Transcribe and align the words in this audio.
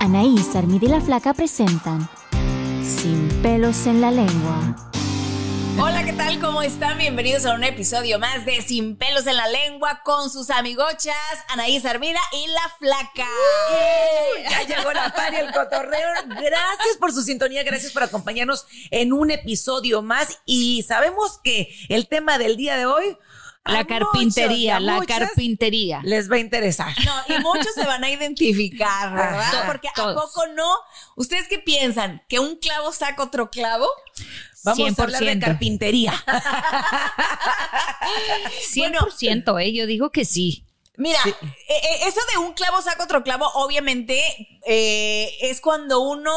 Anaís, 0.00 0.54
Armida 0.54 0.86
y 0.86 0.88
la 0.88 1.00
Flaca 1.00 1.34
presentan 1.34 2.08
Sin 2.82 3.28
pelos 3.42 3.86
en 3.86 4.00
la 4.00 4.10
lengua. 4.10 4.76
Hola, 5.80 6.04
¿qué 6.04 6.12
tal? 6.12 6.40
¿Cómo 6.40 6.62
están? 6.62 6.98
Bienvenidos 6.98 7.44
a 7.46 7.54
un 7.54 7.64
episodio 7.64 8.18
más 8.18 8.46
de 8.46 8.62
Sin 8.62 8.96
pelos 8.96 9.26
en 9.26 9.36
la 9.36 9.48
lengua 9.48 10.00
con 10.04 10.30
sus 10.30 10.50
amigochas 10.50 11.16
Anaís 11.48 11.84
Armida 11.84 12.20
y 12.32 12.46
La 12.48 12.72
Flaca. 12.78 13.28
Ya 14.48 14.62
llegó 14.62 14.92
la 14.92 15.12
par 15.12 15.32
y 15.32 15.36
el 15.36 15.52
cotorreo. 15.52 16.08
Gracias 16.28 16.96
por 17.00 17.12
su 17.12 17.22
sintonía, 17.22 17.64
gracias 17.64 17.92
por 17.92 18.02
acompañarnos 18.04 18.66
en 18.90 19.12
un 19.12 19.30
episodio 19.30 20.02
más. 20.02 20.38
Y 20.44 20.84
sabemos 20.84 21.38
que 21.42 21.74
el 21.88 22.06
tema 22.08 22.38
del 22.38 22.56
día 22.56 22.76
de 22.76 22.86
hoy. 22.86 23.16
La 23.72 23.80
a 23.80 23.86
carpintería, 23.86 24.74
muchos 24.74 24.86
la 24.86 24.94
muchas 24.96 25.18
carpintería. 25.18 26.00
Les 26.04 26.30
va 26.30 26.36
a 26.36 26.38
interesar. 26.38 26.94
No, 27.04 27.34
y 27.34 27.38
muchos 27.40 27.74
se 27.74 27.84
van 27.84 28.04
a 28.04 28.10
identificar, 28.10 29.12
¿verdad? 29.12 29.40
Ajá, 29.40 29.66
Porque 29.66 29.88
todos. 29.94 30.16
¿a 30.16 30.26
poco 30.26 30.46
no? 30.48 30.68
¿Ustedes 31.16 31.48
qué 31.48 31.58
piensan? 31.58 32.22
¿Que 32.28 32.38
un 32.38 32.56
clavo 32.56 32.92
saca 32.92 33.22
otro 33.22 33.50
clavo? 33.50 33.86
Vamos 34.64 34.98
a 34.98 35.02
hablar 35.02 35.22
de 35.22 35.36
100%. 35.36 35.40
carpintería. 35.40 36.12
100%, 38.72 39.62
eh, 39.62 39.72
yo 39.72 39.86
digo 39.86 40.10
que 40.10 40.24
sí. 40.24 40.64
Mira, 40.98 41.20
eh, 41.24 41.34
eh, 41.68 41.98
eso 42.08 42.20
de 42.32 42.38
un 42.38 42.54
clavo 42.54 42.82
saca 42.82 43.04
otro 43.04 43.22
clavo, 43.22 43.48
obviamente, 43.54 44.20
eh, 44.66 45.32
es 45.42 45.60
cuando 45.60 46.00
uno 46.00 46.32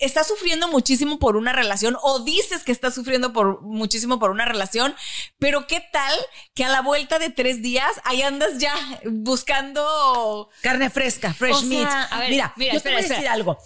está 0.00 0.24
sufriendo 0.24 0.68
muchísimo 0.68 1.18
por 1.18 1.36
una 1.36 1.52
relación 1.52 1.96
o 2.02 2.20
dices 2.20 2.64
que 2.64 2.72
está 2.72 2.90
sufriendo 2.90 3.32
por 3.32 3.62
muchísimo 3.62 4.18
por 4.18 4.30
una 4.30 4.44
relación, 4.44 4.94
pero 5.38 5.66
qué 5.66 5.82
tal 5.92 6.12
que 6.54 6.64
a 6.64 6.68
la 6.68 6.82
vuelta 6.82 7.18
de 7.18 7.30
tres 7.30 7.62
días 7.62 8.00
ahí 8.04 8.22
andas 8.22 8.58
ya 8.58 8.74
buscando 9.04 10.48
Carne 10.62 10.90
fresca, 10.90 11.32
fresh 11.34 11.56
O 11.56 11.60
sea, 11.60 11.68
meat. 11.68 12.12
a 12.12 12.18
ver, 12.20 12.30
mira, 12.30 12.52
mira, 12.56 12.72
yo 12.72 12.76
espera, 12.78 12.96
te 12.96 12.96
voy 12.96 12.98
a 12.98 13.02
decir 13.02 13.16
espera. 13.16 13.32
algo. 13.32 13.58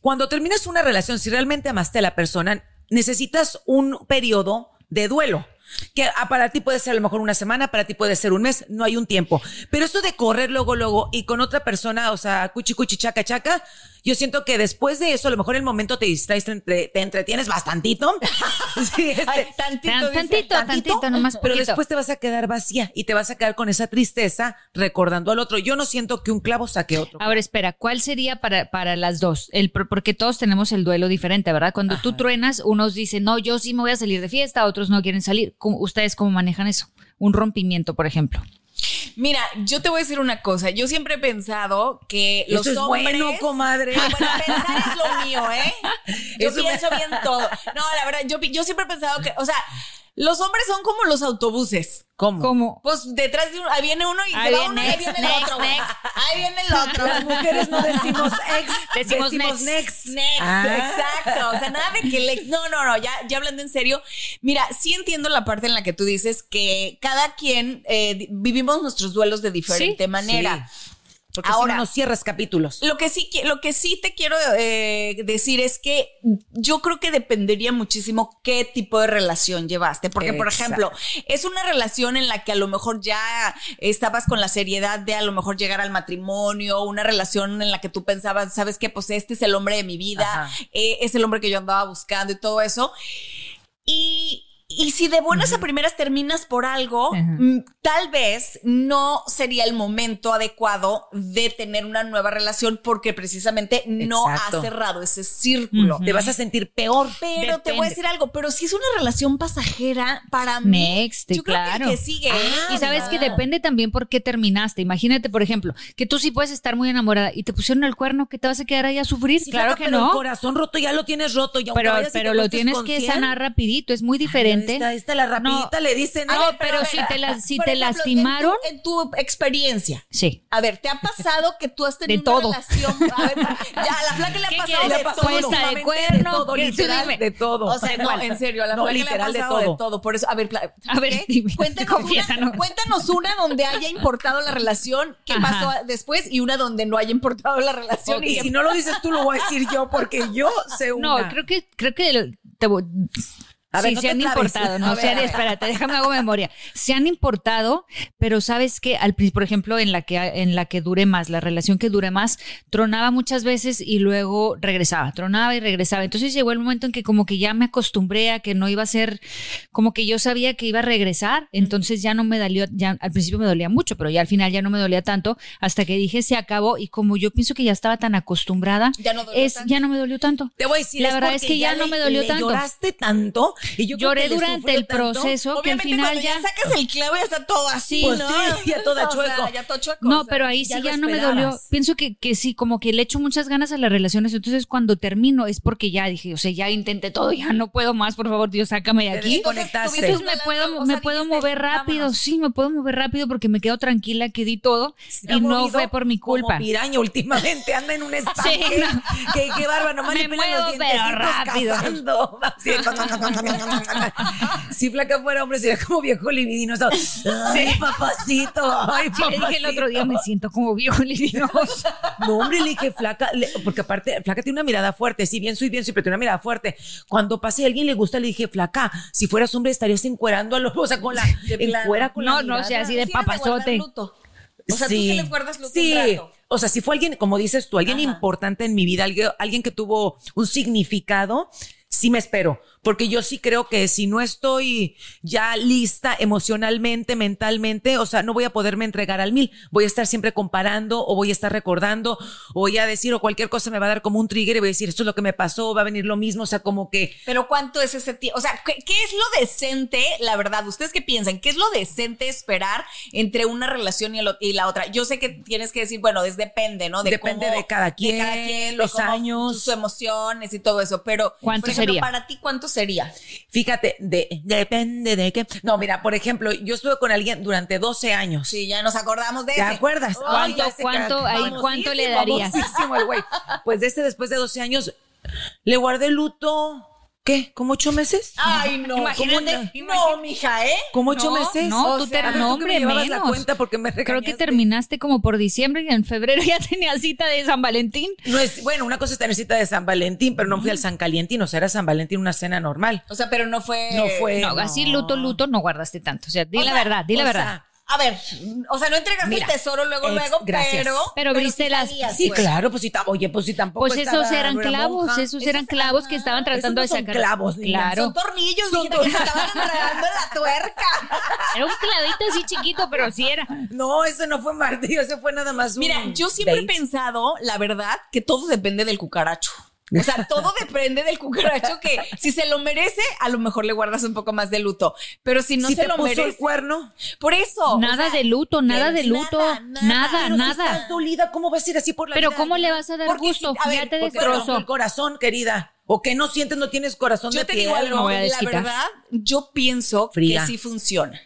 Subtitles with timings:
[0.00, 5.46] Cuando terminas una relación, si realmente amaste a la persona, necesitas un periodo de duelo.
[5.94, 8.42] Que para ti puede ser a lo mejor una semana, para ti puede ser un
[8.42, 9.40] mes, no hay un tiempo.
[9.70, 13.24] Pero eso de correr luego, luego y con otra persona, o sea, cuchi, cuchi, chaca,
[13.24, 13.64] chaca,
[14.04, 16.88] yo siento que después de eso, a lo mejor el momento te distraes, te, entre-
[16.88, 18.12] te entretienes bastantito.
[18.96, 21.66] Sí, este, Ay, tantito, Tan- dice, tantito, tantito, nomás pero poquito.
[21.66, 25.30] después te vas a quedar vacía y te vas a quedar con esa tristeza recordando
[25.30, 25.58] al otro.
[25.58, 27.18] Yo no siento que un clavo saque otro.
[27.20, 29.50] Ahora espera, ¿cuál sería para, para las dos?
[29.52, 31.74] El, pro- porque todos tenemos el duelo diferente, ¿verdad?
[31.74, 34.88] Cuando tú truenas, unos dicen, no, yo sí me voy a salir de fiesta, otros
[34.88, 35.54] no quieren salir.
[35.58, 36.86] ¿Cómo- ¿Ustedes cómo manejan eso?
[37.18, 38.42] Un rompimiento, por ejemplo.
[39.16, 40.70] Mira, yo te voy a decir una cosa.
[40.70, 43.02] Yo siempre he pensado que los Eso es hombres.
[43.04, 43.94] bueno, comadre.
[43.96, 45.74] Ah, bueno, pensar es lo mío, ¿eh?
[46.38, 47.40] Yo Eso me- pienso bien todo.
[47.74, 48.20] No, la verdad,
[48.50, 49.56] yo siempre he pensado que, o sea,
[50.14, 52.06] los hombres son como los autobuses.
[52.16, 52.40] ¿Cómo?
[52.40, 52.80] ¿Cómo?
[52.84, 54.96] Pues detrás de uno, ahí viene uno y Ahí se va viene uno y ahí
[54.98, 55.58] viene el next, otro.
[55.58, 55.90] next.
[56.14, 57.06] Ahí viene el otro.
[57.08, 60.06] Las mujeres no decimos ex, Decimos decimos, next.
[60.06, 60.06] next.
[60.06, 60.92] Next, Ah.
[61.24, 61.48] exacto.
[61.48, 62.44] O sea, nada de que le.
[62.44, 64.00] No, no, no, ya, ya hablando en serio.
[64.40, 68.82] Mira, sí entiendo la parte en la que tú dices que cada quien eh, vivimos
[68.82, 70.70] nuestros duelos de diferente Sí, manera.
[71.34, 72.80] Porque Ahora- si no, no cierras capítulos.
[72.82, 76.10] Lo que sí, lo que sí te quiero eh, decir es que
[76.50, 80.10] yo creo que dependería muchísimo qué tipo de relación llevaste.
[80.10, 80.90] Porque, por ejemplo,
[81.26, 85.14] es una relación en la que a lo mejor ya estabas con la seriedad de
[85.14, 88.90] a lo mejor llegar al matrimonio, una relación en la que tú pensabas, sabes que
[88.90, 91.84] pues este es el hombre de mi vida, eh, es el hombre que yo andaba
[91.84, 92.92] buscando y todo eso.
[93.84, 94.44] Y,
[94.78, 99.72] y si de buenas a primeras terminas por algo, mm, tal vez no sería el
[99.74, 104.56] momento adecuado de tener una nueva relación porque precisamente no Exacto.
[104.58, 105.98] has cerrado ese círculo.
[106.04, 107.08] Te vas a sentir peor.
[107.20, 110.70] Pero te voy a decir algo, pero si es una relación pasajera, para mí,
[111.02, 111.86] Next, yo creo claro.
[111.86, 112.30] que el que sigue.
[112.30, 114.82] Ah, Y sabes que depende también por qué terminaste.
[114.82, 118.28] Imagínate, por ejemplo, que tú sí puedes estar muy enamorada y te pusieron el cuerno,
[118.28, 119.40] que te vas a quedar ahí a sufrir.
[119.40, 120.06] Sí, claro flaca, que pero no.
[120.06, 121.60] El corazón roto ya lo tienes roto.
[121.60, 124.61] Y Pero, pero lo tienes que 100, sanar rapidito, es muy diferente.
[124.70, 126.26] Esta, esta la rapidita le dicen.
[126.26, 129.00] No, "Ay, A ver, pero si te la- si por te ejemplo, lastimaron- En tu,
[129.02, 130.04] en tu experiencia.
[130.10, 130.46] Sí.
[130.50, 132.48] A ver, ¿te ha pasado que tú has tenido De todo.
[132.48, 132.92] una relación?
[133.16, 133.34] A ver,
[133.74, 135.74] ya, a la flaca le ha ¿Qué pasado de le ha todo.
[135.74, 137.64] de cuerno, de todo, literal, de todo.
[137.66, 139.72] O sea, no, en serio, a la No, flaca literal, le de ha pasado todo.
[139.72, 140.00] de todo.
[140.02, 140.50] Por eso, a ver,
[140.88, 141.24] A ver, ¿qué?
[141.28, 145.40] dime, cuéntanos, una, cuéntanos una donde haya importado la relación, qué Ajá.
[145.42, 148.22] pasó después, y una donde no haya importado la relación.
[148.24, 150.92] Y y si no lo dices tú, lo voy a decir yo, porque yo sé
[150.92, 151.22] una.
[151.22, 152.84] No, creo que, creo que te voy-
[153.72, 155.30] A ver, sí, no se han importado, no, A se ver, han, a ver.
[155.30, 156.50] espérate, déjame hago memoria.
[156.74, 157.86] Se han importado,
[158.18, 161.40] pero sabes que al por ejemplo, en la que en la que dure más, la
[161.40, 162.38] relación que dure más,
[162.70, 166.04] tronaba muchas veces y luego regresaba, tronaba y regresaba.
[166.04, 168.82] Entonces llegó el momento en que como que ya me acostumbré a que no iba
[168.82, 169.20] a ser,
[169.70, 173.12] como que yo sabía que iba a regresar, entonces ya no me dolió, ya al
[173.12, 175.96] principio me dolía mucho, pero ya al final ya no me dolía tanto, hasta que
[175.96, 179.40] dije se acabó y como yo pienso que ya estaba tan acostumbrada, Ya no dolió
[179.42, 179.68] es, tanto.
[179.70, 180.50] ya no me dolió tanto.
[180.56, 182.26] Te voy a decir, la es verdad es que ya, no le- me dolió le
[182.28, 182.48] tanto.
[182.48, 185.12] Lloraste tanto y yo Lloré durante el tanto.
[185.12, 188.18] proceso que al Obviamente final ya ya sacas el clavo ya está todo así, Pues
[188.18, 188.28] ¿no?
[188.28, 188.34] sí,
[188.70, 189.52] ya toda O sea, chueco.
[189.52, 189.98] ya todo chueco.
[190.08, 191.58] No, o sea, pero ahí sí ya no me dolió.
[191.70, 194.32] Pienso que, que sí, como que le echo muchas ganas a las relaciones.
[194.34, 197.94] Entonces, cuando termino es porque ya dije, o sea, ya intenté todo, ya no puedo
[197.94, 199.34] más, por favor, Dios, sácame de aquí.
[199.36, 199.98] desconectaste.
[200.06, 202.18] Entonces me puedo, o me sea, puedo mover rápido, vámonos.
[202.18, 205.68] sí, me puedo mover rápido porque me quedo tranquila que di todo Se y no
[205.68, 206.46] fue por mi culpa.
[206.54, 208.42] Como piraña últimamente anda en un estanque.
[208.42, 209.32] Sí, no.
[209.32, 211.74] que, que bárbaro, nomás Me le pelan muevo, los pero rápido.
[211.74, 212.38] cazando.
[212.42, 212.70] Así.
[214.70, 216.88] si flaca fuera hombre sería como viejo libidinoso.
[217.52, 218.62] Ay, papacito,
[218.92, 221.88] ay, Sí, le dije el otro día, me siento como viejo libidinoso.
[222.26, 225.26] No, hombre, le dije flaca, le- porque aparte, flaca tiene una mirada fuerte.
[225.26, 226.76] Si bien soy bien, soy, pero tiene una mirada fuerte.
[227.08, 230.60] Cuando pase a alguien le gusta, le dije, flaca, si fueras hombre estarías encuerando a
[230.60, 233.12] los, o sea, con la, encuera con la No, no, o sea, así de Sí
[233.12, 233.80] papazote.
[233.80, 235.94] O sea, tú sí les guardas luto un Sí.
[235.94, 236.30] rato.
[236.48, 238.04] O sea, si fue alguien, como dices tú, alguien Ajá.
[238.04, 241.50] importante en mi vida, alguien, alguien que tuvo un significado,
[241.88, 242.60] sí me espero.
[242.82, 248.34] Porque yo sí creo que si no estoy ya lista emocionalmente, mentalmente, o sea, no
[248.34, 249.52] voy a poderme entregar al mil.
[249.70, 252.18] Voy a estar siempre comparando o voy a estar recordando
[252.54, 254.60] o voy a decir o cualquier cosa me va a dar como un trigger y
[254.60, 256.42] voy a decir, esto es lo que me pasó, va a venir lo mismo.
[256.42, 258.38] O sea, como que Pero ¿cuánto es ese tiempo?
[258.38, 260.66] O sea, ¿qué, qué es lo decente, la verdad?
[260.66, 261.38] ¿Ustedes qué piensan?
[261.38, 264.86] ¿Qué es lo decente esperar entre una relación y, el y la otra?
[264.86, 267.02] Yo sé que tienes que decir, bueno, es depende, ¿no?
[267.02, 269.62] Depende de cada quien, los cómo años.
[269.62, 271.02] Sus emociones y todo eso.
[271.04, 272.00] Pero, ¿Cuánto por ejemplo, sería?
[272.00, 273.12] para ti, ¿cuánto sería?
[273.50, 275.46] Fíjate, de, depende de qué.
[275.62, 278.48] No, mira, por ejemplo, yo estuve con alguien durante 12 años.
[278.48, 279.70] Sí, ya nos acordamos de ¿Te ese.
[279.74, 280.16] acuerdas?
[280.16, 282.50] ¿Cuánto- cuánto- ahí cuánto le darías?
[282.50, 283.20] famosísimo el güey.
[283.64, 284.92] Pues de ese, después de 12 años,
[285.64, 286.88] le guardé luto,
[287.24, 287.52] ¿qué?
[287.54, 288.32] ¿Como ocho meses?
[288.36, 288.98] Ay, no.
[288.98, 290.74] Imagínate, ¿cómo No, mija, ¿eh?
[290.92, 291.68] ¿Como ocho No, meses?
[291.68, 293.28] no, O tú sea, te- no, que me hombre, llevabas la menos.
[293.30, 294.36] cuenta porque me Creo que regañaste.
[294.44, 298.10] terminaste como por diciembre y en febrero ya tenía cita de San Valentín.
[298.26, 300.78] No es, bueno, una cosa es tener cita de San Valentín, pero no fui al
[300.78, 303.04] San Calientín, o sea, era San Valentín una cena normal.
[303.08, 303.90] O sea, pero no fue.
[303.94, 304.40] No fue.
[304.40, 306.26] No, así luto, luto, no guardaste tanto.
[306.28, 307.42] O sea, di O la sea, verdad, di la o verdad.
[307.42, 308.16] sea, A ver,
[308.70, 310.82] o sea, no entregaste Mira, el tesoro luego, ex- luego, gracias.
[310.84, 310.96] pero.
[311.14, 312.40] Pero sí las- Sí, pues.
[312.40, 315.20] claro, pues si ta- oye, pues si tampoco Pues esos estaba- eran clavos, monja.
[315.22, 317.16] esos eran clavos que estaban tratando Esos no de son sacar.
[317.16, 318.04] clavos, niña, claro.
[318.04, 320.84] Son tornillos, Son que se estaban enredando en la tuerca.
[321.56, 323.46] Era un clavito así chiquito, pero sí era.
[323.70, 327.34] No, ese no fue martillo, ese fue nada más un Mira, yo siempre he pensado,
[327.42, 329.50] la verdad, que todo depende del cucaracho.
[330.00, 333.72] O sea, todo depende del cucaracho que si se lo merece, a lo mejor le
[333.72, 334.94] guardas un poco más de luto.
[335.22, 336.28] Pero si no si se te lo puso merece.
[336.28, 336.92] el cuerno.
[337.18, 337.78] Por eso.
[337.78, 339.38] Nada o sea, de luto, nada de luto.
[339.38, 339.60] nada.
[339.82, 340.50] Nada, Pero si nada.
[340.72, 342.36] estás dolida, ¿cómo vas a ir así por la Pero vida?
[342.38, 343.52] ¿cómo le vas a dar Porque gusto?
[343.52, 345.72] si- a ver, ya te el corazón, querida.
[345.86, 347.66] O que no sientes, no tienes corazón Yo de te piel.
[347.66, 350.40] digo algo, la verdad, yo pienso Fría.
[350.40, 351.20] que sí funciona.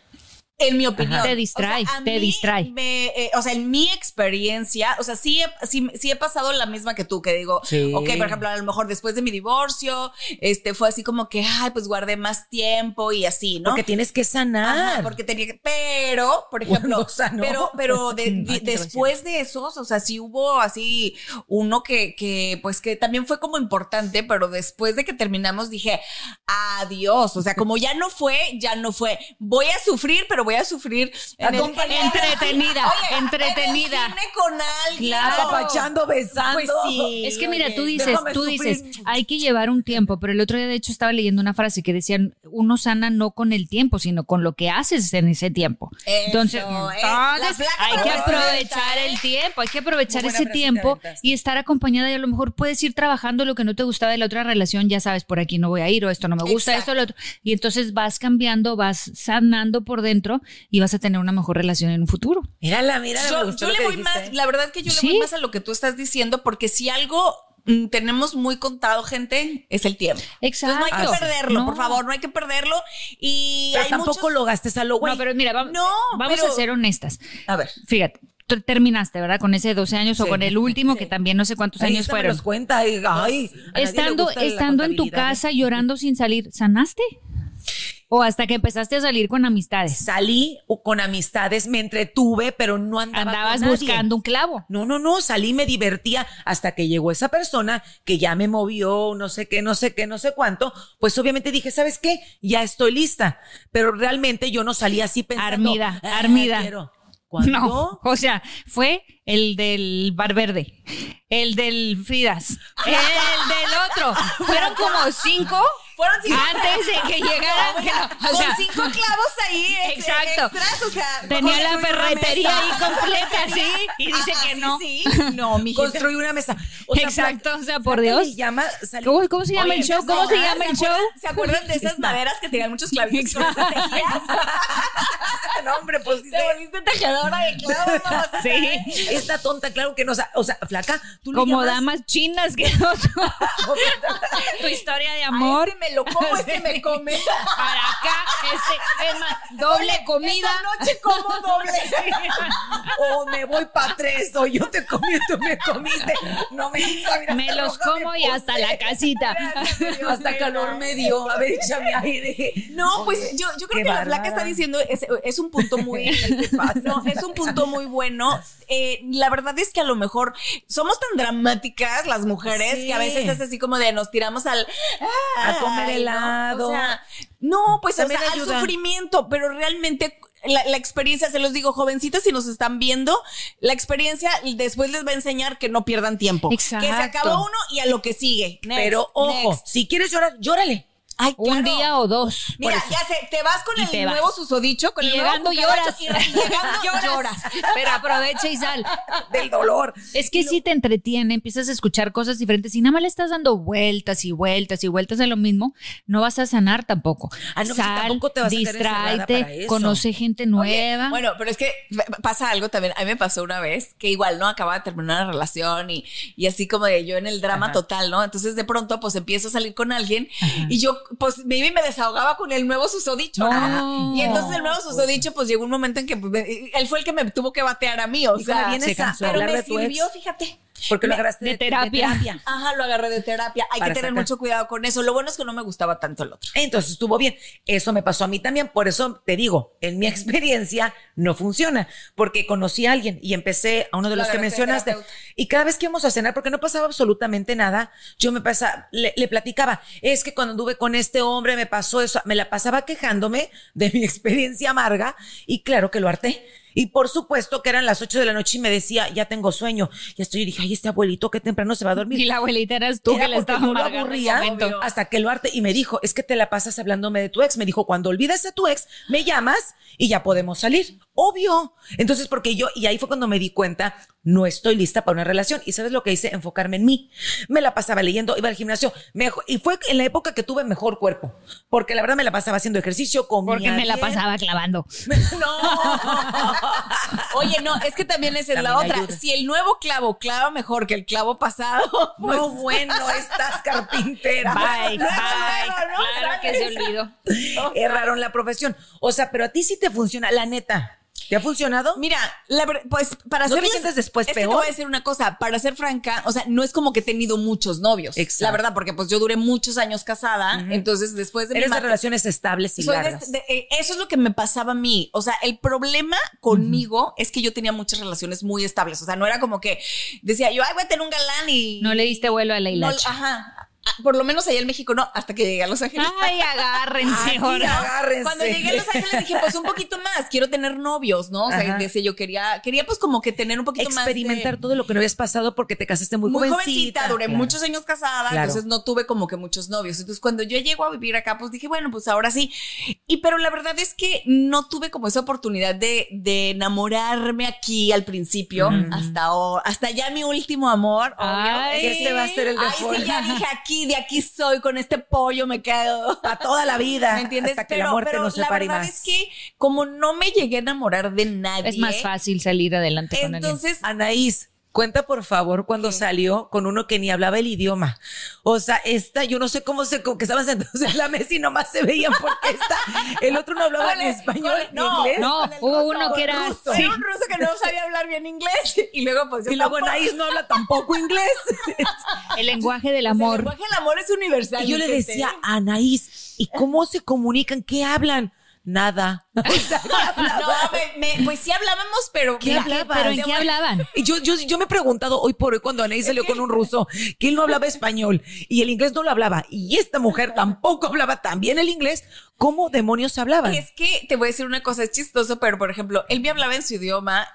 [0.58, 1.22] En mi opinión.
[1.22, 2.70] Te distrae, a te mí distrae.
[2.70, 6.50] me, eh, o sea, en mi experiencia, o sea, sí he, sí, sí he pasado
[6.52, 7.92] la misma que tú, que digo, Sí.
[7.94, 11.44] ok, por ejemplo, a lo mejor después de mi divorcio, este, fue así como que,
[11.44, 13.70] ay, pues guardé más tiempo y así, ¿no?
[13.70, 14.78] Porque tienes que sanar.
[14.94, 17.06] Ajá, porque tenía que, pero, por ejemplo,
[17.38, 21.16] pero, pero de- de- después de esos, o sea, sí hubo así
[21.48, 26.00] uno que, que, pues que también fue como importante, pero después de que terminamos dije,
[26.46, 29.18] adiós, o sea, como ya no fue, ya no fue.
[29.38, 34.06] Voy a sufrir, pero voy a sufrir en el- Entretenida, Oye, entretenida.
[34.06, 34.52] En el cine con
[34.88, 35.10] alguien.
[35.10, 35.42] Claro.
[35.42, 36.54] Apapachando, besando.
[36.54, 37.24] Pues sí.
[37.26, 38.60] Es que mira, oye, tú dices, déjame tú sufrir.
[38.60, 41.52] dices, hay que llevar un tiempo, pero el otro día de hecho estaba leyendo una
[41.54, 45.28] frase que decían, uno sana no con el tiempo, sino con lo que haces en
[45.28, 45.90] ese tiempo.
[46.06, 46.66] Eso, entonces, eh,
[47.36, 49.18] entonces, hay que aprovechar el ¿eh?
[49.20, 52.94] tiempo, hay que aprovechar ese tiempo y estar acompañada y a lo mejor puedes ir
[52.94, 55.68] trabajando lo que no te gustaba de la otra relación, ya sabes, por aquí no
[55.68, 56.92] voy a ir o esto no me gusta, Exacto.
[56.92, 57.16] esto lo otro.
[57.42, 60.35] Y entonces vas cambiando, vas sanando por dentro
[60.70, 62.42] y vas a tener una mejor relación en un futuro.
[62.60, 63.28] Mírala, mírala.
[63.28, 64.02] Yo, yo le voy dijiste.
[64.20, 65.08] más, la verdad que yo le Sí.
[65.08, 67.34] voy más a lo que tú estás diciendo, porque si algo
[67.68, 70.22] mm, tenemos muy contado, gente, es el tiempo.
[70.40, 70.76] Exacto.
[70.76, 71.66] Entonces no hay que perderlo, No.
[71.66, 72.76] por favor, no hay que perderlo.
[73.18, 75.12] Y Pero hay tampoco muchos- lo gastes a lo güey.
[75.12, 75.84] No, pero mira, vamos, No,
[76.16, 77.18] vamos pero- a ser honestas.
[77.48, 77.68] A ver.
[77.88, 79.40] Fíjate, tú terminaste, ¿verdad?
[79.40, 82.06] Con ese 12 años o con el último, que también no sé cuántos Ahí años
[82.06, 82.28] fueron.
[82.30, 82.86] los cuenta.
[82.86, 85.10] y, ay, Estando, estando en tu ¿eh?
[85.10, 87.02] casa llorando sin salir, ¿sanaste?
[88.08, 89.98] O hasta que empezaste a salir con amistades.
[89.98, 93.76] Salí con amistades, me entretuve, pero no andaba Andabas con nadie.
[93.86, 94.64] buscando un clavo.
[94.68, 99.14] No, no, no, salí, me divertía hasta que llegó esa persona que ya me movió,
[99.16, 100.72] no sé qué, no sé qué, no sé cuánto.
[101.00, 102.20] Pues obviamente dije, ¿sabes qué?
[102.40, 103.40] Ya estoy lista.
[103.72, 105.70] Pero realmente yo no salí así pensando.
[105.70, 106.60] Armida, "Ah, armida.
[106.60, 106.92] quiero".
[107.28, 107.50] ¿Cuándo?
[107.58, 110.84] No, o sea, fue el del Bar Verde,
[111.28, 112.50] el del Fridas,
[112.86, 114.14] el del otro.
[114.46, 115.60] Fueron como cinco
[115.96, 120.54] Fueron cinco antes de que no, o con cinco clavos ahí ex- Exacto.
[120.56, 124.78] extras, o sea, Tenía la ferretería ahí completa, sí, y dice Ajá, que sí, no.
[124.78, 126.54] Sí, no, mi Construí una mesa.
[126.96, 128.36] Exacto, o sea, por Dios.
[128.36, 128.64] llama,
[129.04, 130.04] ¿Cómo, cómo se llama Oye, el show?
[130.06, 130.86] ¿Cómo no, se llama el show?
[130.88, 133.42] acuerdan- ¿Se acuerdan de esas maderas que tenían muchos clavitos?
[135.64, 138.42] no, hombre, pues Te volviste tejedora de clavos, mamacita.
[138.42, 138.80] Sí.
[139.10, 142.54] esta tonta, claro que no, o sea, o sea, flaca, tú Como llamas- damas chinas
[142.54, 142.92] que no
[144.60, 145.68] Tu historia de amor.
[145.68, 147.18] Este me lo como, este me come.
[147.56, 150.48] Para acá, este, es más, doble comida.
[150.48, 151.72] Esta noche como doble.
[153.12, 156.14] o me voy para tres, o yo te comí, tú me comiste.
[156.50, 159.36] No me mira, Me los como me y hasta la casita.
[160.08, 161.30] Hasta calor me dio.
[161.30, 162.52] A ver, échame aire.
[162.70, 164.28] No, pues yo, yo creo que la flaca bárbara.
[164.28, 166.06] está diciendo es, es un punto muy
[166.84, 168.40] no, es un punto muy bueno.
[168.68, 170.34] Eh, la verdad es que a lo mejor
[170.66, 172.86] somos tan dramáticas las mujeres Sí.
[172.86, 174.66] que a veces es así como de nos tiramos al
[175.38, 176.68] A comer helado.
[176.68, 177.02] O sea,
[177.40, 182.32] no, pues o al sufrimiento, pero realmente la, la experiencia, se los digo, jovencitas, si
[182.32, 183.18] nos están viendo,
[183.60, 186.52] la experiencia después les va a enseñar que no pierdan tiempo.
[186.52, 186.86] Exacto.
[186.86, 188.60] Que se acabó uno y a lo que sigue.
[188.62, 189.66] Next, Pero ojo, next.
[189.66, 190.86] si quieres llorar, llórale.
[191.18, 192.54] Ay, Un día o dos.
[192.58, 194.14] Mira, ya sé, te vas con Y el vas.
[194.14, 196.00] nuevo susodicho, con Y el llegando nuevo lloras.
[196.00, 197.42] y llegando lloras.
[197.74, 198.84] Pero aprovecha y sal.
[199.32, 199.94] Del dolor.
[200.12, 203.30] Es que si te entretiene, empiezas a escuchar cosas diferentes y nada más le estás
[203.30, 205.74] dando vueltas y vueltas y vueltas a lo mismo,
[206.06, 207.30] no vas a sanar tampoco.
[207.54, 209.68] Ah, no, pues Sal, tampoco te vas a distráete, eso.
[209.68, 211.08] conoce gente Oye, nueva.
[211.08, 211.72] bueno, pero es que
[212.22, 212.92] pasa algo también.
[212.96, 214.46] A mí me pasó una vez que igual, ¿no?
[214.48, 216.04] Acababa de terminar una relación y,
[216.36, 217.72] y así como de yo en el drama Ajá.
[217.72, 218.22] total, ¿no?
[218.22, 220.28] Entonces de pronto pues empiezo a salir con alguien
[220.68, 223.48] y yo pues me iba y me desahogaba con el nuevo susodicho.
[223.48, 224.14] No.
[224.14, 226.44] Y entonces el nuevo susodicho pues llegó un momento en que pues,
[226.74, 229.26] él fue el que me tuvo que batear a mí, o sea, se cansó.
[229.26, 230.58] pero me ex, sirvió, fíjate.
[230.88, 232.10] Porque lo agarraste de terapia.
[232.44, 233.66] Ajá, lo agarré de terapia.
[233.70, 234.22] Hay Para que tener sacar.
[234.22, 235.02] mucho cuidado con eso.
[235.02, 236.50] Lo bueno es que no me gustaba tanto el otro.
[236.54, 237.36] Entonces estuvo bien.
[237.66, 238.68] Eso me pasó a mí también.
[238.68, 241.88] Por eso te digo, en mi experiencia no funciona.
[242.14, 244.90] Porque conocí a alguien y empecé a uno de Lo los que mencionaste.
[244.92, 245.14] terapeuta.
[245.34, 248.88] Y cada vez que íbamos a cenar, porque no pasaba absolutamente nada, yo me pasaba,
[248.92, 249.82] le, le platicaba.
[250.02, 252.20] Es que cuando anduve con este hombre me pasó eso.
[252.24, 255.16] Me la pasaba quejándome de mi experiencia amarga.
[255.46, 256.46] Y claro que lo harté.
[256.76, 259.50] Y por supuesto que eran las 8 de la noche y me decía, ya tengo
[259.50, 259.88] sueño.
[260.14, 262.20] Y estoy, y dije, ay, este abuelito qué temprano se va a dormir.
[262.20, 264.42] y la abuelita eras tú Era que le yo lo aburría
[264.82, 267.40] hasta que lo arte y me dijo, es que te la pasas hablándome de tu
[267.40, 267.56] ex.
[267.56, 270.98] Me dijo, cuando olvides a tu ex, me llamas y ya podemos salir.
[271.14, 271.72] Obvio.
[271.96, 275.24] Entonces, porque yo, y ahí fue cuando me di cuenta, no estoy lista para una
[275.24, 275.62] relación.
[275.64, 277.10] Y sabes lo que hice, enfocarme en mí.
[277.48, 280.64] Me la pasaba leyendo, iba al gimnasio, mejo- y fue en la época que tuve
[280.64, 281.32] mejor cuerpo.
[281.70, 284.84] Porque la verdad me la pasaba haciendo ejercicio, comía Porque me la pasaba clavando.
[287.34, 288.96] Oye, no, es que también esa es la otra.
[288.96, 289.16] ayuda.
[289.16, 294.54] Si el nuevo clavo clava mejor que el clavo pasado, pues No, bueno, estás carpintera.
[294.54, 294.98] Bye, bye.
[294.98, 295.12] luego,
[295.90, 295.96] ¿no?
[296.18, 297.12] Claro que se olvidó.
[297.74, 298.76] Erraron la profesión.
[299.00, 300.98] O sea, pero a ti sí te funciona, la neta.
[301.28, 301.96] ¿Te ha funcionado?
[301.98, 302.18] Mira,
[302.48, 305.38] la pues para ¿No ser sientes después es que te voy a decir una cosa,
[305.38, 308.16] para ser franca, o sea, no es como que he tenido muchos novios.
[308.16, 308.44] Exacto.
[308.44, 311.74] La verdad, porque pues yo duré muchos años casada, entonces después de mi Eres de
[311.76, 313.32] matrimonio- relaciones estables y de- largas.
[313.32, 315.10] de- eh, eso es lo que me pasaba a mí.
[315.12, 319.02] O sea, el problema conmigo es que yo tenía muchas relaciones muy estables.
[319.02, 319.78] O sea, no era como que
[320.22, 321.80] decía yo, ay, voy a tener un galán y.
[321.82, 323.10] No le diste vuelo a la no, hilacha.
[323.10, 323.65] Ajá.
[323.88, 326.08] Ah, Por lo menos allá en México no, hasta que llegué a Los Ángeles.
[326.20, 327.78] Ay, agárrense Aquí ahora.
[327.78, 328.22] agárrense.
[328.24, 331.46] Cuando llegué a Los Ángeles dije, pues un poquito más, quiero tener novios, ¿no?
[331.46, 333.98] O sea, decía yo quería, quería pues como que tener un poquito más.
[333.98, 336.64] experimentar todo lo que no habías pasado porque te casaste muy, muy jovencita.
[336.72, 337.38] jovencita, duré Claro.
[337.38, 338.36] muchos años casada, Claro.
[338.48, 340.00] entonces no tuve como que muchos novios.
[340.00, 342.52] Entonces cuando yo llego a vivir acá, pues dije, bueno, pues ahora sí.
[343.06, 347.92] Y pero la verdad es que no tuve como esa oportunidad de, de enamorarme aquí
[347.92, 351.28] al principio, hasta ahora, hasta ya mi último amor, obvio.
[351.28, 351.86] Ay.
[351.86, 354.78] Ese va a ser el de Ay, sí, ya dije aquí, de aquí soy, con
[354.78, 356.18] este pollo me quedo.
[356.22, 357.14] Para toda la vida.
[357.16, 357.52] ¿Me entiendes?
[357.52, 358.88] Hasta que pero la muerte pero nos la verdad más.
[358.88, 359.28] es que
[359.58, 361.68] como no me llegué a enamorar de nadie.
[361.68, 363.44] Es más fácil salir adelante con alguien.
[363.44, 367.98] Entonces, Anaís, Cuenta, por favor, cuando salió con uno que ni hablaba el idioma.
[368.42, 371.32] O sea, esta, yo no sé cómo se, como que estaban sentados en la mesa
[371.32, 372.76] y nomás se veían porque esta,
[373.22, 375.18] el otro no hablaba ni español ni no, inglés.
[375.18, 376.74] No, hubo uno que era ruso.
[376.74, 376.82] sí.
[376.82, 378.74] Era un ruso que no sabía hablar bien inglés.
[378.92, 379.78] Y luego, pues yo Y luego.
[379.78, 381.32] Anaís no habla tampoco inglés.
[382.36, 383.38] el lenguaje del El amor.
[383.38, 384.62] lenguaje del amor es universal.
[384.62, 387.62] Y yo le decía a Anaís, ¿y cómo se comunican?
[387.62, 388.30] ¿Qué hablan?
[388.66, 389.28] Nada.
[390.16, 392.38] No, me- me- pues sí hablábamos, pero.
[392.38, 392.98] ¿Qué mira, hablaban?
[392.98, 393.86] ¿Pero en qué hablaban?
[393.94, 396.48] Y yo, yo, yo me he preguntado hoy por hoy cuando Anaís salió con un
[396.48, 400.34] ruso que él no hablaba español y el inglés no lo hablaba y esta mujer
[400.34, 402.04] tampoco hablaba tan bien el inglés,
[402.38, 403.54] ¿cómo demonios hablaban?
[403.54, 406.30] Es que te voy a decir una cosa, es chistoso, pero por ejemplo, él me
[406.30, 407.28] hablaba en su idioma.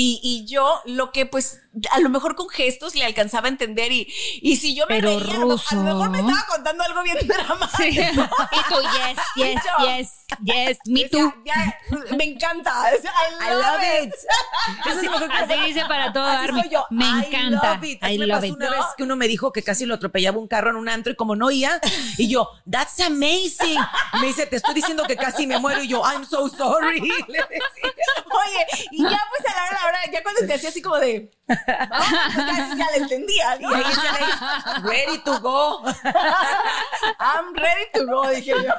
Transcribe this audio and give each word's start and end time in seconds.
Y, 0.00 0.20
y 0.22 0.46
yo 0.46 0.80
lo 0.84 1.10
que 1.10 1.26
pues 1.26 1.60
a 1.90 1.98
lo 1.98 2.08
mejor 2.08 2.36
con 2.36 2.48
gestos 2.48 2.94
le 2.94 3.04
alcanzaba 3.04 3.46
a 3.46 3.50
entender 3.50 3.90
y, 3.90 4.06
y 4.40 4.56
si 4.56 4.74
yo 4.76 4.84
me 4.86 5.00
Pero 5.00 5.18
reía, 5.18 5.34
a 5.36 5.38
lo, 5.40 5.54
a 5.54 5.74
lo 5.74 5.82
mejor 5.82 6.10
me 6.10 6.18
ruso. 6.18 6.30
estaba 6.30 6.46
contando 6.54 6.84
algo 6.84 7.02
bien 7.02 7.18
dramático. 7.26 7.68
Sí. 7.78 7.90
Y 7.90 8.68
tú, 8.68 8.76
yes, 8.80 9.18
yes, 9.36 9.62
yo- 9.64 9.86
yes, 9.86 10.10
yes, 10.44 10.78
me 10.86 11.08
too. 11.08 11.32
ya, 11.44 11.78
me 12.16 12.24
encanta. 12.24 12.72
O 12.96 13.00
sea, 13.02 13.10
I 13.10 13.44
I 13.44 13.50
love, 13.54 13.62
love 13.62 13.82
it. 14.04 14.08
it. 14.08 14.14
Que- 15.28 15.54
Así 15.54 15.66
dice 15.66 15.84
para 15.88 16.12
todo 16.12 16.24
Así 16.26 16.48
soy 16.48 16.68
yo. 16.70 16.84
Me 16.90 17.04
I 17.04 17.24
encanta. 17.26 17.74
love 17.74 17.84
it. 17.84 17.98
Así 18.02 18.14
I 18.14 18.18
me 18.18 18.26
love 18.26 18.36
pasó 18.40 18.46
it. 18.46 18.54
una 18.56 18.70
vez 18.70 18.84
que 18.96 19.02
uno 19.02 19.16
me 19.16 19.26
dijo 19.28 19.52
que 19.52 19.62
casi 19.64 19.84
lo 19.86 19.94
atropellaba 19.94 20.38
un 20.38 20.46
carro 20.48 20.70
en 20.70 20.76
un 20.76 20.88
antro 20.88 21.12
y 21.12 21.16
como 21.16 21.34
no 21.34 21.46
oía, 21.46 21.80
y 22.18 22.28
yo, 22.28 22.48
that's 22.70 23.00
amazing. 23.00 23.78
Me 24.20 24.28
dice, 24.28 24.46
te 24.46 24.56
estoy 24.56 24.74
diciendo 24.74 25.02
que 25.08 25.16
casi 25.16 25.46
me 25.46 25.58
muero 25.58 25.82
y 25.82 25.88
yo, 25.88 26.02
I'm 26.04 26.24
so 26.24 26.48
sorry. 26.48 27.00
Le 27.00 27.38
decía. 27.38 27.92
Oye, 28.26 28.86
y 28.92 29.02
ya 29.02 29.20
pues 29.30 29.54
a 29.54 29.72
la 29.72 29.86
hora, 29.87 29.87
a 29.88 29.92
la 29.92 29.98
hora, 29.98 30.12
ya 30.12 30.22
cuando 30.22 30.46
te 30.46 30.54
hacía 30.54 30.68
así 30.70 30.82
como 30.82 30.98
de. 30.98 31.30
"Ah", 31.48 32.30
pues 32.34 32.78
ya, 32.78 32.86
le 32.92 32.96
entendía. 32.98 33.58
Y 33.60 33.64
ahí 33.64 33.82
está 33.90 34.10
Anaís, 34.10 34.84
ready 34.84 35.18
to 35.24 35.40
go. 35.40 35.82
I'm 37.18 37.54
ready 37.54 37.86
to 37.94 38.06
go, 38.06 38.28
dije 38.30 38.52
yo. 38.52 38.74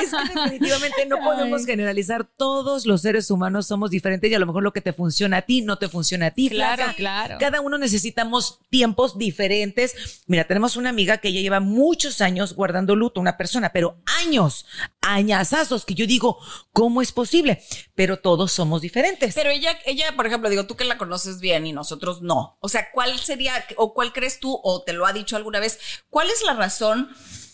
Es 0.00 0.10
que 0.10 0.34
definitivamente 0.34 1.06
no 1.06 1.18
podemos 1.18 1.64
generalizar. 1.64 2.24
Todos 2.24 2.86
los 2.86 3.02
seres 3.02 3.30
humanos 3.30 3.66
somos 3.66 3.90
diferentes 3.90 4.30
y 4.30 4.34
a 4.34 4.38
lo 4.38 4.46
mejor 4.46 4.62
lo 4.62 4.72
que 4.72 4.80
te 4.80 4.92
funciona 4.92 5.38
a 5.38 5.42
ti 5.42 5.62
no 5.62 5.78
te 5.78 5.88
funciona 5.88 6.26
a 6.26 6.30
ti. 6.30 6.48
Claro, 6.50 6.82
flaca. 6.84 6.94
claro. 6.94 7.36
Cada 7.38 7.60
uno 7.60 7.78
necesitamos 7.78 8.60
tiempos 8.70 9.18
diferentes. 9.18 10.22
Mira, 10.26 10.44
tenemos 10.44 10.76
una 10.76 10.90
amiga 10.90 11.18
que 11.18 11.28
ella 11.28 11.40
lleva 11.40 11.60
muchos 11.60 12.20
años 12.20 12.54
guardando 12.54 12.96
luto, 12.96 13.20
una 13.20 13.36
persona, 13.36 13.70
pero 13.72 13.98
años, 14.20 14.66
añazazos, 15.00 15.84
que 15.84 15.94
yo 15.94 16.06
digo, 16.06 16.38
¿cómo 16.72 17.02
es 17.02 17.12
posible? 17.12 17.62
Pero 17.94 18.18
todos 18.18 18.52
somos 18.52 18.82
diferentes. 18.82 19.34
Pero 19.34 19.50
ella, 19.50 19.78
ella, 19.86 20.14
por 20.16 20.26
ejemplo, 20.26 20.50
digo, 20.50 20.66
tú 20.66 20.76
que 20.76 20.84
la 20.84 20.98
conoces 20.98 21.40
bien 21.40 21.59
y 21.66 21.72
nosotros 21.72 22.22
no. 22.22 22.58
O 22.60 22.68
sea, 22.68 22.90
¿cuál 22.92 23.18
sería 23.18 23.64
o 23.76 23.94
cuál 23.94 24.12
crees 24.12 24.40
tú 24.40 24.58
o 24.62 24.82
te 24.82 24.92
lo 24.92 25.06
ha 25.06 25.12
dicho 25.12 25.36
alguna 25.36 25.60
vez? 25.60 25.78
¿Cuál 26.10 26.30
es 26.30 26.42
la 26.42 26.54
razón 26.54 27.10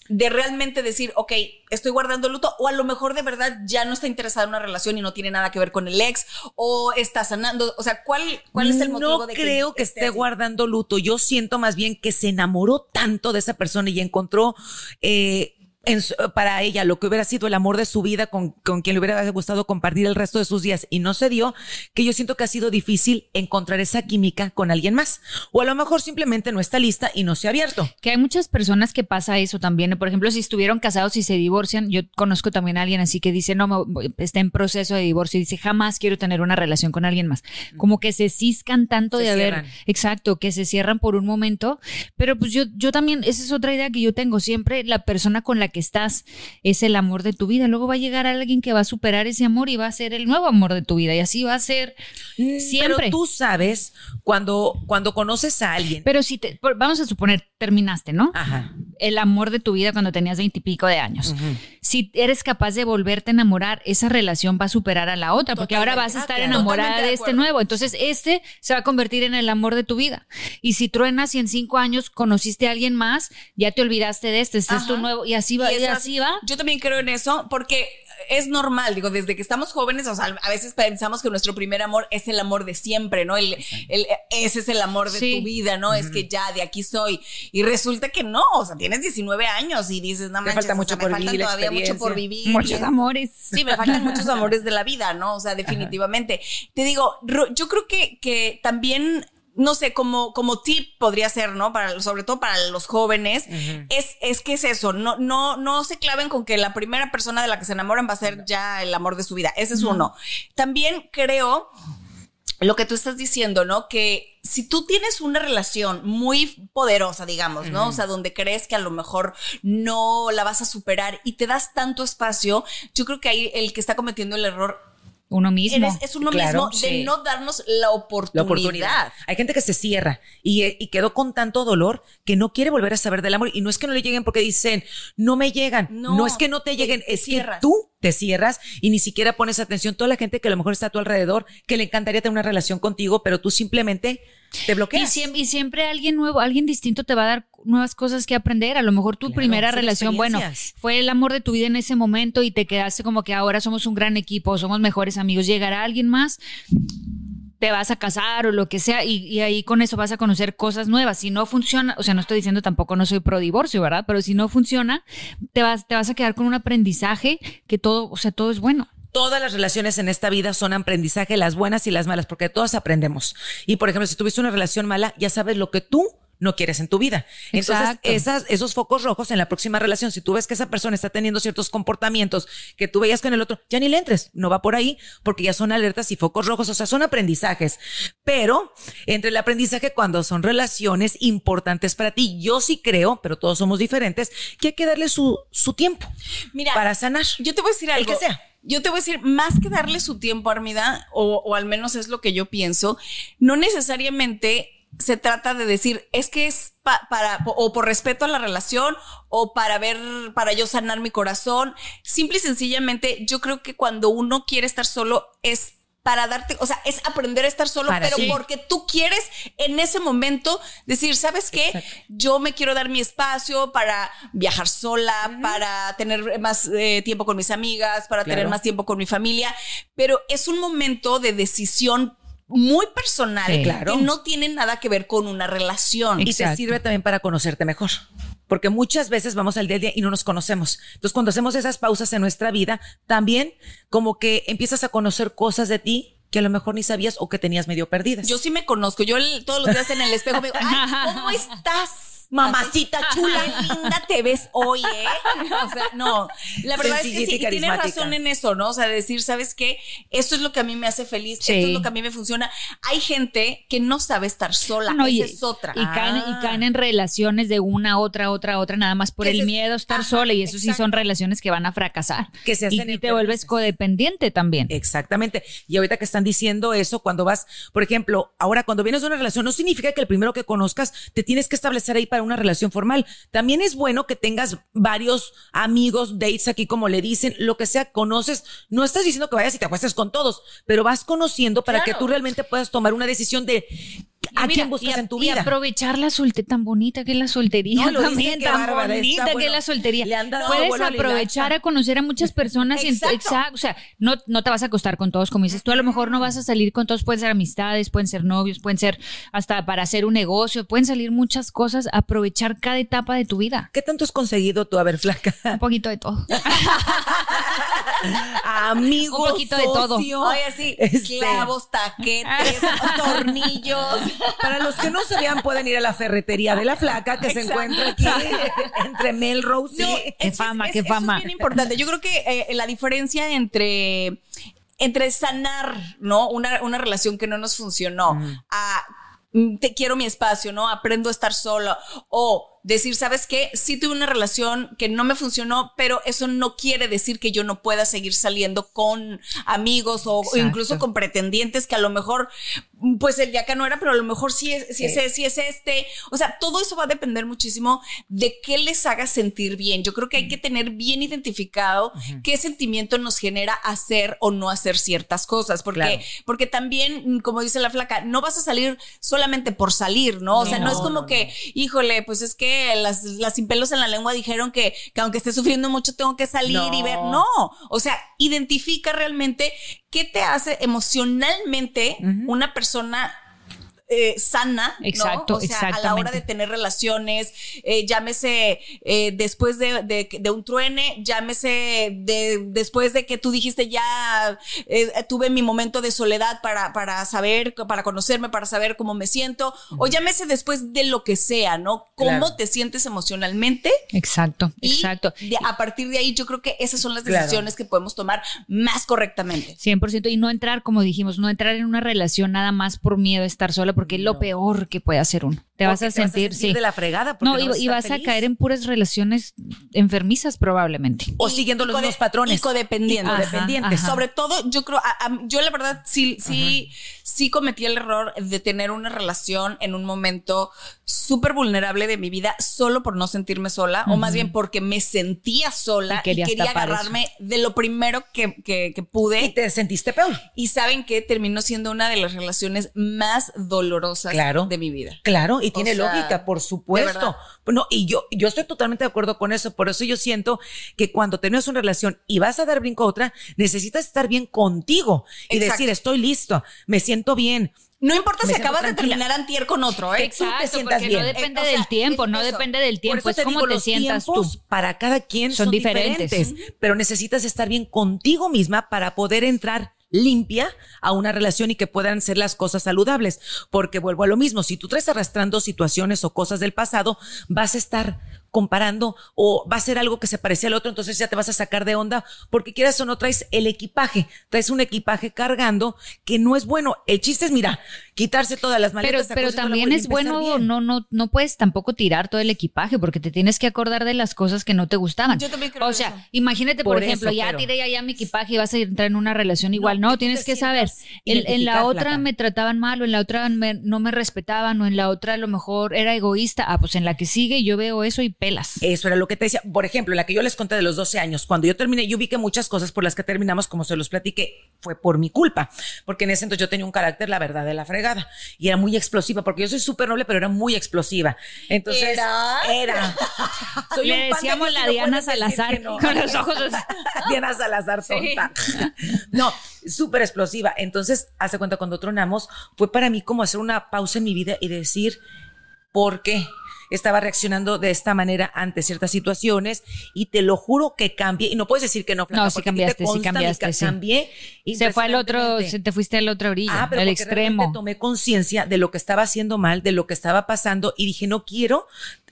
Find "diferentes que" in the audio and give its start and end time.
193.78-194.68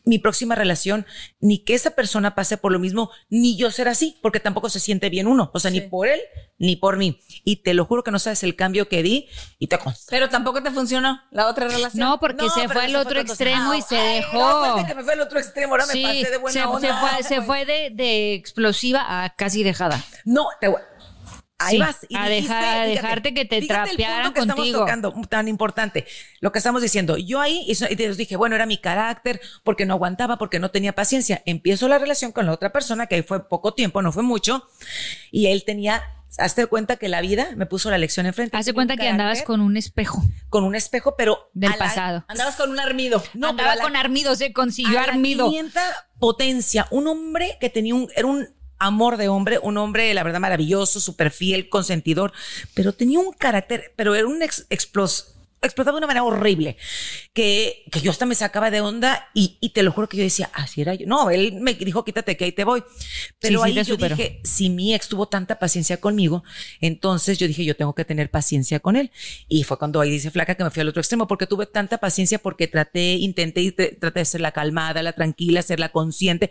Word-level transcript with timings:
mi 0.05 0.19
próxima 0.19 0.55
relación, 0.55 1.07
ni 1.41 1.65
que 1.65 1.75
esa 1.75 1.91
persona 1.91 2.35
pase 2.35 2.59
por 2.59 2.73
lo 2.73 2.79
mismo, 2.79 3.11
ni 3.31 3.57
yo 3.57 3.71
ser 3.71 3.89
así, 3.89 4.19
porque 4.23 4.41
tampoco 4.41 4.69
se 4.69 4.81
siente 4.81 5.09
bien 5.09 5.27
uno, 5.27 5.51
o 5.53 5.61
sea, 5.61 5.71
ni 5.71 5.81
por 5.81 6.09
él, 6.09 6.21
ni 6.59 6.77
por 6.77 6.97
mí. 6.97 7.21
Y 7.45 7.57
te 7.57 7.75
lo 7.75 7.85
juro 7.87 8.05
que 8.05 8.11
no 8.11 8.19
sabes 8.19 8.43
el 8.43 8.55
cambio 8.55 8.89
que 8.89 9.03
di 9.03 9.29
y 9.59 9.67
te 9.67 9.79
consta. 9.79 10.07
Pero 10.11 10.29
tampoco 10.29 10.63
te 10.63 10.71
funcionó 10.71 11.21
la 11.31 11.49
otra 11.49 11.69
relación. 11.69 12.07
No, 12.07 12.21
porque 12.21 12.49
se 12.51 12.69
fue 12.69 12.85
al 12.85 12.97
otro 12.97 13.21
extremo 13.21 13.75
y 13.75 13.83
se 13.83 13.97
dejó. 13.97 14.77
No, 14.77 14.87
que 14.87 14.95
me 14.95 15.03
fue 15.03 15.15
al 15.15 15.21
otro 15.21 15.39
extremo, 15.39 15.75
ahora 15.75 15.87
me 15.87 16.03
pasé 16.03 16.31
de 16.31 16.37
buena 16.37 16.61
se, 16.61 16.67
onda. 16.67 16.81
Se 16.81 16.95
fue, 16.95 17.23
se 17.23 17.43
fue 17.43 17.65
de, 17.65 17.91
de, 17.91 18.35
explosiva 18.35 19.25
a 19.25 19.35
casi 19.35 19.63
dejada. 19.63 20.03
No, 20.25 20.49
te 20.61 20.69
voy 20.69 20.81
Ahí 21.59 21.79
vas. 21.79 22.05
Y 22.09 22.17
a, 22.17 22.29
dejar, 22.29 22.89
dejarte 22.89 23.33
que 23.33 23.45
te 23.45 23.63
trapearan 23.63 24.33
que 24.33 24.41
contigo. 24.41 24.65
Estamos 24.65 24.73
tocando 24.73 25.15
tan 25.29 25.49
importante. 25.49 26.07
Lo 26.41 26.53
que 26.53 26.59
estamos 26.59 26.83
diciendo. 26.83 27.17
Yo 27.17 27.41
ahí 27.41 27.65
y 27.67 27.97
te 27.97 28.15
dije, 28.15 28.37
bueno, 28.37 28.57
era 28.57 28.67
mi 28.67 28.79
carácter, 28.79 29.41
porque 29.63 29.87
no 29.87 29.95
aguantaba, 29.95 30.37
porque 30.39 30.59
no 30.59 30.71
tenía 30.71 30.95
paciencia. 30.95 31.43
Empiezo 31.47 31.89
la 31.89 31.99
relación 31.99 32.33
con 32.33 32.47
la 32.47 32.53
otra 32.53 32.73
persona, 32.73 33.07
que 33.07 33.17
ahí 33.17 33.23
fue 33.23 33.49
poco 33.49 33.75
tiempo, 33.75 34.03
no 34.03 34.13
fue 34.13 34.23
mucho, 34.23 34.69
y 35.31 35.47
él 35.47 35.65
tenía 35.65 36.03
Hazte 36.37 36.67
cuenta 36.67 36.97
que 36.97 37.09
la 37.09 37.21
vida 37.21 37.51
me 37.57 37.67
puso 37.67 37.91
la 37.91 37.99
lección 37.99 38.27
enfrente. 38.27 38.57
Hazte 38.57 38.73
cuenta 38.73 38.97
que 38.97 39.09
andabas 39.09 39.43
con 39.43 39.61
un 39.61 39.77
espejo. 39.77 40.23
Con 40.49 40.65
un 40.65 40.75
espejo, 40.75 41.15
pero. 41.17 41.51
Del 41.53 41.75
pasado. 41.75 42.25
Andabas 42.29 42.57
con 42.57 42.71
un 42.71 42.81
armido. 42.81 43.23
No, 43.35 43.51
andaba 43.51 43.77
con 43.77 43.95
armido, 43.95 44.35
se 44.35 44.53
consiguió 44.53 44.99
armido. 44.99 45.51
potencia. 46.19 46.87
Un 46.91 47.07
hombre 47.07 47.57
que 47.61 47.71
tenía 47.71 47.95
un. 47.95 48.09
Era 48.17 48.27
un 48.27 48.49
amor 48.79 49.17
de 49.17 49.29
hombre, 49.29 49.59
un 49.63 49.77
hombre, 49.77 50.13
la 50.15 50.23
verdad, 50.23 50.41
maravilloso, 50.41 51.01
súper 51.01 51.31
fiel, 51.31 51.69
consentidor, 51.69 52.33
pero 52.75 52.93
tenía 52.93 53.19
un 53.19 53.33
carácter, 53.33 53.93
pero 53.97 54.15
era 54.15 54.27
un 54.27 54.43
ex, 54.43 54.67
explotaba 55.67 55.97
de 55.97 55.99
una 55.99 56.07
manera 56.07 56.25
horrible, 56.25 56.77
que, 57.33 57.85
que 57.91 58.01
yo 58.01 58.11
hasta 58.11 58.27
me 58.27 58.35
sacaba 58.35 58.71
de 58.71 58.81
onda 58.81 59.29
y, 59.35 59.59
y, 59.61 59.71
te 59.71 59.83
lo 59.83 59.93
juro 59.93 60.09
que 60.09 60.17
yo 60.17 60.23
decía, 60.23 60.51
así 60.53 60.81
era 60.81 60.95
yo. 60.95 61.07
No, 61.07 61.31
él 61.31 61.55
me 61.61 61.75
dijo, 61.75 62.05
quítate 62.05 62.37
que 62.37 62.45
ahí 62.45 62.53
te 62.53 62.65
voy. 62.65 62.85
Pero 63.41 63.63
ahí 63.63 63.75
yo 63.83 63.97
dije, 63.97 64.41
si 64.45 64.71
mi 64.71 64.95
ex 64.95 65.09
tuvo 65.09 65.27
tanta 65.27 65.59
paciencia 65.59 66.01
conmigo, 66.01 66.45
entonces 66.81 67.39
yo 67.39 67.47
dije, 67.47 67.65
yo 67.65 67.77
tengo 67.77 67.95
que 67.95 68.05
tener 68.05 68.31
paciencia 68.31 68.81
con 68.81 68.97
él. 68.97 69.11
Y 69.49 69.65
fue 69.65 69.79
cuando 69.79 70.01
ahí 70.01 70.11
dice 70.11 70.31
Flaca 70.31 70.55
que 70.55 70.65
me 70.65 70.71
fui 70.71 70.81
al 70.81 70.89
otro 70.89 71.01
extremo, 71.01 71.27
porque 71.27 71.47
tuve 71.47 71.67
tanta 71.67 71.99
paciencia 71.99 72.39
porque 72.39 72.69
traté, 72.69 73.15
intenté, 73.15 73.73
traté 73.73 74.21
de 74.21 74.25
ser 74.25 74.41
la 74.41 74.53
calmada, 74.53 75.03
la 75.03 75.13
tranquila, 75.13 75.63
ser 75.63 75.81
la 75.81 75.91
consciente. 75.91 76.51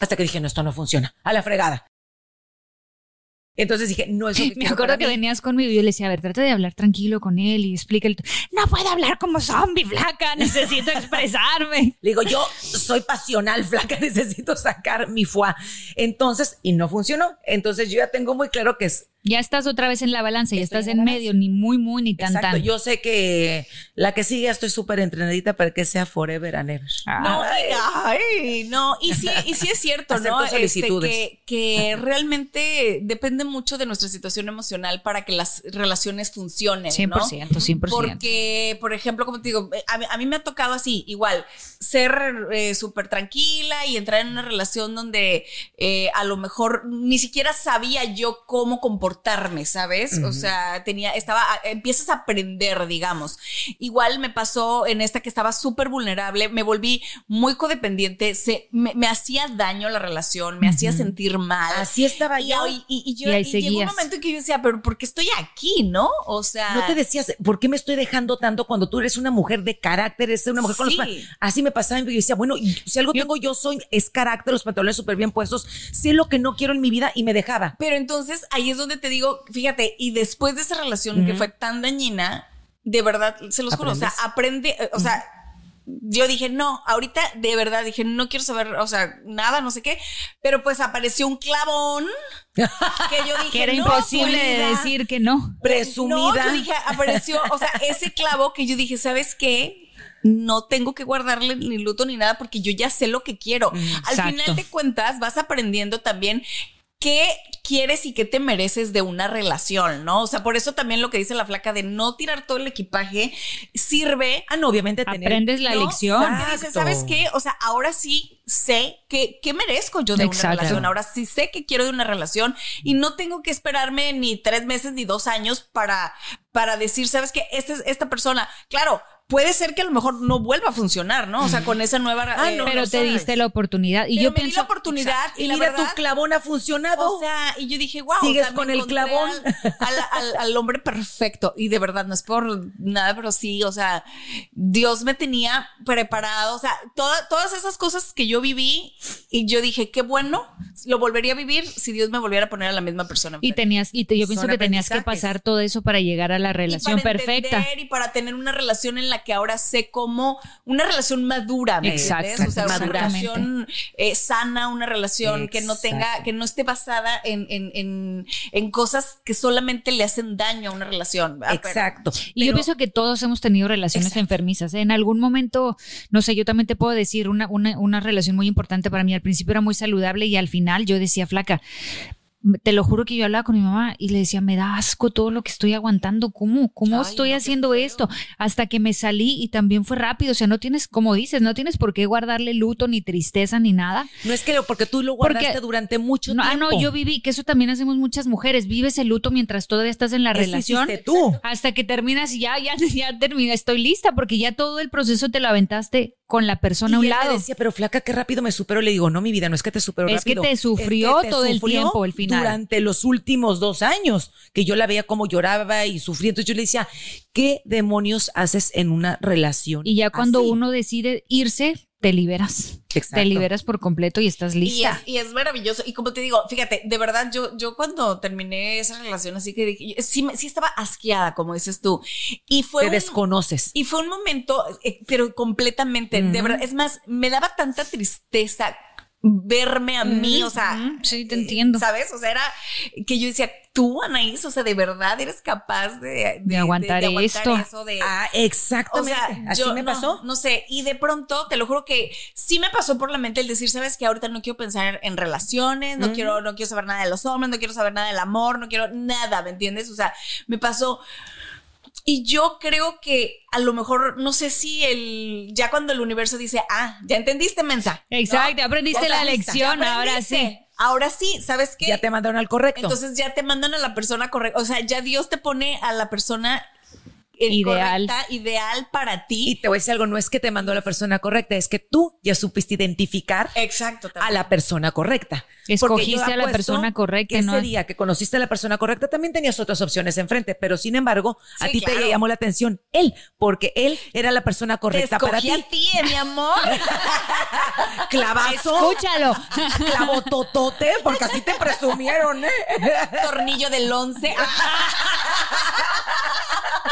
Hasta 0.00 0.16
que 0.16 0.22
dije, 0.22 0.40
no, 0.40 0.46
esto 0.46 0.62
no 0.62 0.72
funciona. 0.72 1.14
A 1.22 1.32
la 1.32 1.42
fregada. 1.42 1.86
Entonces 3.56 3.90
dije, 3.90 4.06
no 4.08 4.28
es 4.28 4.38
Me 4.56 4.66
acuerdo 4.66 4.96
que 4.96 5.06
venías 5.06 5.40
conmigo 5.40 5.70
y 5.70 5.74
yo 5.74 5.82
le 5.82 5.88
decía, 5.88 6.06
a 6.06 6.08
ver, 6.08 6.20
trata 6.20 6.40
de 6.40 6.50
hablar 6.50 6.74
tranquilo 6.74 7.20
con 7.20 7.38
él 7.38 7.66
y 7.66 7.74
explícale. 7.74 8.16
No 8.52 8.66
puedo 8.68 8.88
hablar 8.88 9.18
como 9.18 9.40
zombie, 9.40 9.84
flaca, 9.84 10.34
necesito 10.36 10.90
expresarme. 10.90 11.98
Le 12.00 12.10
digo, 12.10 12.22
yo 12.22 12.42
soy 12.58 13.02
pasional, 13.02 13.64
flaca, 13.64 13.98
necesito 14.00 14.56
sacar 14.56 15.08
mi 15.08 15.24
fuá. 15.24 15.56
Entonces, 15.96 16.58
y 16.62 16.72
no 16.72 16.88
funcionó. 16.88 17.36
Entonces 17.44 17.90
yo 17.90 17.98
ya 17.98 18.10
tengo 18.10 18.34
muy 18.34 18.48
claro 18.48 18.78
que 18.78 18.86
es 18.86 19.10
ya 19.22 19.38
estás 19.38 19.66
otra 19.66 19.86
vez 19.86 20.00
en 20.00 20.12
la 20.12 20.22
balanza, 20.22 20.56
ya 20.56 20.62
estás 20.62 20.86
en, 20.86 21.04
medio, 21.04 21.34
ni 21.34 21.50
muy, 21.50 21.76
muy, 21.76 22.02
ni 22.02 22.14
tan, 22.14 22.34
Exacto. 22.34 22.56
Yo 22.56 22.78
sé 22.78 23.02
que 23.02 23.66
la 23.94 24.12
que 24.12 24.24
sigue 24.24 24.48
estoy 24.48 24.70
súper 24.70 24.98
entrenadita 24.98 25.52
para 25.52 25.72
que 25.72 25.84
sea 25.84 26.06
forever 26.06 26.56
and 26.56 26.70
ever. 26.70 26.88
No, 27.06 27.42
ay, 27.42 28.64
no. 28.68 28.96
Y 29.02 29.12
sí, 29.12 29.28
y 29.44 29.54
sí 29.54 29.68
es 29.70 29.78
cierto, 29.78 30.18
¿no? 30.20 30.42
Este, 30.44 30.80
que, 30.80 31.42
que 31.44 31.98
realmente 32.00 33.00
depende 33.02 33.44
mucho 33.44 33.76
de 33.76 33.84
nuestra 33.84 34.08
situación 34.08 34.48
emocional 34.48 35.02
para 35.02 35.26
que 35.26 35.32
las 35.32 35.62
relaciones 35.66 36.32
funcionen, 36.32 36.90
100%, 36.90 37.08
¿no? 37.08 37.60
100%. 37.60 37.90
Porque, 37.90 38.78
por 38.80 38.94
ejemplo, 38.94 39.26
como 39.26 39.42
te 39.42 39.50
digo, 39.50 39.68
a 39.86 40.16
mí, 40.16 40.26
me 40.26 40.36
ha 40.36 40.44
tocado 40.44 40.72
así, 40.72 41.04
igual, 41.06 41.44
ser 41.78 42.48
eh, 42.52 42.74
súper 42.74 43.08
tranquila 43.08 43.84
y 43.84 43.98
entrar 43.98 44.22
en 44.22 44.28
una 44.28 44.42
relación 44.42 44.94
donde 44.94 45.44
eh, 45.76 46.10
a 46.14 46.24
lo 46.24 46.38
mejor 46.38 46.86
ni 46.86 47.18
siquiera 47.18 47.52
sabía 47.52 48.04
yo 48.04 48.44
cómo 48.46 48.80
comportarme 48.80 49.09
¿sabes? 49.64 50.18
O 50.24 50.32
sea, 50.32 50.82
tenía, 50.84 51.10
estaba, 51.12 51.42
empiezas 51.64 52.08
a 52.08 52.14
aprender, 52.14 52.86
digamos. 52.86 53.38
Igual 53.78 54.18
me 54.18 54.30
pasó 54.30 54.86
en 54.86 55.00
esta 55.00 55.20
que 55.20 55.28
estaba 55.28 55.52
súper 55.52 55.88
vulnerable, 55.88 56.48
me 56.48 56.62
volví 56.62 57.02
muy 57.26 57.56
codependiente, 57.56 58.34
se, 58.34 58.68
me, 58.72 59.06
hacía 59.06 59.48
daño 59.48 59.88
la 59.88 59.98
relación, 59.98 60.58
me 60.60 60.68
hacía 60.68 60.92
sentir 60.92 61.38
mal. 61.38 61.72
Así 61.76 62.04
estaba 62.04 62.40
yo. 62.40 62.66
Y, 62.66 62.84
y, 62.88 63.14
yo, 63.16 63.32
y, 63.32 63.44
llegó 63.44 63.80
un 63.80 63.86
momento 63.86 64.16
en 64.16 64.20
que 64.20 64.32
yo 64.32 64.38
decía, 64.38 64.62
pero 64.62 64.82
¿por 64.82 64.98
qué 64.98 65.06
estoy 65.06 65.28
aquí, 65.38 65.84
no? 65.84 66.10
O 66.26 66.42
sea. 66.42 66.74
No 66.74 66.86
te 66.86 66.94
decías, 66.94 67.34
¿por 67.42 67.58
qué 67.58 67.68
me 67.68 67.76
estoy 67.76 67.96
dejando 67.96 68.36
tanto 68.38 68.66
cuando 68.66 68.88
tú 68.88 69.00
eres 69.00 69.16
una 69.16 69.30
mujer 69.30 69.62
de 69.62 69.78
carácter, 69.78 70.30
eres 70.30 70.46
una 70.46 70.62
mujer 70.62 70.76
con 70.76 70.86
los. 70.86 71.06
Así 71.40 71.62
me 71.62 71.70
pasaba 71.70 72.00
y 72.00 72.04
yo 72.04 72.10
decía, 72.10 72.34
bueno, 72.34 72.56
si 72.56 72.98
algo 72.98 73.12
tengo 73.12 73.36
yo 73.36 73.54
soy, 73.54 73.78
es 73.90 74.10
carácter, 74.10 74.52
los 74.52 74.62
pantalones 74.62 74.96
súper 74.96 75.16
bien 75.16 75.32
puestos, 75.32 75.66
sé 75.92 76.12
lo 76.12 76.28
que 76.28 76.38
no 76.38 76.56
quiero 76.56 76.72
en 76.72 76.80
mi 76.80 76.90
vida 76.90 77.12
y 77.14 77.24
me 77.24 77.32
dejaba. 77.32 77.76
Pero 77.78 77.96
entonces 77.96 78.46
ahí 78.50 78.70
es 78.70 78.76
donde 78.76 78.96
te 79.00 79.08
digo, 79.08 79.44
fíjate, 79.52 79.96
y 79.98 80.12
después 80.12 80.54
de 80.54 80.62
esa 80.62 80.76
relación 80.76 81.26
que 81.26 81.34
fue 81.34 81.48
tan 81.48 81.82
dañina, 81.82 82.48
de 82.84 83.02
verdad, 83.02 83.36
se 83.50 83.62
los 83.62 83.74
juro, 83.74 83.92
o 83.92 83.94
sea, 83.94 84.12
aprende, 84.22 84.76
eh, 84.78 84.90
o 84.92 85.00
sea, 85.00 85.24
yo 86.02 86.28
dije, 86.28 86.48
no, 86.48 86.82
ahorita 86.86 87.20
de 87.36 87.56
verdad 87.56 87.84
dije, 87.84 88.04
no 88.04 88.28
quiero 88.28 88.44
saber, 88.44 88.74
o 88.76 88.86
sea, 88.86 89.18
nada, 89.24 89.60
no 89.60 89.70
sé 89.70 89.82
qué, 89.82 89.98
pero 90.42 90.62
pues 90.62 90.80
apareció 90.80 91.26
un 91.26 91.36
clavón 91.36 92.06
que 92.54 93.16
yo 93.26 93.36
dije, 93.44 93.50
Que 93.50 93.62
era 93.62 93.72
no, 93.72 93.78
imposible 93.78 94.38
de 94.38 94.68
decir 94.68 95.06
que 95.06 95.20
no. 95.20 95.56
Presumida. 95.62 96.16
no, 96.16 96.36
yo 96.36 96.52
dije, 96.52 96.72
apareció, 96.86 97.40
o 97.50 97.58
sea, 97.58 97.70
ese 97.88 98.12
clavo 98.12 98.52
que 98.52 98.66
yo 98.66 98.76
dije, 98.76 98.96
¿sabes 98.98 99.34
qué? 99.34 99.90
No 100.22 100.64
tengo 100.64 100.94
que 100.94 101.04
guardarle 101.04 101.56
ni 101.56 101.78
luto 101.78 102.04
ni 102.04 102.16
nada 102.16 102.36
porque 102.36 102.60
yo 102.60 102.72
ya 102.72 102.90
sé 102.90 103.06
lo 103.06 103.22
que 103.24 103.38
quiero. 103.38 103.70
Al 103.70 103.78
exacto. 103.78 104.22
final 104.30 104.56
de 104.56 104.64
cuentas, 104.64 105.18
vas 105.18 105.38
aprendiendo 105.38 106.00
también 106.00 106.42
qué 107.00 107.26
quieres 107.64 108.04
y 108.06 108.14
qué 108.14 108.24
te 108.24 108.40
mereces 108.40 108.92
de 108.92 109.00
una 109.02 109.26
relación, 109.28 110.04
¿no? 110.04 110.22
O 110.22 110.26
sea, 110.26 110.42
por 110.42 110.56
eso 110.56 110.72
también 110.72 111.00
lo 111.00 111.10
que 111.10 111.18
dice 111.18 111.34
la 111.34 111.46
flaca 111.46 111.72
de 111.72 111.82
no 111.82 112.16
tirar 112.16 112.46
todo 112.46 112.58
el 112.58 112.66
equipaje 112.66 113.32
sirve 113.74 114.44
Ah, 114.48 114.56
no, 114.56 114.68
obviamente 114.68 115.04
tener. 115.04 115.28
Aprendes 115.28 115.60
la 115.60 115.74
¿no? 115.74 115.84
lección. 115.86 116.22
Porque 116.22 116.52
dices, 116.52 116.72
¿sabes 116.74 117.04
qué? 117.04 117.26
O 117.32 117.40
sea, 117.40 117.52
ahora 117.60 117.92
sí 117.92 118.42
sé 118.46 118.98
que, 119.08 119.38
qué 119.42 119.54
merezco 119.54 120.00
yo 120.02 120.16
de 120.16 120.26
una 120.26 120.42
relación. 120.50 120.84
Ahora 120.84 121.02
sí 121.02 121.26
sé 121.26 121.50
que 121.50 121.64
quiero 121.66 121.84
de 121.84 121.90
una 121.90 122.04
relación 122.04 122.56
y 122.82 122.94
no 122.94 123.14
tengo 123.14 123.42
que 123.42 123.50
esperarme 123.50 124.12
ni 124.12 124.36
tres 124.36 124.66
meses 124.66 124.92
ni 124.92 125.04
dos 125.04 125.26
años 125.26 125.60
para, 125.60 126.12
para 126.52 126.76
decir, 126.76 127.08
¿sabes 127.08 127.32
qué? 127.32 127.46
Esta, 127.52 127.74
es- 127.74 127.82
esta 127.86 128.10
persona, 128.10 128.48
claro, 128.68 129.00
puede 129.30 129.52
ser 129.54 129.74
que 129.74 129.80
a 129.80 129.84
lo 129.86 129.90
mejor 129.92 130.20
no 130.20 130.40
vuelva 130.40 130.68
a 130.68 130.72
funcionar, 130.72 131.28
¿no? 131.28 131.44
O 131.44 131.48
sea, 131.48 131.64
con 131.64 131.80
esa 131.80 131.98
nueva... 131.98 132.26
Ah, 132.36 132.52
eh, 132.52 132.56
no, 132.56 132.64
Pero 132.66 132.80
no 132.80 132.84
te 132.86 132.98
sabes. 132.98 133.12
diste 133.14 133.36
la 133.36 133.46
oportunidad. 133.46 134.06
Y 134.08 134.16
pero 134.16 134.24
yo 134.24 134.30
me 134.32 134.34
di 134.36 134.40
pienso. 134.42 134.60
la 134.60 134.64
oportunidad 134.64 135.32
y, 135.38 135.44
Y 135.44 135.46
la 135.46 135.54
mira, 135.54 135.70
verdad, 135.70 135.88
tu 135.88 135.94
clavón 135.94 136.32
ha 136.34 136.40
funcionado. 136.40 137.16
o 137.16 137.20
sea, 137.20 137.54
y 137.58 137.68
yo 137.68 137.78
dije, 137.78 138.02
wow. 138.02 138.16
Sigues 138.20 138.42
o 138.42 138.46
sea, 138.48 138.54
con 138.54 138.70
el 138.70 138.84
clavón. 138.86 139.30
Al, 139.30 139.72
al- 139.78 140.04
al- 140.12 140.36
al 140.38 140.56
hombre 140.56 140.78
perfecto. 140.80 141.54
Y 141.56 141.68
de 141.68 141.78
verdad, 141.78 142.04
no 142.06 142.12
es 142.14 142.22
por 142.22 142.68
nada, 142.78 143.14
pero 143.16 143.32
sí, 143.32 143.62
o 143.62 143.72
sea, 143.72 144.04
Dios 144.52 145.04
me 145.04 145.14
tenía 145.14 145.68
preparado. 145.86 146.56
O 146.56 146.58
sea, 146.58 146.72
toda- 146.96 147.28
todas 147.28 147.52
esas 147.52 147.78
cosas 147.78 148.12
que 148.12 148.26
yo 148.26 148.40
viví 148.40 148.94
y 149.30 149.46
yo 149.46 149.60
dije, 149.62 149.90
qué 149.90 150.02
bueno, 150.02 150.46
lo 150.86 150.98
volvería 150.98 151.32
a 151.32 151.36
vivir 151.36 151.66
si 151.66 151.92
Dios 151.92 152.10
me 152.10 152.18
volviera 152.18 152.46
a 152.46 152.48
poner 152.48 152.68
a 152.68 152.72
la 152.72 152.80
misma 152.80 153.06
persona. 153.06 153.38
Y 153.40 153.52
tenías, 153.52 153.90
y 153.92 154.06
te- 154.06 154.18
yo 154.18 154.26
pienso 154.26 154.42
Son 154.42 154.50
que 154.50 154.58
tenías 154.58 154.88
que 154.88 155.02
pasar 155.02 155.40
todo 155.40 155.60
eso 155.60 155.82
para 155.82 156.00
llegar 156.00 156.32
a 156.32 156.38
la 156.38 156.52
relación 156.52 156.98
y 156.98 157.02
para 157.02 157.18
perfecta. 157.18 157.64
y 157.78 157.84
para 157.86 158.12
tener 158.12 158.34
una 158.34 158.52
relación 158.52 158.98
en 158.98 159.08
la 159.08 159.19
que 159.24 159.32
ahora 159.32 159.58
sé 159.58 159.90
cómo 159.90 160.38
una 160.64 160.84
relación 160.84 161.24
madura, 161.24 161.80
¿me 161.80 161.88
Exacto, 161.92 162.26
entiendes? 162.28 162.48
O 162.48 162.52
sea, 162.52 162.64
una 162.66 162.78
relación 162.78 163.66
eh, 163.96 164.14
sana, 164.14 164.68
una 164.68 164.86
relación 164.86 165.48
que 165.48 165.60
no 165.60 165.76
tenga, 165.76 166.22
que 166.24 166.32
no 166.32 166.44
esté 166.44 166.62
basada 166.62 167.20
en, 167.24 167.46
en, 167.50 167.70
en, 167.74 168.26
en 168.52 168.70
cosas 168.70 169.18
que 169.24 169.34
solamente 169.34 169.92
le 169.92 170.04
hacen 170.04 170.36
daño 170.36 170.70
a 170.70 170.74
una 170.74 170.84
relación. 170.84 171.38
¿verdad? 171.40 171.58
Pero- 171.62 171.68
Exacto. 171.68 172.12
Y 172.34 172.44
yo 172.44 172.46
Pero- 172.52 172.54
pienso 172.56 172.76
que 172.76 172.86
todos 172.88 173.22
hemos 173.22 173.40
tenido 173.40 173.68
relaciones 173.68 174.16
enfermizas. 174.16 174.74
¿eh? 174.74 174.80
En 174.80 174.90
algún 174.90 175.20
momento, 175.20 175.76
no 176.10 176.22
sé, 176.22 176.34
yo 176.34 176.44
también 176.44 176.66
te 176.66 176.76
puedo 176.76 176.92
decir 176.94 177.28
una, 177.28 177.46
una, 177.48 177.78
una 177.78 178.00
relación 178.00 178.36
muy 178.36 178.46
importante 178.46 178.90
para 178.90 179.04
mí. 179.04 179.14
Al 179.14 179.20
principio 179.22 179.52
era 179.52 179.60
muy 179.60 179.74
saludable 179.74 180.26
y 180.26 180.36
al 180.36 180.48
final 180.48 180.86
yo 180.86 180.98
decía, 180.98 181.26
flaca, 181.26 181.60
te 182.62 182.72
lo 182.72 182.84
juro 182.84 183.04
que 183.04 183.16
yo 183.16 183.24
hablaba 183.26 183.44
con 183.44 183.54
mi 183.54 183.60
mamá 183.60 183.94
y 183.98 184.08
le 184.08 184.20
decía, 184.20 184.40
me 184.40 184.56
da 184.56 184.76
asco 184.76 185.10
todo 185.10 185.30
lo 185.30 185.42
que 185.42 185.50
estoy 185.52 185.74
aguantando. 185.74 186.30
¿Cómo? 186.30 186.72
¿Cómo 186.72 186.96
Ay, 186.96 187.06
estoy 187.08 187.30
no, 187.30 187.36
haciendo 187.36 187.74
esto? 187.74 188.08
Hasta 188.38 188.66
que 188.66 188.80
me 188.80 188.94
salí 188.94 189.42
y 189.42 189.48
también 189.48 189.84
fue 189.84 189.96
rápido. 189.98 190.32
O 190.32 190.34
sea, 190.34 190.46
no 190.46 190.58
tienes, 190.58 190.88
como 190.88 191.14
dices, 191.14 191.42
no 191.42 191.52
tienes 191.54 191.76
por 191.76 191.92
qué 191.92 192.06
guardarle 192.06 192.54
luto, 192.54 192.88
ni 192.88 193.02
tristeza, 193.02 193.60
ni 193.60 193.72
nada. 193.74 194.06
No 194.24 194.32
es 194.32 194.42
que 194.42 194.54
lo, 194.54 194.64
porque 194.64 194.86
tú 194.86 195.02
lo 195.02 195.16
Porque- 195.16 195.34
guardaste 195.34 195.60
durante 195.60 195.98
mucho 195.98 196.34
No, 196.34 196.42
ah, 196.42 196.50
tiempo. 196.50 196.70
no, 196.70 196.80
yo 196.80 196.92
viví, 196.92 197.20
que 197.20 197.30
eso 197.30 197.42
también 197.44 197.70
hacemos 197.70 197.96
muchas 197.96 198.26
mujeres. 198.26 198.66
Vives 198.66 198.96
el 198.98 199.08
luto 199.08 199.30
mientras 199.30 199.66
todavía 199.66 199.90
estás 199.90 200.12
en 200.12 200.24
la 200.24 200.32
relación. 200.32 200.88
tú. 201.04 201.34
Hasta 201.42 201.72
que 201.72 201.84
terminas 201.84 202.32
y 202.32 202.40
ya, 202.40 202.58
ya, 202.58 202.74
ya 202.94 203.18
termina, 203.18 203.52
estoy 203.52 203.82
lista 203.82 204.12
porque 204.12 204.38
ya 204.38 204.52
todo 204.52 204.80
el 204.80 204.88
proceso 204.90 205.28
te 205.28 205.40
lo 205.40 205.48
aventaste 205.48 206.16
con 206.30 206.46
la 206.46 206.60
persona 206.60 206.96
a 206.96 207.00
un 207.00 207.04
y 207.04 207.08
él 207.08 207.14
me 207.18 207.24
lado. 207.24 207.36
decía, 207.36 207.54
pero 207.56 207.72
flaca, 207.72 208.00
qué 208.00 208.12
rápido 208.12 208.40
me 208.40 208.52
supero. 208.52 208.80
Le 208.80 208.92
digo, 208.92 209.10
no, 209.10 209.20
mi 209.20 209.32
vida, 209.32 209.50
no 209.50 209.54
es 209.54 209.62
que 209.62 209.70
te 209.72 209.80
supero 209.80 210.08
Es 210.08 210.24
que 210.24 210.30
rápido. 210.30 210.42
te 210.44 210.56
sufrió 210.56 211.16
que 211.18 211.24
te 211.24 211.30
todo 211.30 211.44
el 211.44 211.60
sufrió 211.60 211.80
tiempo, 211.80 212.04
el 212.06 212.12
final. 212.14 212.38
Durante 212.38 212.80
los 212.80 213.04
últimos 213.04 213.60
dos 213.60 213.82
años, 213.82 214.32
que 214.54 214.64
yo 214.64 214.76
la 214.76 214.86
veía 214.86 215.02
como 215.02 215.26
lloraba 215.26 215.84
y 215.84 215.98
sufría. 215.98 216.30
Entonces 216.30 216.46
yo 216.48 216.54
le 216.54 216.62
decía, 216.62 216.88
¿qué 217.34 217.60
demonios 217.66 218.30
haces 218.34 218.70
en 218.74 218.90
una 218.90 219.18
relación? 219.20 219.82
Y 219.84 219.96
ya 219.96 220.08
cuando 220.10 220.40
así? 220.40 220.48
uno 220.48 220.70
decide 220.70 221.24
irse, 221.28 221.89
te 222.00 222.12
liberas. 222.12 222.80
Exacto. 222.94 223.16
Te 223.16 223.24
liberas 223.26 223.62
por 223.62 223.78
completo 223.78 224.20
y 224.20 224.26
estás 224.26 224.54
Y 224.54 224.58
es, 224.58 224.64
lista. 224.64 225.02
y 225.06 225.18
es 225.18 225.32
maravilloso. 225.32 225.82
Y 225.86 225.92
como 225.92 226.12
te 226.12 226.20
digo, 226.22 226.42
fíjate, 226.48 226.82
de 226.84 226.98
verdad, 226.98 227.30
yo, 227.32 227.56
yo 227.56 227.76
cuando 227.76 228.18
terminé 228.20 228.78
esa 228.80 229.00
relación, 229.02 229.36
así 229.36 229.54
que 229.54 229.66
dije, 229.66 230.02
sí, 230.02 230.22
me- 230.22 230.36
sí 230.36 230.46
estaba 230.46 230.68
asqueada, 230.68 231.34
como 231.34 231.54
dices 231.54 231.80
tú. 231.80 232.00
Y 232.48 232.62
fue 232.64 232.82
Te 232.82 232.86
un- 232.88 232.92
desconoces. 232.92 233.70
Y 233.74 233.84
fue 233.84 234.00
un 234.00 234.08
momento, 234.08 234.64
eh, 234.82 235.00
pero 235.06 235.34
completamente, 235.34 236.20
de 236.22 236.42
verdad. 236.42 236.60
Es 236.62 236.74
más, 236.74 237.00
me 237.06 237.30
daba 237.30 237.54
tanta 237.56 237.84
tristeza 237.84 238.76
verme 239.22 239.98
a 239.98 240.04
mí, 240.04 240.42
o 240.42 240.50
sea. 240.50 240.78
Sí, 241.02 241.24
te 241.26 241.34
eh, 241.34 241.40
entiendo. 241.40 241.78
¿Sabes? 241.78 242.12
O 242.12 242.18
sea, 242.18 242.30
era 242.30 242.42
que 243.06 243.18
yo 243.18 243.26
decía, 243.26 243.50
tú, 243.72 244.02
Anaís, 244.02 244.44
o 244.44 244.50
sea, 244.50 244.62
de 244.62 244.74
verdad 244.74 245.20
eres 245.20 245.42
capaz 245.42 246.00
de, 246.00 246.40
De 246.44 246.56
aguantar 246.56 247.04
esto. 247.04 247.56
eso, 247.56 247.84
de, 247.84 248.00
Ah, 248.02 248.28
o 248.32 248.36
exactamente. 248.36 249.14
sea, 249.18 249.42
Así 249.48 249.60
yo 249.62 249.74
me 249.74 249.82
no, 249.82 249.92
pasó. 249.92 250.20
No 250.24 250.36
sé, 250.36 250.64
y 250.68 250.82
de 250.82 250.94
pronto, 250.94 251.46
te 251.48 251.56
lo 251.56 251.66
juro 251.66 251.84
que 251.84 252.10
sí 252.34 252.58
me 252.58 252.70
pasó 252.70 252.98
por 252.98 253.10
la 253.10 253.18
mente 253.18 253.40
el 253.40 253.48
decir, 253.48 253.70
sabes 253.70 253.96
que 253.96 254.06
ahorita 254.06 254.28
no 254.28 254.42
quiero 254.42 254.56
pensar 254.56 254.98
en 255.02 255.16
relaciones, 255.16 255.98
no 255.98 256.12
quiero, 256.12 256.40
no 256.40 256.54
quiero 256.54 256.68
saber 256.68 256.84
nada 256.86 257.04
de 257.04 257.10
los 257.10 257.26
hombres, 257.26 257.50
no 257.50 257.58
quiero 257.58 257.74
saber 257.74 257.92
nada 257.92 258.08
del 258.08 258.18
amor, 258.18 258.58
no 258.58 258.68
quiero 258.68 258.88
nada, 258.88 259.42
¿me 259.42 259.50
entiendes? 259.50 259.90
O 259.90 259.94
sea, 259.94 260.12
me 260.46 260.58
pasó. 260.58 261.00
Y 262.04 262.24
yo 262.24 262.58
creo 262.60 263.00
que 263.00 263.44
a 263.52 263.58
lo 263.58 263.72
mejor, 263.72 264.18
no 264.18 264.32
sé 264.32 264.50
si 264.50 264.84
el, 264.84 265.50
ya 265.52 265.70
cuando 265.70 265.92
el 265.92 266.00
universo 266.00 266.38
dice, 266.38 266.62
ah, 266.70 266.98
ya 267.06 267.16
entendiste, 267.16 267.62
mensa. 267.62 268.04
¿no? 268.10 268.16
Exacto, 268.16 268.56
ya 268.58 268.64
aprendiste 268.64 269.08
la 269.08 269.24
lección, 269.24 269.82
ahora 269.82 270.22
sí. 270.22 270.58
Ahora 270.76 271.10
sí, 271.10 271.42
¿sabes 271.42 271.76
qué? 271.78 271.88
Ya 271.88 271.98
te 271.98 272.08
mandaron 272.08 272.38
al 272.38 272.48
correcto. 272.48 272.80
Entonces 272.80 273.14
ya 273.14 273.34
te 273.34 273.42
mandan 273.42 273.74
a 273.74 273.78
la 273.78 273.94
persona 273.94 274.30
correcta. 274.30 274.58
O 274.58 274.64
sea, 274.64 274.80
ya 274.80 275.02
Dios 275.02 275.28
te 275.28 275.36
pone 275.36 275.78
a 275.82 275.92
la 275.92 276.08
persona 276.08 276.64
Ideal. 277.48 278.06
correcta, 278.06 278.32
ideal 278.32 278.88
para 278.92 279.26
ti. 279.26 279.50
y 279.50 279.54
te 279.60 279.68
voy 279.68 279.76
a 279.76 279.78
decir 279.78 279.92
algo, 279.92 280.06
no 280.06 280.16
es 280.18 280.28
que 280.30 280.40
te 280.40 280.50
mandó 280.50 280.74
la 280.74 280.82
persona 280.82 281.18
correcta, 281.18 281.54
es 281.56 281.68
que 281.68 281.78
tú 281.78 282.18
ya 282.22 282.34
supiste 282.34 282.74
identificar 282.74 283.50
Exacto. 283.54 284.10
a 284.20 284.30
la 284.30 284.48
persona 284.48 284.92
correcta. 284.92 285.44
Escogiste 285.68 286.32
a 286.32 286.36
la 286.36 286.48
persona 286.50 286.92
correcta, 286.92 287.36
Ese 287.36 287.46
¿no? 287.46 287.60
día 287.60 287.84
que 287.84 287.94
conociste 287.94 288.36
a 288.36 288.40
la 288.40 288.48
persona 288.48 288.76
correcta 288.76 289.06
también 289.08 289.32
tenías 289.32 289.60
otras 289.60 289.80
opciones 289.82 290.18
enfrente, 290.18 290.54
pero 290.56 290.76
sin 290.76 290.96
embargo, 290.96 291.38
a 291.60 291.68
ti 291.68 291.80
te 291.80 292.08
llamó 292.08 292.26
la 292.26 292.34
atención 292.34 292.80
él, 292.92 293.14
porque 293.38 293.72
él 293.76 293.98
era 294.12 294.32
la 294.32 294.40
persona 294.42 294.76
Te 294.76 294.80
correcta 294.80 295.18
para 295.18 295.38
escogí 295.38 295.54
ti. 295.54 295.60
a 295.60 295.68
ti, 295.68 295.88
eh, 295.98 296.02
mi 296.02 296.14
amor. 296.14 296.58
Clavazo, 298.10 298.90
Escúchalo. 298.90 299.36
clavo 299.86 300.22
totote, 300.22 300.92
porque 301.04 301.24
así 301.24 301.40
te 301.40 301.54
presumieron, 301.54 302.44
¿eh? 302.44 302.50
Tornillo 303.22 303.70
del 303.70 303.92
11. 303.92 304.34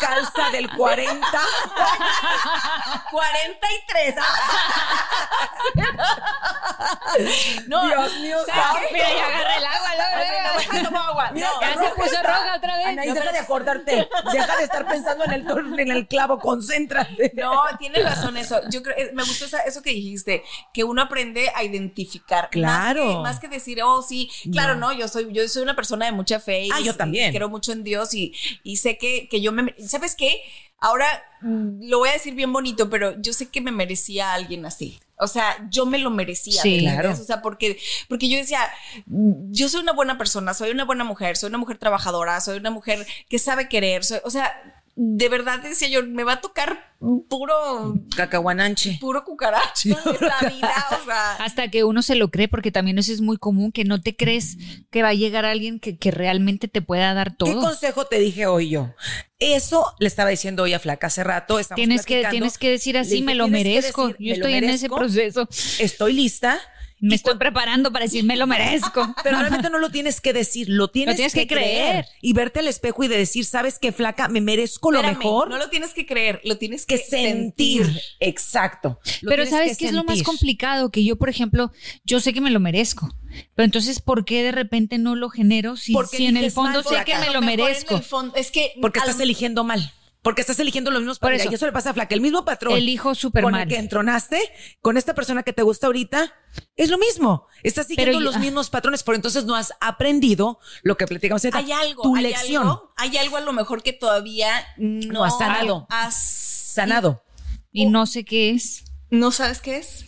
Calza 0.00 0.50
del 0.50 0.68
40. 0.76 1.26
43. 3.10 4.14
no, 7.68 7.86
Dios 7.86 8.18
mío, 8.20 8.36
¿sabes 8.46 8.62
santo. 8.64 8.80
qué? 8.88 8.94
Mira, 8.94 9.08
ya 9.14 9.26
agarré 9.26 9.56
el 9.58 9.64
agua, 9.64 9.88
luego. 9.96 10.84
Tomo 10.84 10.98
agua. 10.98 11.30
Mira, 11.32 11.48
No, 11.54 11.60
Ya 11.60 11.74
se 11.74 11.90
puso 11.94 12.22
roja 12.22 12.54
otra 12.56 12.76
vez. 12.76 12.86
Anaís, 12.86 13.14
deja 13.14 13.32
de 13.32 13.38
acordarte. 13.38 14.08
Deja 14.32 14.56
de 14.56 14.64
estar 14.64 14.86
pensando 14.86 15.24
en 15.24 15.32
el, 15.32 15.46
tor- 15.46 15.80
en 15.80 15.90
el 15.90 16.06
clavo, 16.06 16.38
concéntrate. 16.38 17.32
No, 17.34 17.60
tienes 17.78 18.04
razón 18.04 18.36
eso. 18.36 18.60
Yo 18.70 18.82
creo, 18.82 18.96
eh, 18.96 19.10
me 19.14 19.22
gustó 19.24 19.44
esa- 19.46 19.62
eso 19.62 19.82
que 19.82 19.90
dijiste, 19.90 20.42
que 20.72 20.84
uno 20.84 21.02
aprende 21.02 21.50
a 21.54 21.64
identificar. 21.64 22.48
Claro. 22.50 23.04
Más 23.04 23.14
que, 23.14 23.22
más 23.22 23.40
que 23.40 23.48
decir, 23.48 23.82
oh, 23.82 24.02
sí, 24.02 24.30
claro, 24.52 24.76
no, 24.76 24.92
yo 24.92 25.08
soy, 25.08 25.32
yo 25.32 25.46
soy 25.48 25.62
una 25.62 25.74
persona 25.76 26.06
de 26.06 26.12
mucha 26.12 26.40
fe. 26.40 26.66
Y, 26.66 26.70
Ah, 26.72 26.80
yo 26.80 26.94
también. 26.96 27.30
y 27.32 27.36
creo 27.36 27.48
mucho 27.48 27.72
en 27.72 27.82
Dios 27.84 28.14
y, 28.14 28.32
y 28.62 28.76
sé 28.76 28.98
que, 28.98 29.28
que 29.28 29.40
yo 29.40 29.52
me, 29.52 29.74
¿sabes 29.88 30.14
qué? 30.14 30.40
Ahora 30.80 31.06
mm, 31.42 31.88
lo 31.88 31.98
voy 31.98 32.10
a 32.10 32.12
decir 32.12 32.34
bien 32.34 32.52
bonito, 32.52 32.88
pero 32.90 33.20
yo 33.20 33.32
sé 33.32 33.48
que 33.48 33.60
me 33.60 33.72
merecía 33.72 34.30
a 34.30 34.34
alguien 34.34 34.64
así. 34.66 35.00
O 35.20 35.26
sea, 35.26 35.56
yo 35.70 35.84
me 35.86 35.98
lo 35.98 36.10
merecía. 36.10 36.62
Sí. 36.62 36.78
Claro. 36.80 37.10
O 37.10 37.14
sea, 37.16 37.42
porque, 37.42 37.78
porque 38.08 38.28
yo 38.28 38.36
decía, 38.38 38.60
mm, 39.06 39.50
yo 39.52 39.68
soy 39.68 39.82
una 39.82 39.92
buena 39.92 40.16
persona, 40.18 40.54
soy 40.54 40.70
una 40.70 40.84
buena 40.84 41.02
mujer, 41.04 41.36
soy 41.36 41.48
una 41.48 41.58
mujer 41.58 41.78
trabajadora, 41.78 42.40
soy 42.40 42.58
una 42.58 42.70
mujer 42.70 43.04
que 43.28 43.38
sabe 43.40 43.68
querer, 43.68 44.04
soy- 44.04 44.20
o 44.24 44.30
sea, 44.30 44.52
de 45.00 45.28
verdad 45.28 45.60
decía 45.62 45.86
yo, 45.88 46.04
me 46.04 46.24
va 46.24 46.32
a 46.34 46.40
tocar 46.40 46.92
puro 47.28 47.94
Cacahuananche. 48.16 48.98
puro 49.00 49.22
cucaracho 49.24 49.90
en 49.90 50.14
esta 50.14 50.48
vida, 50.48 50.74
o 51.00 51.04
sea, 51.04 51.32
Hasta 51.38 51.68
que 51.70 51.84
uno 51.84 52.02
se 52.02 52.16
lo 52.16 52.32
cree, 52.32 52.48
porque 52.48 52.72
también 52.72 52.98
eso 52.98 53.12
es 53.12 53.20
muy 53.20 53.36
común, 53.38 53.70
que 53.70 53.84
no 53.84 54.00
te 54.00 54.16
crees 54.16 54.56
que 54.90 55.02
va 55.02 55.10
a 55.10 55.14
llegar 55.14 55.44
alguien 55.44 55.78
que, 55.78 55.96
que 55.98 56.10
realmente 56.10 56.66
te 56.66 56.82
pueda 56.82 57.14
dar 57.14 57.30
¿Qué 57.36 57.36
todo. 57.44 57.60
consejo 57.60 58.06
te 58.06 58.18
dije 58.18 58.46
hoy 58.46 58.70
yo? 58.70 58.92
Eso 59.38 59.84
le 60.00 60.08
estaba 60.08 60.30
diciendo 60.30 60.64
hoy 60.64 60.72
a 60.72 60.80
Flaca 60.80 61.06
hace 61.06 61.22
rato. 61.22 61.60
Tienes 61.76 62.04
que, 62.04 62.26
tienes 62.30 62.58
que 62.58 62.70
decir 62.70 62.98
así, 62.98 63.22
me 63.22 63.36
lo 63.36 63.44
"Tienes 63.44 63.62
que 63.62 63.68
merezco. 63.70 64.08
decir, 64.08 64.26
Yo 64.26 64.32
"Me 64.32 64.38
lo 64.38 64.46
estoy 64.46 64.54
en 64.58 64.64
ese 64.70 64.88
proceso. 64.88 65.48
Estoy 65.78 66.12
lista 66.14 66.58
Me 67.00 67.14
estoy 67.14 67.36
preparando 67.36 67.92
para 67.92 68.04
decir 68.04 68.24
me 68.24 68.36
lo 68.36 68.46
merezco. 68.46 69.14
Pero 69.22 69.38
realmente 69.38 69.70
no 69.70 69.78
lo 69.78 69.90
tienes 69.90 70.20
que 70.20 70.32
decir, 70.32 70.68
lo 70.68 70.88
tienes, 70.88 71.16
tienes 71.16 71.32
que, 71.32 71.46
que 71.46 71.54
creer. 71.54 71.90
creer. 71.90 72.06
y 72.20 72.32
verte 72.32 72.60
al 72.60 72.68
espejo 72.68 73.04
y 73.04 73.08
de 73.08 73.16
decir, 73.16 73.44
¿sabes 73.44 73.78
qué, 73.78 73.92
flaca? 73.92 74.28
Me 74.28 74.40
merezco 74.40 74.90
lo 74.90 75.02
mejor 75.02 75.48
No 75.48 75.58
lo 75.58 75.68
tienes 75.70 75.94
que 75.94 76.06
creer, 76.06 76.40
lo 76.44 76.58
tienes 76.58 76.86
que 76.86 76.96
que, 76.96 77.04
sentir. 77.04 78.00
Exacto. 78.20 79.00
Lo 79.20 79.30
Pero 79.30 79.46
¿sabes 79.46 79.76
qué 79.76 79.86
es 79.86 79.92
lo 79.92 80.04
más 80.04 80.22
complicado? 80.22 80.90
Que 80.90 81.04
yo, 81.04 81.16
por 81.16 81.28
ejemplo, 81.28 81.72
yo 82.04 82.20
sé 82.20 82.32
que 82.32 82.40
me 82.40 82.50
lo 82.50 82.60
merezco. 82.60 83.08
Pero 83.54 83.64
entonces, 83.64 84.00
¿por 84.00 84.24
qué 84.24 84.42
de 84.42 84.52
repente 84.52 84.98
no 84.98 85.14
lo 85.14 85.28
genero 85.28 85.76
si, 85.76 85.94
en 86.18 86.36
el 86.36 86.50
fondo 86.50 86.82
sé 86.82 86.96
que 87.04 87.16
me 87.18 87.30
lo 87.30 87.40
merezco? 87.42 88.00
fondo- 88.00 88.34
es 88.36 88.50
que 88.50 88.72
Porque 88.80 89.00
al- 89.00 89.08
estás 89.08 89.20
eligiendo 89.22 89.64
mal. 89.64 89.92
Porque 90.22 90.40
estás 90.40 90.58
eligiendo 90.58 90.90
los 90.90 91.00
mismos 91.00 91.18
patrones. 91.18 91.42
eso. 91.42 91.50
Y 91.52 91.54
eso 91.54 91.66
le 91.66 91.72
pasa 91.72 91.90
a 91.90 91.94
Flaca. 91.94 92.14
El 92.14 92.20
mismo 92.20 92.44
patrón. 92.44 92.76
Elijo 92.76 93.14
súper 93.14 93.44
con 93.44 93.52
mal. 93.52 93.62
el 93.62 93.68
que 93.68 93.76
entronaste, 93.78 94.40
con 94.80 94.96
esta 94.96 95.14
persona 95.14 95.42
que 95.44 95.52
te 95.52 95.62
gusta 95.62 95.86
ahorita, 95.86 96.32
es 96.76 96.90
lo 96.90 96.98
mismo. 96.98 97.46
Estás 97.62 97.86
siguiendo 97.86 98.18
Pero 98.18 98.24
los 98.24 98.38
mismos 98.38 98.68
patrones, 98.68 99.02
por 99.04 99.14
entonces 99.14 99.44
no 99.44 99.54
has 99.54 99.72
aprendido 99.80 100.58
lo 100.82 100.96
que 100.96 101.06
platicamos 101.06 101.44
hay 101.44 101.72
algo, 101.72 102.02
Tu 102.02 102.16
hay 102.16 102.22
lección. 102.24 102.62
algo, 102.62 102.92
hay 102.96 103.16
algo 103.16 103.36
a 103.36 103.40
lo 103.40 103.52
mejor 103.52 103.82
que 103.82 103.92
todavía 103.92 104.66
no, 104.76 105.12
No 105.12 105.24
has 105.24 105.38
sanado. 105.38 105.86
has- 105.88 106.16
Sanado. 106.74 107.22
Y 107.72 107.86
no 107.86 108.06
sé 108.06 108.24
qué 108.24 108.50
es. 108.50 108.84
¿No 109.10 109.30
sabes 109.30 109.60
qué 109.60 109.78
es? 109.78 110.04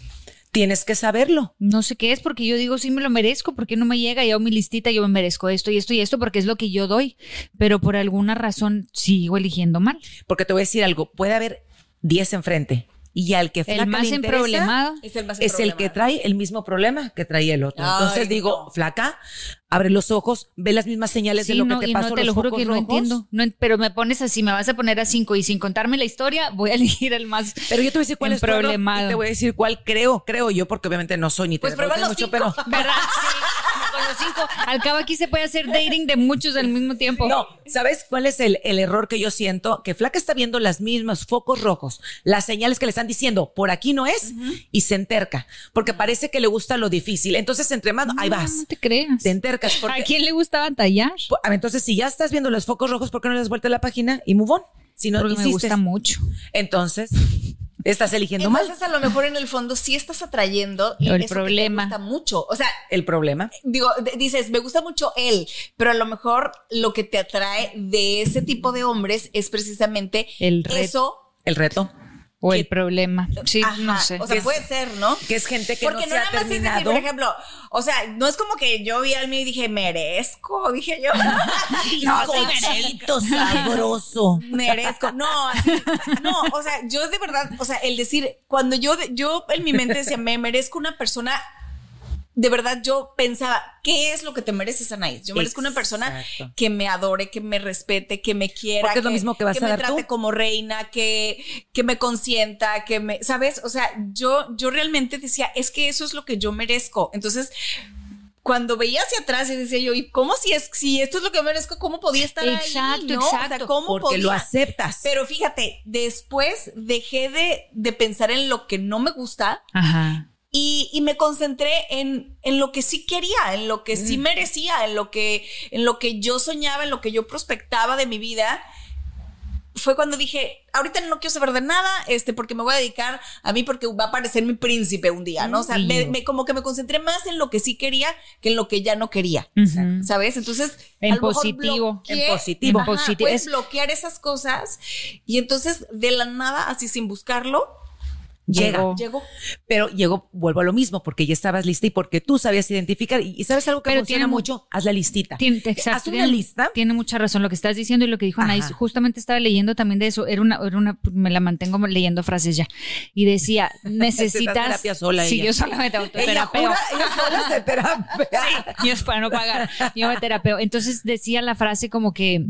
Tienes 0.52 0.84
que 0.84 0.94
saberlo. 0.94 1.54
No 1.58 1.82
sé 1.82 1.96
qué 1.96 2.12
es 2.12 2.20
porque 2.20 2.44
yo 2.44 2.56
digo 2.56 2.78
sí 2.78 2.90
me 2.90 3.02
lo 3.02 3.10
merezco, 3.10 3.54
porque 3.54 3.76
no 3.76 3.84
me 3.84 3.98
llega 3.98 4.24
y 4.24 4.32
hago 4.32 4.40
mi 4.40 4.50
listita, 4.50 4.90
yo 4.90 5.02
me 5.02 5.08
merezco 5.08 5.48
esto 5.48 5.70
y 5.70 5.76
esto 5.76 5.94
y 5.94 6.00
esto 6.00 6.18
porque 6.18 6.40
es 6.40 6.46
lo 6.46 6.56
que 6.56 6.70
yo 6.70 6.88
doy, 6.88 7.16
pero 7.56 7.80
por 7.80 7.94
alguna 7.94 8.34
razón 8.34 8.88
sigo 8.92 9.36
eligiendo 9.36 9.78
mal. 9.78 9.98
Porque 10.26 10.44
te 10.44 10.52
voy 10.52 10.60
a 10.60 10.64
decir 10.64 10.82
algo. 10.82 11.12
Puede 11.12 11.34
haber 11.34 11.64
10 12.02 12.32
enfrente. 12.32 12.88
Y 13.12 13.34
al 13.34 13.50
que 13.50 13.64
flaca 13.64 13.82
El 13.82 13.88
más 13.88 14.02
le 14.02 14.14
interesa, 14.16 14.36
emproblemado. 14.36 14.94
Es 15.02 15.16
el 15.16 15.26
más 15.26 15.40
es 15.40 15.58
el 15.58 15.74
que 15.74 15.90
trae 15.90 16.20
el 16.24 16.36
mismo 16.36 16.62
problema 16.62 17.10
que 17.10 17.24
traía 17.24 17.54
el 17.54 17.64
otro. 17.64 17.84
Ay, 17.84 17.90
Entonces 17.98 18.28
digo, 18.28 18.64
no. 18.66 18.70
flaca, 18.70 19.18
abre 19.68 19.90
los 19.90 20.12
ojos, 20.12 20.50
ve 20.54 20.72
las 20.72 20.86
mismas 20.86 21.10
señales 21.10 21.48
de 21.48 21.54
lo 21.56 21.64
no, 21.64 21.80
que 21.80 21.86
te 21.86 21.90
y 21.90 21.94
pasó. 21.94 22.10
no 22.10 22.14
te 22.14 22.20
lo 22.20 22.26
los 22.26 22.34
juro 22.36 22.52
que 22.52 22.64
no 22.64 22.74
rojos. 22.74 22.82
entiendo. 22.82 23.26
No 23.32 23.44
pero 23.58 23.78
me 23.78 23.90
pones 23.90 24.22
así, 24.22 24.44
me 24.44 24.52
vas 24.52 24.68
a 24.68 24.74
poner 24.74 25.00
a 25.00 25.04
cinco 25.06 25.34
y 25.34 25.42
sin 25.42 25.58
contarme 25.58 25.96
la 25.96 26.04
historia, 26.04 26.50
voy 26.50 26.70
a 26.70 26.74
elegir 26.80 27.12
el 27.12 27.26
más. 27.26 27.52
Pero 27.68 27.82
yo 27.82 27.90
te 27.90 27.98
voy 27.98 28.02
a 28.02 28.06
decir 28.06 28.16
cuál 28.16 28.32
es 28.32 28.42
error 28.44 28.56
Emproblemado. 28.58 29.06
y 29.06 29.08
te 29.08 29.14
voy 29.16 29.26
a 29.26 29.30
decir 29.30 29.54
cuál 29.56 29.82
creo, 29.84 30.24
creo 30.24 30.50
yo, 30.52 30.68
porque 30.68 30.86
obviamente 30.86 31.16
no 31.16 31.30
soy 31.30 31.48
ni 31.48 31.58
Pues 31.58 31.74
terapeuta 31.74 31.94
prueba 31.94 32.08
los 32.08 32.16
mucho, 32.16 32.26
cinco. 32.26 32.54
pero 32.54 32.70
¿Verdad? 32.70 32.92
Sí, 32.94 33.26
cinco. 34.18 34.48
Al 34.66 34.80
cabo 34.80 34.98
aquí 34.98 35.16
se 35.16 35.28
puede 35.28 35.44
hacer 35.44 35.66
dating 35.66 36.06
de 36.06 36.16
muchos 36.16 36.56
al 36.56 36.68
mismo 36.68 36.96
tiempo. 36.96 37.26
no, 37.28 37.46
¿sabes 37.66 38.04
cuál 38.08 38.26
es 38.26 38.40
el, 38.40 38.58
el 38.64 38.78
error 38.78 39.08
que 39.08 39.18
yo 39.18 39.30
siento? 39.30 39.82
Que 39.82 39.94
Flaca 39.94 40.18
está 40.18 40.34
viendo 40.34 40.58
las 40.60 40.80
mismas 40.80 41.26
focos 41.26 41.60
rojos, 41.60 42.00
las 42.24 42.44
señales 42.44 42.78
que 42.78 42.86
le 42.86 42.90
están 42.90 43.06
diciendo, 43.06 43.52
por 43.54 43.70
aquí 43.70 43.92
no 43.92 44.06
es, 44.06 44.32
y 44.72 44.82
se 44.82 44.94
enterca, 44.94 45.46
porque 45.72 45.94
parece 45.94 46.30
que 46.30 46.40
le 46.40 46.46
gusta 46.48 46.76
lo 46.76 46.88
difícil. 46.88 47.36
Entonces, 47.36 47.70
entre 47.70 47.92
más, 47.92 48.08
ahí 48.18 48.28
vas, 48.28 48.52
No 48.52 48.64
te 48.66 48.76
creas. 48.76 49.22
te 49.22 49.30
entercas. 49.30 49.76
Porque, 49.80 50.00
¿A 50.00 50.04
quién 50.04 50.24
le 50.24 50.32
gusta 50.32 50.60
batallar? 50.60 51.12
Pu- 51.28 51.38
a 51.42 51.48
ver, 51.48 51.54
Entonces, 51.56 51.82
si 51.82 51.96
ya 51.96 52.06
estás 52.06 52.30
viendo 52.30 52.50
los 52.50 52.64
focos 52.66 52.90
rojos, 52.90 53.10
¿por 53.10 53.20
qué 53.20 53.28
no 53.28 53.34
le 53.34 53.40
das 53.40 53.48
vuelta 53.48 53.68
a 53.68 53.70
la 53.70 53.80
página 53.80 54.22
y 54.26 54.34
move 54.34 54.52
on? 54.52 54.62
Si 54.94 55.10
no 55.10 55.20
Porque 55.20 55.36
me 55.36 55.46
gusta 55.46 55.76
mucho. 55.78 56.20
Entonces, 56.52 57.10
estás 57.84 58.12
eligiendo 58.12 58.50
mal 58.50 58.62
Entonces, 58.62 58.86
a 58.86 58.90
lo 58.90 59.00
mejor 59.00 59.24
en 59.24 59.36
el 59.36 59.46
fondo 59.48 59.76
sí 59.76 59.94
estás 59.94 60.22
atrayendo 60.22 60.96
y 60.98 61.08
El 61.08 61.16
eso 61.22 61.28
que 61.28 61.34
problema. 61.34 61.82
te 61.82 61.88
gusta 61.96 61.98
mucho. 61.98 62.46
O 62.48 62.56
sea, 62.56 62.66
el 62.90 63.04
problema. 63.04 63.50
digo, 63.64 63.88
d- 64.02 64.12
dices, 64.16 64.50
me 64.50 64.58
gusta 64.58 64.80
mucho 64.82 65.12
él, 65.16 65.48
pero 65.76 65.90
a 65.90 65.94
lo 65.94 66.06
mejor 66.06 66.52
lo 66.70 66.92
que 66.92 67.04
te 67.04 67.18
atrae 67.18 67.72
de 67.76 68.22
ese 68.22 68.42
tipo 68.42 68.72
de 68.72 68.84
hombres 68.84 69.30
es 69.32 69.50
precisamente 69.50 70.26
El 70.38 70.64
reto. 70.64 70.76
eso. 70.78 71.16
El 71.44 71.56
reto, 71.56 71.90
O 72.42 72.54
el 72.54 72.66
problema. 72.66 73.28
Sí, 73.44 73.62
Ajá, 73.62 73.76
no 73.78 73.98
sé. 74.00 74.18
O 74.18 74.26
sea, 74.26 74.42
puede 74.42 74.64
ser, 74.66 74.88
¿no? 74.94 75.14
que 75.28 75.36
es 75.36 75.44
gente 75.46 75.76
que 75.76 75.84
Porque 75.84 76.06
no 76.06 76.14
no, 76.14 76.14
se 76.14 76.16
ha 76.16 76.24
nada 76.24 76.32
más 76.32 76.42
es 76.44 76.48
decir, 76.48 76.62
terminado. 76.62 76.90
por 76.90 77.00
ejemplo, 77.00 77.34
o 77.70 77.82
sea, 77.82 77.94
no 78.16 78.26
es 78.26 78.36
como 78.38 78.54
que 78.56 78.82
yo 78.82 79.02
vi 79.02 79.12
al 79.12 79.28
mío 79.28 79.40
y 79.40 79.44
dije, 79.44 79.68
merezco, 79.68 80.72
dije 80.72 81.02
yo. 81.02 81.10
Bizcochito 81.90 83.20
sabroso. 83.28 84.40
merezco. 84.44 85.12
No, 85.12 85.48
así, 85.48 85.70
no, 86.22 86.32
o 86.52 86.62
sea, 86.62 86.80
yo 86.88 87.06
de 87.08 87.18
verdad, 87.18 87.50
o 87.58 87.64
sea, 87.64 87.76
el 87.76 87.96
decir, 87.96 88.38
cuando 88.48 88.76
yo, 88.76 88.96
yo 89.10 89.44
en 89.50 89.64
mi 89.64 89.72
mente 89.72 89.94
decía, 89.94 90.16
me 90.16 90.38
merezco 90.38 90.78
una 90.78 90.96
persona, 90.96 91.40
de 92.34 92.48
verdad 92.48 92.80
yo 92.82 93.12
pensaba, 93.16 93.62
¿qué 93.82 94.12
es 94.12 94.22
lo 94.22 94.32
que 94.34 94.40
te 94.42 94.52
mereces, 94.52 94.92
Anaís? 94.92 95.26
Yo 95.26 95.34
merezco 95.34 95.60
una 95.60 95.72
persona 95.72 96.20
Exacto. 96.20 96.52
que 96.56 96.70
me 96.70 96.88
adore, 96.88 97.28
que 97.30 97.40
me 97.40 97.58
respete, 97.58 98.22
que 98.22 98.34
me 98.34 98.48
quiera. 98.50 98.82
Porque 98.86 99.00
es 99.00 99.04
lo 99.04 99.10
mismo 99.10 99.34
que 99.36 99.44
vas 99.44 99.56
a 99.58 99.60
me 99.60 99.68
dar 99.68 99.78
trate 99.80 100.02
tú. 100.02 100.08
como 100.08 100.30
reina, 100.30 100.90
que, 100.90 101.44
que 101.72 101.82
me 101.82 101.98
consienta, 101.98 102.84
que 102.84 103.00
me, 103.00 103.22
¿sabes? 103.22 103.60
O 103.64 103.68
sea, 103.68 103.90
yo, 104.12 104.46
yo 104.56 104.70
realmente 104.70 105.18
decía, 105.18 105.46
es 105.54 105.70
que 105.70 105.88
eso 105.88 106.04
es 106.04 106.14
lo 106.14 106.24
que 106.24 106.38
yo 106.38 106.52
merezco. 106.52 107.10
Entonces, 107.12 107.50
cuando 108.42 108.76
veía 108.78 109.02
hacia 109.02 109.20
atrás 109.20 109.50
y 109.50 109.56
decía 109.56 109.78
yo, 109.80 109.92
¿y 109.92 110.08
cómo 110.10 110.34
si 110.34 110.52
es 110.52 110.70
si 110.72 111.02
esto 111.02 111.18
es 111.18 111.24
lo 111.24 111.30
que 111.32 111.42
merezco, 111.42 111.78
cómo 111.78 112.00
podía 112.00 112.24
estar 112.24 112.48
Exacto, 112.48 113.02
ahí? 113.02 113.16
¿no? 113.18 113.26
O 113.26 113.30
sea, 113.30 113.42
exacto. 113.42 113.66
¿cómo 113.66 113.86
Porque 113.98 114.16
lo 114.18 114.28
podía? 114.30 114.40
aceptas. 114.40 115.00
Pero 115.02 115.26
fíjate, 115.26 115.82
después 115.84 116.72
dejé 116.74 117.28
de, 117.28 117.66
de 117.72 117.92
pensar 117.92 118.30
en 118.30 118.48
lo 118.48 118.66
que 118.66 118.78
no 118.78 118.98
me 118.98 119.10
gusta 119.10 119.62
Ajá. 119.74 120.29
Y, 120.52 120.90
y 120.92 121.00
me 121.00 121.16
concentré 121.16 121.70
en, 121.90 122.36
en 122.42 122.58
lo 122.58 122.72
que 122.72 122.82
sí 122.82 123.06
quería, 123.06 123.54
en 123.54 123.68
lo 123.68 123.84
que 123.84 123.96
sí 123.96 124.18
Mm. 124.18 124.22
merecía, 124.22 124.84
en 124.84 124.94
lo 124.96 125.10
que, 125.10 125.48
en 125.70 125.84
lo 125.84 125.98
que 125.98 126.20
yo 126.20 126.38
soñaba, 126.38 126.84
en 126.84 126.90
lo 126.90 127.00
que 127.00 127.12
yo 127.12 127.26
prospectaba 127.26 127.96
de 127.96 128.06
mi 128.06 128.18
vida. 128.18 128.60
Fue 129.76 129.94
cuando 129.94 130.16
dije, 130.16 130.58
ahorita 130.72 131.00
no 131.02 131.20
quiero 131.20 131.32
saber 131.32 131.52
de 131.52 131.60
nada, 131.60 131.88
este, 132.08 132.34
porque 132.34 132.56
me 132.56 132.64
voy 132.64 132.74
a 132.74 132.78
dedicar 132.78 133.20
a 133.44 133.52
mí 133.52 133.62
porque 133.62 133.86
va 133.86 134.04
a 134.04 134.08
aparecer 134.08 134.42
mi 134.44 134.52
príncipe 134.54 135.12
un 135.12 135.22
día, 135.24 135.46
¿no? 135.46 135.60
O 135.60 135.62
sea, 135.62 135.78
me, 135.78 136.04
me- 136.06 136.24
como 136.24 136.44
que 136.44 136.52
me 136.52 136.62
concentré 136.62 136.98
más 136.98 137.24
en 137.26 137.38
lo 137.38 137.48
que 137.48 137.60
sí 137.60 137.76
quería 137.76 138.08
que 138.42 138.50
en 138.50 138.56
lo 138.56 138.66
que 138.66 138.82
ya 138.82 138.96
no 138.96 139.08
quería. 139.08 139.48
Ujú. 139.56 140.02
¿Sabes? 140.04 140.36
Entonces, 140.36 140.76
En 141.00 141.12
a 141.12 141.16
lo 141.16 141.22
mejor 141.22 141.34
positivo, 141.34 142.02
en 142.08 142.28
positivo. 142.34 142.80
En 142.80 142.84
positivo. 142.84 143.18
Puedes 143.26 143.42
Es- 143.42 143.46
bloquear 143.46 143.90
esas 143.90 144.18
cosas 144.18 144.80
y 145.24 145.38
entonces 145.38 145.86
de 145.92 146.10
la 146.10 146.24
nada, 146.24 146.64
así 146.68 146.88
sin 146.88 147.06
buscarlo, 147.06 147.68
Llega. 148.52 148.78
Llegó. 148.78 148.94
llegó. 148.96 149.22
Pero 149.66 149.88
llegó, 149.88 150.28
vuelvo 150.32 150.60
a 150.60 150.64
lo 150.64 150.72
mismo, 150.72 151.02
porque 151.02 151.26
ya 151.26 151.32
estabas 151.32 151.66
lista 151.66 151.86
y 151.86 151.90
porque 151.90 152.20
tú 152.20 152.38
sabías 152.38 152.70
identificar. 152.70 153.20
Y, 153.20 153.34
y 153.36 153.44
sabes 153.44 153.66
algo 153.68 153.82
que 153.82 153.90
Pero 153.90 154.00
funciona 154.00 154.18
tiene 154.20 154.26
mu- 154.26 154.36
mucho, 154.36 154.66
haz 154.70 154.84
la 154.84 154.92
listita. 154.92 155.36
Tiene, 155.36 155.58
Haz 155.58 155.66
exacto, 155.66 156.10
una 156.10 156.18
tiene- 156.24 156.28
lista. 156.36 156.70
Tiene 156.74 156.92
mucha 156.94 157.18
razón 157.18 157.42
lo 157.42 157.48
que 157.48 157.54
estás 157.54 157.76
diciendo 157.76 158.04
y 158.04 158.08
lo 158.08 158.18
que 158.18 158.26
dijo 158.26 158.40
Anaís. 158.40 158.64
Ajá. 158.66 158.74
Justamente 158.74 159.20
estaba 159.20 159.40
leyendo 159.40 159.74
también 159.74 159.98
de 159.98 160.06
eso. 160.08 160.26
Era 160.26 160.40
una, 160.42 160.58
era 160.64 160.76
una, 160.78 160.98
me 161.12 161.30
la 161.30 161.40
mantengo 161.40 161.78
leyendo 161.86 162.22
frases 162.22 162.56
ya. 162.56 162.66
Y 163.14 163.24
decía, 163.24 163.70
necesitas. 163.84 164.54
terapia 164.54 164.94
sola 164.94 165.24
Sí, 165.24 165.36
ella. 165.36 165.44
yo 165.46 165.52
solamente 165.52 165.96
Ella 165.96 166.04
autoterapeo. 166.06 166.60
jura, 166.62 166.78
ella 166.94 167.06
sola 167.14 167.48
se 167.48 167.60
terapia. 167.60 168.28
Yo 168.84 168.92
es 168.92 169.02
para 169.02 169.20
no 169.20 169.30
pagar. 169.30 169.68
Yo 169.94 170.08
me 170.08 170.16
terapeo. 170.18 170.58
Entonces 170.58 171.02
decía 171.04 171.42
la 171.42 171.54
frase 171.54 171.90
como 171.90 172.12
que 172.12 172.44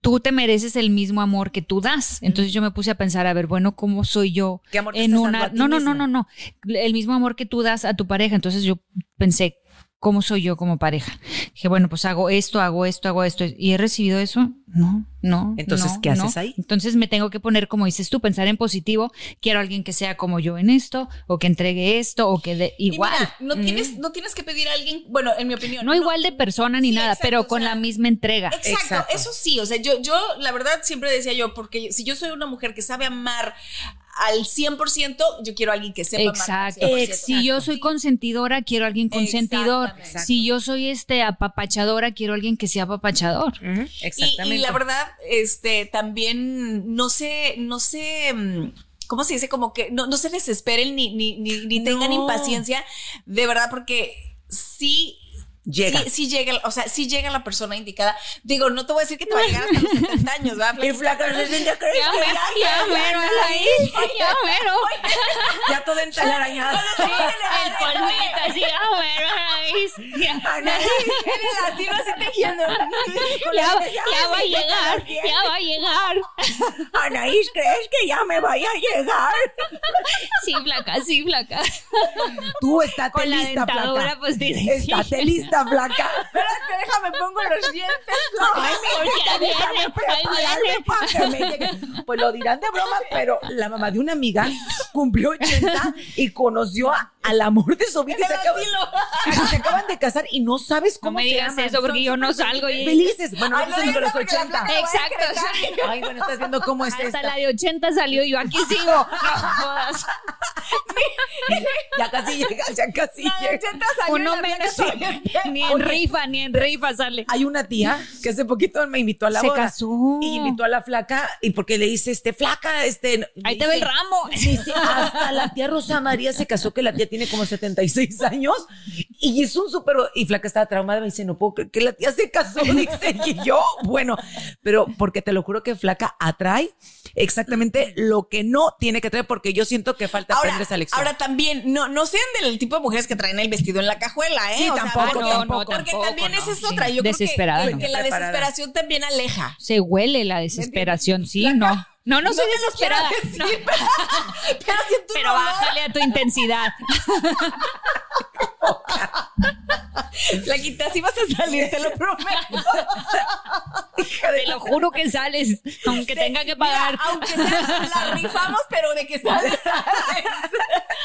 tú 0.00 0.20
te 0.20 0.32
mereces 0.32 0.76
el 0.76 0.90
mismo 0.90 1.20
amor 1.20 1.50
que 1.50 1.62
tú 1.62 1.80
das. 1.80 2.22
Entonces 2.22 2.52
yo 2.52 2.62
me 2.62 2.70
puse 2.70 2.90
a 2.90 2.94
pensar, 2.96 3.26
a 3.26 3.32
ver, 3.32 3.46
bueno, 3.46 3.76
¿cómo 3.76 4.04
soy 4.04 4.32
yo 4.32 4.62
¿Qué 4.70 4.78
amor 4.78 4.94
te 4.94 5.04
en 5.04 5.12
estás 5.12 5.20
una 5.20 5.38
dando 5.40 5.46
a 5.46 5.50
ti 5.50 5.58
No, 5.58 5.68
no, 5.68 5.80
no, 5.80 5.94
no, 5.94 6.06
no. 6.06 6.28
El 6.66 6.92
mismo 6.92 7.12
amor 7.12 7.36
que 7.36 7.46
tú 7.46 7.62
das 7.62 7.84
a 7.84 7.94
tu 7.94 8.06
pareja. 8.06 8.34
Entonces 8.34 8.62
yo 8.62 8.78
pensé, 9.16 9.58
¿cómo 10.00 10.22
soy 10.22 10.42
yo 10.42 10.56
como 10.56 10.78
pareja? 10.78 11.20
Dije, 11.54 11.68
bueno, 11.68 11.88
pues 11.88 12.04
hago 12.06 12.30
esto, 12.30 12.60
hago 12.60 12.86
esto, 12.86 13.08
hago 13.08 13.22
esto. 13.22 13.44
¿Y 13.56 13.72
he 13.72 13.76
recibido 13.76 14.18
eso? 14.18 14.50
No, 14.66 15.04
no. 15.20 15.54
Entonces, 15.58 15.92
no, 15.94 16.00
¿qué 16.00 16.10
haces 16.10 16.36
no. 16.36 16.40
ahí? 16.40 16.54
Entonces 16.56 16.96
me 16.96 17.06
tengo 17.06 17.28
que 17.28 17.38
poner, 17.38 17.68
como 17.68 17.84
dices 17.84 18.08
tú, 18.08 18.20
pensar 18.20 18.48
en 18.48 18.56
positivo. 18.56 19.12
Quiero 19.40 19.58
a 19.58 19.62
alguien 19.62 19.84
que 19.84 19.92
sea 19.92 20.16
como 20.16 20.40
yo 20.40 20.58
en 20.58 20.70
esto, 20.70 21.08
o 21.26 21.38
que 21.38 21.46
entregue 21.46 21.98
esto, 21.98 22.28
o 22.30 22.40
que 22.40 22.56
de 22.56 22.74
igual. 22.78 23.12
mira, 23.18 23.36
no, 23.40 23.62
tienes, 23.62 23.98
no 23.98 24.10
tienes 24.10 24.34
que 24.34 24.42
pedir 24.42 24.68
a 24.68 24.72
alguien, 24.72 25.04
bueno, 25.08 25.32
en 25.38 25.48
mi 25.48 25.54
opinión. 25.54 25.84
No 25.84 25.94
igual 25.94 26.22
de 26.22 26.32
persona 26.32 26.80
ni 26.80 26.88
Sí, 26.90 26.94
nada, 26.94 27.08
exacto, 27.12 27.26
pero 27.26 27.40
o 27.42 27.46
con 27.46 27.60
sea, 27.60 27.74
la 27.74 27.74
misma 27.74 28.08
entrega. 28.08 28.48
Exacto, 28.48 28.68
Exacto. 28.70 29.14
eso 29.14 29.30
sí, 29.34 29.60
o 29.60 29.66
sea, 29.66 29.76
yo, 29.76 30.00
yo 30.00 30.14
la 30.38 30.50
verdad 30.52 30.80
siempre 30.82 31.10
decía 31.10 31.34
yo, 31.34 31.52
porque 31.52 31.92
si 31.92 32.04
yo 32.04 32.16
soy 32.16 32.30
una 32.30 32.46
mujer 32.46 32.72
que 32.74 32.82
sabe 32.82 33.04
amar 33.04 33.54
al 34.18 34.44
100%, 34.44 35.16
yo 35.44 35.54
quiero 35.54 35.72
a 35.72 35.76
alguien 35.76 35.92
que 35.92 36.04
sepa 36.04 36.22
Exacto. 36.30 36.84
amar. 36.84 36.92
al 36.94 36.98
100%. 36.98 37.02
Ex- 37.02 37.24
Si 37.24 37.44
yo 37.44 37.60
soy 37.60 37.78
consentidora, 37.80 38.62
quiero 38.62 38.84
a 38.84 38.88
alguien 38.88 39.08
consentidor. 39.08 39.92
Si 40.24 40.44
yo 40.44 40.60
soy 40.60 40.88
este 40.88 41.22
apapachadora, 41.22 42.12
quiero 42.12 42.32
a 42.32 42.36
alguien 42.36 42.56
que 42.56 42.68
sea 42.68 42.82
apapachador. 42.84 43.52
Ujú, 43.62 43.82
Y, 44.02 44.06
Exactamente. 44.06 44.56
y 44.56 44.58
la 44.58 44.72
verdad, 44.72 45.06
este, 45.28 45.86
también 45.86 46.94
no 46.94 47.08
sé, 47.08 47.54
no 47.58 47.80
sé. 47.80 48.32
mm, 48.34 48.72
¿Cómo 49.06 49.24
se 49.24 49.34
dice? 49.34 49.48
Como 49.48 49.72
que 49.72 49.90
no, 49.90 50.06
no 50.06 50.16
se 50.16 50.28
desesperen 50.28 50.94
ni, 50.94 51.14
ni, 51.14 51.36
ni, 51.38 51.66
ni 51.66 51.82
tengan 51.82 52.10
No. 52.10 52.22
impaciencia, 52.22 52.84
de 53.26 53.46
verdad, 53.46 53.68
porque 53.70 54.36
sí. 54.48 55.16
Llega. 55.70 56.00
Sí, 56.04 56.10
sí 56.10 56.28
llega, 56.28 56.60
o 56.64 56.70
sea, 56.70 56.88
sí 56.88 57.08
llega 57.08 57.30
la 57.30 57.44
persona 57.44 57.76
indicada. 57.76 58.16
Digo, 58.42 58.70
no 58.70 58.86
te 58.86 58.92
voy 58.92 59.00
a 59.00 59.04
decir 59.04 59.18
que 59.18 59.26
te 59.26 59.34
va 59.34 59.40
a 59.40 59.44
llegar 59.44 59.62
hasta 59.64 59.80
los 59.80 59.90
70 60.00 60.32
años, 60.32 60.56
¿verdad? 60.56 60.82
Y 60.82 60.92
flaca, 60.92 61.26
Ya 61.28 61.36
mero, 61.36 61.60
ya 62.60 62.86
mero, 62.86 63.20
Anaís, 63.20 63.92
ya 64.18 64.34
mero. 64.44 64.74
Ya 65.68 65.84
toda 65.84 66.02
entalarañada. 66.02 66.82
El 66.98 67.72
polvito, 67.78 68.40
así, 68.48 68.60
ya 68.60 68.80
mero, 68.98 69.28
Anaís. 69.28 69.92
Ya, 70.18 70.32
Así 71.66 71.86
va 71.90 71.96
así 71.96 72.10
tejiendo. 72.18 72.62
ya, 73.54 73.74
va 74.28 74.36
a 74.38 74.42
llegar, 74.42 75.06
ya 75.06 75.48
va 75.48 75.54
a 75.54 75.60
llegar. 75.60 76.16
Anaís, 77.04 77.50
¿crees 77.52 77.88
que 77.90 78.06
ya 78.08 78.24
me 78.24 78.40
vaya 78.40 78.68
a 78.68 78.96
llegar? 78.96 79.32
Sí, 80.44 80.54
flaca, 80.62 81.00
sí, 81.04 81.22
flaca. 81.22 81.62
Tú 82.60 82.82
estate 82.82 83.26
lista, 83.26 83.66
flaca. 83.66 84.16
pues. 84.18 84.36
Estate 84.40 85.24
lista, 85.24 85.59
flaca. 85.66 86.10
Espérate, 86.24 86.86
déjame 86.86 87.12
pongo 87.18 87.40
los 87.42 87.72
dientes. 87.72 88.16
Ay, 88.54 88.72
Porque 88.94 89.10
mijita, 89.10 89.38
déjame 89.38 89.90
prepararme 89.90 90.84
para 90.86 91.06
que 91.06 91.26
me 91.26 91.38
llegue. 91.38 91.70
Pues 92.06 92.20
lo 92.20 92.32
dirán 92.32 92.60
de 92.60 92.70
broma, 92.70 92.96
pero 93.10 93.38
la 93.50 93.68
mamá 93.68 93.90
de 93.90 93.98
una 93.98 94.12
amiga 94.12 94.48
cumplió 94.92 95.30
80 95.30 95.94
y 96.16 96.30
conoció 96.32 96.90
a- 96.92 97.12
al 97.22 97.40
amor 97.42 97.76
de 97.76 97.86
su 97.86 98.02
vida. 98.04 98.16
y 98.20 98.24
Se 98.24 98.34
acaban, 98.34 99.48
se 99.50 99.56
acaban 99.56 99.86
de 99.86 99.98
casar 99.98 100.24
y 100.30 100.40
no 100.40 100.58
sabes 100.58 100.94
No 100.94 101.00
cómo 101.08 101.16
me 101.18 101.22
se 101.24 101.28
digas 101.28 101.58
eso 101.58 101.80
porque 101.80 102.02
yo 102.02 102.16
no 102.16 102.32
salgo. 102.32 102.68
y- 102.68 102.84
Felices. 102.84 103.38
Bueno, 103.38 103.56
Ay, 103.58 103.66
no 103.70 103.76
no 103.76 103.92
de 103.92 104.00
los 104.00 104.12
porque 104.12 104.34
la 104.34 104.40
80. 104.42 104.58
flaca 104.58 104.72
le 104.72 104.72
va 104.72 104.78
a 104.78 104.80
Exacto. 104.80 105.86
Ay, 105.88 106.00
bueno, 106.00 106.20
estás 106.22 106.38
viendo 106.38 106.60
cómo 106.62 106.84
es 106.86 106.94
Hasta 106.94 107.06
esta. 107.06 107.22
la 107.22 107.34
de 107.36 107.48
80 107.48 107.92
salió 107.92 108.24
y 108.24 108.30
yo 108.32 108.38
aquí 108.38 108.58
sigo. 108.68 108.84
No 108.86 109.04
jodas. 109.04 110.06
Ya 111.98 112.10
casi 112.10 112.36
llegas, 112.38 112.74
ya 112.74 112.84
casi 112.92 113.24
La 113.24 113.38
llegas. 113.40 113.56
80 113.64 113.86
salió 113.98 114.14
Uno 114.14 114.36
menos. 114.36 114.74
Ni 115.50 115.62
en 115.62 115.80
rifa, 115.80 116.26
ni 116.26 116.40
en 116.40 116.52
rifa 116.54 116.94
sale. 116.94 117.24
Hay 117.28 117.44
una 117.44 117.64
tía 117.64 117.98
que 118.22 118.30
hace 118.30 118.44
poquito 118.44 118.86
me 118.86 118.98
invitó 118.98 119.26
a 119.26 119.30
la 119.30 119.40
Se 119.40 119.46
boda. 119.48 119.64
casó. 119.64 120.18
Y 120.20 120.36
invitó 120.36 120.64
a 120.64 120.68
la 120.68 120.82
flaca 120.82 121.28
y 121.40 121.50
porque 121.50 121.78
le 121.78 121.86
dice, 121.86 122.10
este, 122.10 122.32
flaca, 122.32 122.84
este... 122.84 123.28
Ahí 123.44 123.58
te 123.58 123.66
ve 123.66 123.74
el 123.76 123.80
ramo. 123.82 124.28
Dice, 124.30 124.72
hasta 124.74 125.32
la 125.32 125.52
tía 125.52 125.68
Rosa 125.68 126.00
María 126.00 126.32
se 126.32 126.46
casó, 126.46 126.72
que 126.72 126.82
la 126.82 126.92
tía 126.92 127.08
tiene 127.08 127.26
como 127.28 127.44
76 127.46 128.22
años 128.22 128.54
y 129.18 129.42
es 129.42 129.54
un 129.56 129.70
súper. 129.70 129.96
Y 130.14 130.26
Flaca 130.26 130.48
estaba 130.48 130.66
traumada, 130.66 131.00
me 131.00 131.06
dice, 131.06 131.24
no 131.24 131.38
puedo 131.38 131.54
creer 131.54 131.70
que 131.70 131.80
la 131.80 131.92
tía 131.92 132.12
se 132.12 132.30
casó, 132.30 132.60
dice, 132.64 133.16
y 133.26 133.44
yo, 133.44 133.62
bueno, 133.84 134.16
pero 134.62 134.86
porque 134.98 135.22
te 135.22 135.32
lo 135.32 135.42
juro 135.42 135.62
que 135.62 135.74
Flaca 135.76 136.16
atrae 136.18 136.70
exactamente 137.14 137.92
lo 137.96 138.28
que 138.28 138.44
no 138.44 138.76
tiene 138.78 139.00
que 139.00 139.10
traer, 139.10 139.26
porque 139.26 139.52
yo 139.52 139.64
siento 139.64 139.96
que 139.96 140.08
falta 140.08 140.34
Ahora, 140.34 140.48
aprender 140.50 140.66
esa 140.66 140.76
lección. 140.76 140.98
ahora 140.98 141.16
también, 141.16 141.62
no, 141.72 141.88
no 141.88 142.06
sean 142.06 142.22
del 142.40 142.58
tipo 142.58 142.76
de 142.76 142.82
mujeres 142.82 143.06
que 143.06 143.16
traen 143.16 143.38
el 143.40 143.48
vestido 143.48 143.80
en 143.80 143.86
la 143.86 143.98
cajuela, 143.98 144.52
¿eh? 144.54 144.58
Sí, 144.58 144.68
O 144.70 144.74
sea, 144.74 144.84
tampoco, 145.38 145.64
porque, 145.64 145.72
tampoco. 145.74 145.76
Porque 145.76 145.90
tampoco, 145.90 146.06
también 146.08 146.32
no. 146.32 146.38
esa 146.38 146.50
es 146.52 146.58
Sí. 146.58 146.64
otra. 146.66 146.88
Yo 146.88 147.02
Desesperada, 147.02 147.64
creo 147.64 147.78
que, 147.78 147.82
no. 147.84 147.86
que 147.86 147.92
la 147.92 148.00
Preparada. 148.00 148.26
desesperación 148.32 148.72
también 148.72 149.04
aleja. 149.04 149.56
Se 149.58 149.80
huele 149.80 150.24
la 150.24 150.40
desesperación, 150.40 151.26
sí, 151.26 151.44
no. 151.54 151.86
No, 152.04 152.20
no 152.22 152.32
soy 152.32 152.46
lo 152.46 152.52
desesperada. 152.52 153.08
no. 153.38 153.46
pero, 154.66 154.78
pero 155.12 155.32
bájale 155.32 155.80
a 155.82 155.92
tu 155.92 155.98
intensidad. 156.00 156.72
Flaquita, 160.44 160.86
así 160.86 161.00
vas 161.00 161.12
a 161.12 161.36
salir, 161.36 161.70
te 161.70 161.80
lo 161.80 161.90
prometo. 161.92 162.70
Te 163.96 164.46
lo 164.46 164.60
juro 164.60 164.90
que 164.90 165.10
sales, 165.10 165.60
aunque 165.86 166.14
tenga 166.14 166.44
que 166.44 166.56
pagar. 166.56 166.92
Mira, 166.92 167.04
aunque 167.06 167.26
sea, 167.26 167.88
la 167.94 168.10
rifamos, 168.14 168.60
pero 168.68 168.94
de 168.94 169.06
que 169.06 169.18
sales, 169.18 169.58
sales. 169.62 169.90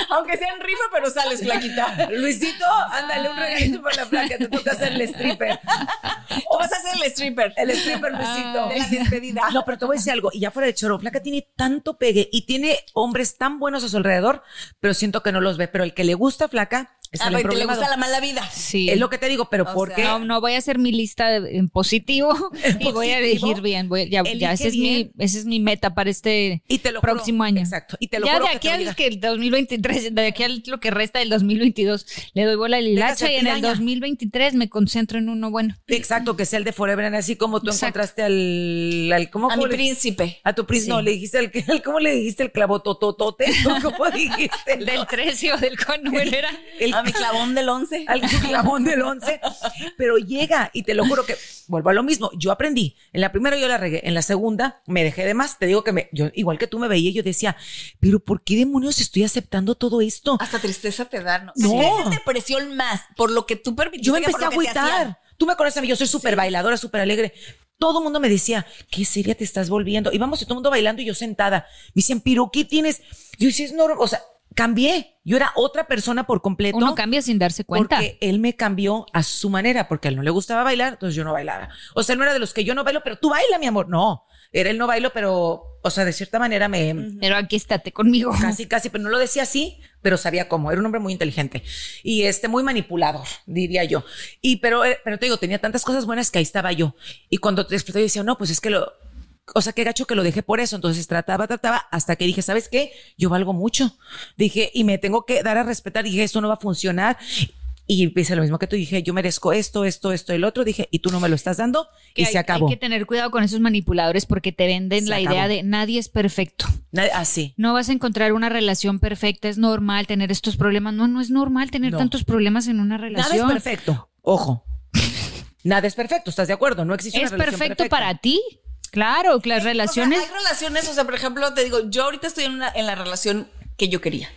Aunque 0.09 0.37
sea 0.37 0.53
en 0.53 0.61
rifa, 0.61 0.83
pero 0.91 1.09
sales, 1.09 1.41
flaquita. 1.41 2.09
Luisito, 2.11 2.65
ándale 2.91 3.29
un 3.29 3.37
regalito 3.37 3.81
para 3.81 3.95
la 3.95 4.05
Flaca, 4.05 4.37
te 4.37 4.47
toca 4.47 4.71
hacer 4.71 4.93
el 4.93 5.01
stripper. 5.01 5.59
Tú 6.29 6.57
vas 6.57 6.71
a 6.71 6.79
ser 6.81 6.95
el 6.95 7.03
stripper. 7.03 7.53
El 7.57 7.71
stripper, 7.71 8.11
Luisito. 8.13 8.67
De 8.67 8.79
la 8.79 8.87
despedida. 8.87 9.41
No, 9.51 9.65
pero 9.65 9.77
te 9.77 9.85
voy 9.85 9.95
a 9.95 9.99
decir 9.99 10.13
algo, 10.13 10.29
y 10.33 10.41
ya 10.41 10.51
fuera 10.51 10.67
de 10.67 10.73
choro, 10.73 10.99
Flaca 10.99 11.21
tiene 11.21 11.47
tanto 11.55 11.97
pegue 11.97 12.29
y 12.31 12.45
tiene 12.45 12.79
hombres 12.93 13.37
tan 13.37 13.59
buenos 13.59 13.83
a 13.83 13.89
su 13.89 13.97
alrededor, 13.97 14.43
pero 14.79 14.93
siento 14.93 15.23
que 15.23 15.31
no 15.31 15.41
los 15.41 15.57
ve. 15.57 15.67
Pero 15.67 15.83
el 15.83 15.93
que 15.93 16.03
le 16.03 16.13
gusta 16.13 16.47
Flaca 16.47 16.97
Ah, 17.21 17.27
el 17.27 17.33
porque 17.33 17.49
te 17.49 17.55
le 17.55 17.65
gusta 17.65 17.89
la 17.89 17.97
mala 17.97 18.19
vida. 18.19 18.47
Sí. 18.53 18.89
Es 18.89 18.99
lo 18.99 19.09
que 19.09 19.17
te 19.17 19.27
digo, 19.29 19.49
pero 19.49 19.63
O 19.65 19.73
¿por 19.73 19.87
sea, 19.89 19.95
qué? 19.95 20.03
No, 20.03 20.19
no 20.19 20.41
voy 20.41 20.53
a 20.53 20.57
hacer 20.57 20.77
mi 20.79 20.91
lista 20.91 21.39
de- 21.39 21.57
en 21.57 21.69
positivo 21.69 22.33
y 22.79 22.91
voy 22.91 23.09
a 23.09 23.19
elegir 23.19 23.61
bien. 23.61 23.89
Voy, 23.89 24.09
ya, 24.09 24.21
Elige 24.21 24.39
ya 24.39 24.53
ese, 24.53 24.67
es 24.69 24.75
mi, 24.77 25.11
ese 25.19 25.39
es 25.39 25.45
mi 25.45 25.59
meta 25.59 25.93
para 25.95 26.09
este 26.09 26.63
Y 26.67 26.79
te 26.79 26.91
lo 26.91 26.99
juro, 27.01 27.13
próximo 27.13 27.43
año. 27.43 27.61
exacto, 27.61 27.97
y 27.99 28.07
te 28.07 28.19
lo 28.19 28.25
ya 28.25 28.33
juro 28.33 28.45
de 28.47 28.51
aquí 28.55 28.67
al 28.69 28.95
que 28.95 29.07
el 29.07 29.19
2023, 29.19 30.13
de 30.15 30.27
aquí 30.27 30.43
al 30.43 30.63
lo 30.67 30.79
que 30.79 30.91
resta 30.91 31.19
del 31.19 31.29
2022, 31.29 32.05
le 32.33 32.43
doy 32.43 32.55
bola 32.55 32.77
al 32.77 32.87
hilacha 32.87 33.31
y 33.31 33.35
en 33.35 33.47
el 33.47 33.55
piraña. 33.55 33.69
2023 33.69 34.53
me 34.55 34.69
concentro 34.69 35.19
en 35.19 35.29
uno 35.29 35.51
bueno. 35.51 35.75
Exacto, 35.87 36.35
que 36.35 36.45
sea 36.45 36.59
el 36.59 36.65
de 36.65 36.73
Forever, 36.73 37.05
and 37.05 37.15
así 37.15 37.35
como 37.35 37.59
tú 37.61 37.67
Exacto. 37.69 37.85
encontraste 37.99 38.23
al, 38.23 39.11
al- 39.13 39.29
¿cómo, 39.29 39.47
A 39.47 39.55
cómo 39.55 39.63
mi 39.63 39.69
le- 39.71 39.75
príncipe. 39.77 40.39
A 40.43 40.53
tu 40.53 40.65
príncipe, 40.65 40.91
no, 40.93 41.01
le 41.01 41.11
dijiste 41.11 41.39
el, 41.39 41.51
el- 41.67 41.81
¿cómo 41.81 41.99
le 41.99 42.11
dijiste 42.15 42.43
el 42.43 42.51
clavo 42.51 42.81
tototote? 42.81 43.45
¿Cómo 43.81 44.09
dijiste? 44.11 44.73
El, 44.73 44.85
Del 44.95 45.05
13 45.07 45.53
o 45.53 45.57
del 45.57 45.77
con 45.83 46.15
era. 46.15 46.49
el- 46.79 46.93
mi 47.05 47.13
clavón 47.13 47.55
del 47.55 47.69
once. 47.69 48.05
al 48.07 48.21
clavón 48.21 48.83
del 48.83 49.01
11, 49.01 49.39
pero 49.97 50.17
llega 50.17 50.69
y 50.73 50.83
te 50.83 50.93
lo 50.93 51.05
juro 51.05 51.25
que 51.25 51.37
vuelvo 51.67 51.89
a 51.89 51.93
lo 51.93 52.03
mismo. 52.03 52.29
Yo 52.37 52.51
aprendí. 52.51 52.95
En 53.13 53.21
la 53.21 53.31
primera 53.31 53.57
yo 53.57 53.67
la 53.67 53.77
regué, 53.77 54.01
en 54.07 54.13
la 54.13 54.21
segunda 54.21 54.81
me 54.87 55.03
dejé 55.03 55.25
de 55.25 55.33
más. 55.33 55.59
Te 55.59 55.67
digo 55.67 55.83
que 55.83 55.91
me, 55.91 56.09
yo 56.11 56.29
igual 56.33 56.57
que 56.57 56.67
tú 56.67 56.79
me 56.79 56.87
veía, 56.87 57.11
yo 57.11 57.23
decía, 57.23 57.55
pero 57.99 58.19
¿por 58.19 58.43
qué 58.43 58.55
demonios 58.55 58.99
estoy 58.99 59.23
aceptando 59.23 59.75
todo 59.75 60.01
esto? 60.01 60.37
Hasta 60.39 60.59
tristeza 60.59 61.05
te 61.05 61.21
da, 61.21 61.39
¿no? 61.39 61.53
No. 61.55 62.09
Depresión 62.09 62.75
más 62.75 63.01
por 63.15 63.31
lo 63.31 63.45
que 63.45 63.55
tú 63.55 63.75
permitiste. 63.75 64.07
Yo 64.07 64.13
me 64.13 64.19
empecé 64.19 64.43
a 64.43 64.47
agüitar. 64.47 65.19
Tú 65.37 65.45
me 65.45 65.55
conoces 65.55 65.77
a 65.77 65.81
mí, 65.81 65.87
yo 65.87 65.95
soy 65.95 66.07
súper 66.07 66.35
bailadora, 66.35 66.77
súper 66.77 67.01
alegre. 67.01 67.33
Todo 67.77 67.99
el 67.99 68.03
mundo 68.05 68.21
me 68.21 68.29
decía, 68.29 68.65
qué 68.89 69.03
seria 69.03 69.35
te 69.35 69.43
estás 69.43 69.69
volviendo. 69.69 70.13
Íbamos 70.13 70.41
y 70.41 70.45
todo 70.45 70.53
el 70.53 70.57
mundo 70.57 70.69
bailando 70.69 71.01
y 71.01 71.05
yo 71.05 71.13
sentada. 71.13 71.67
Me 71.93 72.01
decían, 72.01 72.21
pero 72.21 72.49
¿qué 72.51 72.63
tienes? 72.63 73.01
Yo 73.37 73.47
decía, 73.47 73.65
es 73.65 73.73
normal. 73.73 73.97
O 73.99 74.07
sea, 74.07 74.21
cambié. 74.55 75.17
Yo 75.23 75.37
era 75.37 75.51
otra 75.55 75.87
persona 75.87 76.25
por 76.25 76.41
completo. 76.41 76.77
Uno 76.77 76.95
cambia 76.95 77.21
sin 77.21 77.37
darse 77.37 77.63
cuenta. 77.63 77.97
Porque 77.97 78.17
él 78.21 78.39
me 78.39 78.55
cambió 78.55 79.05
a 79.13 79.23
su 79.23 79.49
manera, 79.49 79.87
porque 79.87 80.07
a 80.07 80.09
él 80.09 80.15
no 80.15 80.23
le 80.23 80.29
gustaba 80.31 80.63
bailar, 80.63 80.93
entonces 80.93 81.15
yo 81.15 81.23
no 81.23 81.33
bailaba. 81.33 81.69
O 81.93 82.03
sea, 82.03 82.15
no 82.15 82.23
era 82.23 82.33
de 82.33 82.39
los 82.39 82.53
que 82.53 82.63
yo 82.63 82.73
no 82.73 82.83
bailo, 82.83 83.01
pero 83.03 83.17
tú 83.17 83.29
baila, 83.29 83.59
mi 83.59 83.65
amor. 83.65 83.89
No, 83.89 84.25
era 84.51 84.69
el 84.69 84.77
no 84.77 84.87
bailo, 84.87 85.11
pero, 85.11 85.79
o 85.81 85.89
sea, 85.89 86.05
de 86.05 86.13
cierta 86.13 86.39
manera 86.39 86.69
me, 86.69 86.95
Pero 87.19 87.35
aquí 87.35 87.55
estate 87.55 87.91
conmigo. 87.91 88.31
casi, 88.39 88.67
casi, 88.67 88.89
pero 88.89 89.03
no 89.03 89.09
lo 89.09 89.19
decía 89.19 89.43
así, 89.43 89.79
pero 90.01 90.15
sabía 90.15 90.47
cómo. 90.47 90.71
Era 90.71 90.79
un 90.79 90.85
hombre 90.85 91.01
muy 91.01 91.11
inteligente 91.11 91.63
y 92.03 92.23
este, 92.23 92.47
muy 92.47 92.63
manipulador, 92.63 93.25
diría 93.47 93.83
yo. 93.83 94.05
Y, 94.41 94.57
pero, 94.57 94.85
eh, 94.85 94.99
pero 95.03 95.17
te 95.19 95.25
digo, 95.25 95.37
tenía 95.37 95.59
tantas 95.59 95.83
cosas 95.83 96.05
buenas 96.05 96.31
que 96.31 96.37
ahí 96.39 96.43
estaba 96.43 96.71
yo. 96.71 96.95
Y 97.29 97.37
cuando 97.37 97.65
te 97.65 97.75
explotó, 97.75 97.99
yo 97.99 98.03
decía, 98.05 98.23
no, 98.23 98.37
pues 98.37 98.49
es 98.49 98.61
que 98.61 98.69
lo, 98.69 98.93
o 99.53 99.61
sea, 99.61 99.73
qué 99.73 99.83
gacho 99.83 100.05
que 100.07 100.15
lo 100.15 100.23
dejé 100.23 100.41
por 100.43 100.59
eso. 100.59 100.75
Entonces 100.75 101.07
trataba, 101.07 101.47
trataba, 101.47 101.77
hasta 101.91 102.15
que 102.15 102.25
dije, 102.25 102.41
¿sabes 102.41 102.67
qué? 102.69 102.91
Yo 103.17 103.29
valgo 103.29 103.53
mucho. 103.53 103.95
Dije, 104.37 104.71
y 104.73 104.83
me 104.83 104.97
tengo 104.97 105.25
que 105.25 105.43
dar 105.43 105.57
a 105.57 105.63
respetar. 105.63 106.03
Dije, 106.03 106.23
esto 106.23 106.41
no 106.41 106.47
va 106.47 106.55
a 106.55 106.59
funcionar. 106.59 107.17
Y 107.87 108.11
hice 108.19 108.35
lo 108.35 108.41
mismo 108.41 108.57
que 108.57 108.65
tú. 108.65 108.75
Dije, 108.75 109.03
yo 109.03 109.13
merezco 109.13 109.53
esto, 109.53 109.85
esto, 109.85 110.11
esto, 110.11 110.33
el 110.33 110.43
otro. 110.43 110.63
Dije, 110.63 110.87
y 110.89 110.99
tú 110.99 111.11
no 111.11 111.19
me 111.19 111.29
lo 111.29 111.35
estás 111.35 111.57
dando. 111.57 111.87
Que 112.15 112.23
y 112.23 112.25
hay, 112.25 112.31
se 112.31 112.37
acabó. 112.39 112.67
hay 112.67 112.73
que 112.73 112.79
tener 112.79 113.05
cuidado 113.05 113.29
con 113.29 113.43
esos 113.43 113.59
manipuladores 113.59 114.25
porque 114.25 114.51
te 114.51 114.65
venden 114.65 115.03
Se 115.03 115.09
la 115.11 115.17
acabó. 115.17 115.35
idea 115.35 115.47
de 115.47 115.61
nadie 115.61 115.99
es 115.99 116.09
perfecto. 116.09 116.65
Así. 117.13 117.53
No 117.57 117.73
vas 117.73 117.89
a 117.89 117.91
encontrar 117.93 118.33
una 118.33 118.49
relación 118.49 118.97
perfecta, 118.99 119.49
es 119.49 119.59
normal 119.59 120.07
tener 120.07 120.31
estos 120.31 120.57
problemas. 120.57 120.95
No, 120.95 121.07
no 121.07 121.21
es 121.21 121.29
normal 121.29 121.69
tener 121.69 121.91
No. 121.91 121.99
tantos 121.99 122.23
problemas 122.23 122.67
en 122.67 122.79
una 122.79 122.95
Nada 122.97 123.03
relación. 123.07 123.47
es 123.49 123.53
perfecto. 123.53 124.09
Ojo. 124.23 124.65
Nada 125.63 125.87
es 125.87 125.93
perfecto. 125.93 126.31
¿Estás 126.31 126.47
de 126.47 126.53
acuerdo? 126.55 126.85
No 126.85 126.95
existe 126.95 127.19
Es 127.19 127.31
una 127.31 127.37
relación 127.37 127.59
perfecto 127.59 127.83
perfecta. 127.83 127.95
para 127.97 128.17
ti. 128.17 128.41
Claro, 128.95 129.33
las 129.43 129.59
O 129.59 129.61
sea, 129.61 129.71
relaciones. 129.71 130.19
hay 130.21 130.27
relaciones, 130.33 130.87
o 130.89 130.93
sea, 130.93 131.03
por 131.03 131.13
ejemplo, 131.13 131.53
te 131.53 131.63
digo, 131.63 131.87
yo 131.89 132.05
ahorita 132.05 132.25
estoy 132.27 132.45
en, 132.45 132.53
una, 132.53 132.71
en 132.73 132.87
la 132.87 132.95
relación 132.95 133.47
que 133.77 133.87
yo 133.89 134.01
quería. 134.01 134.29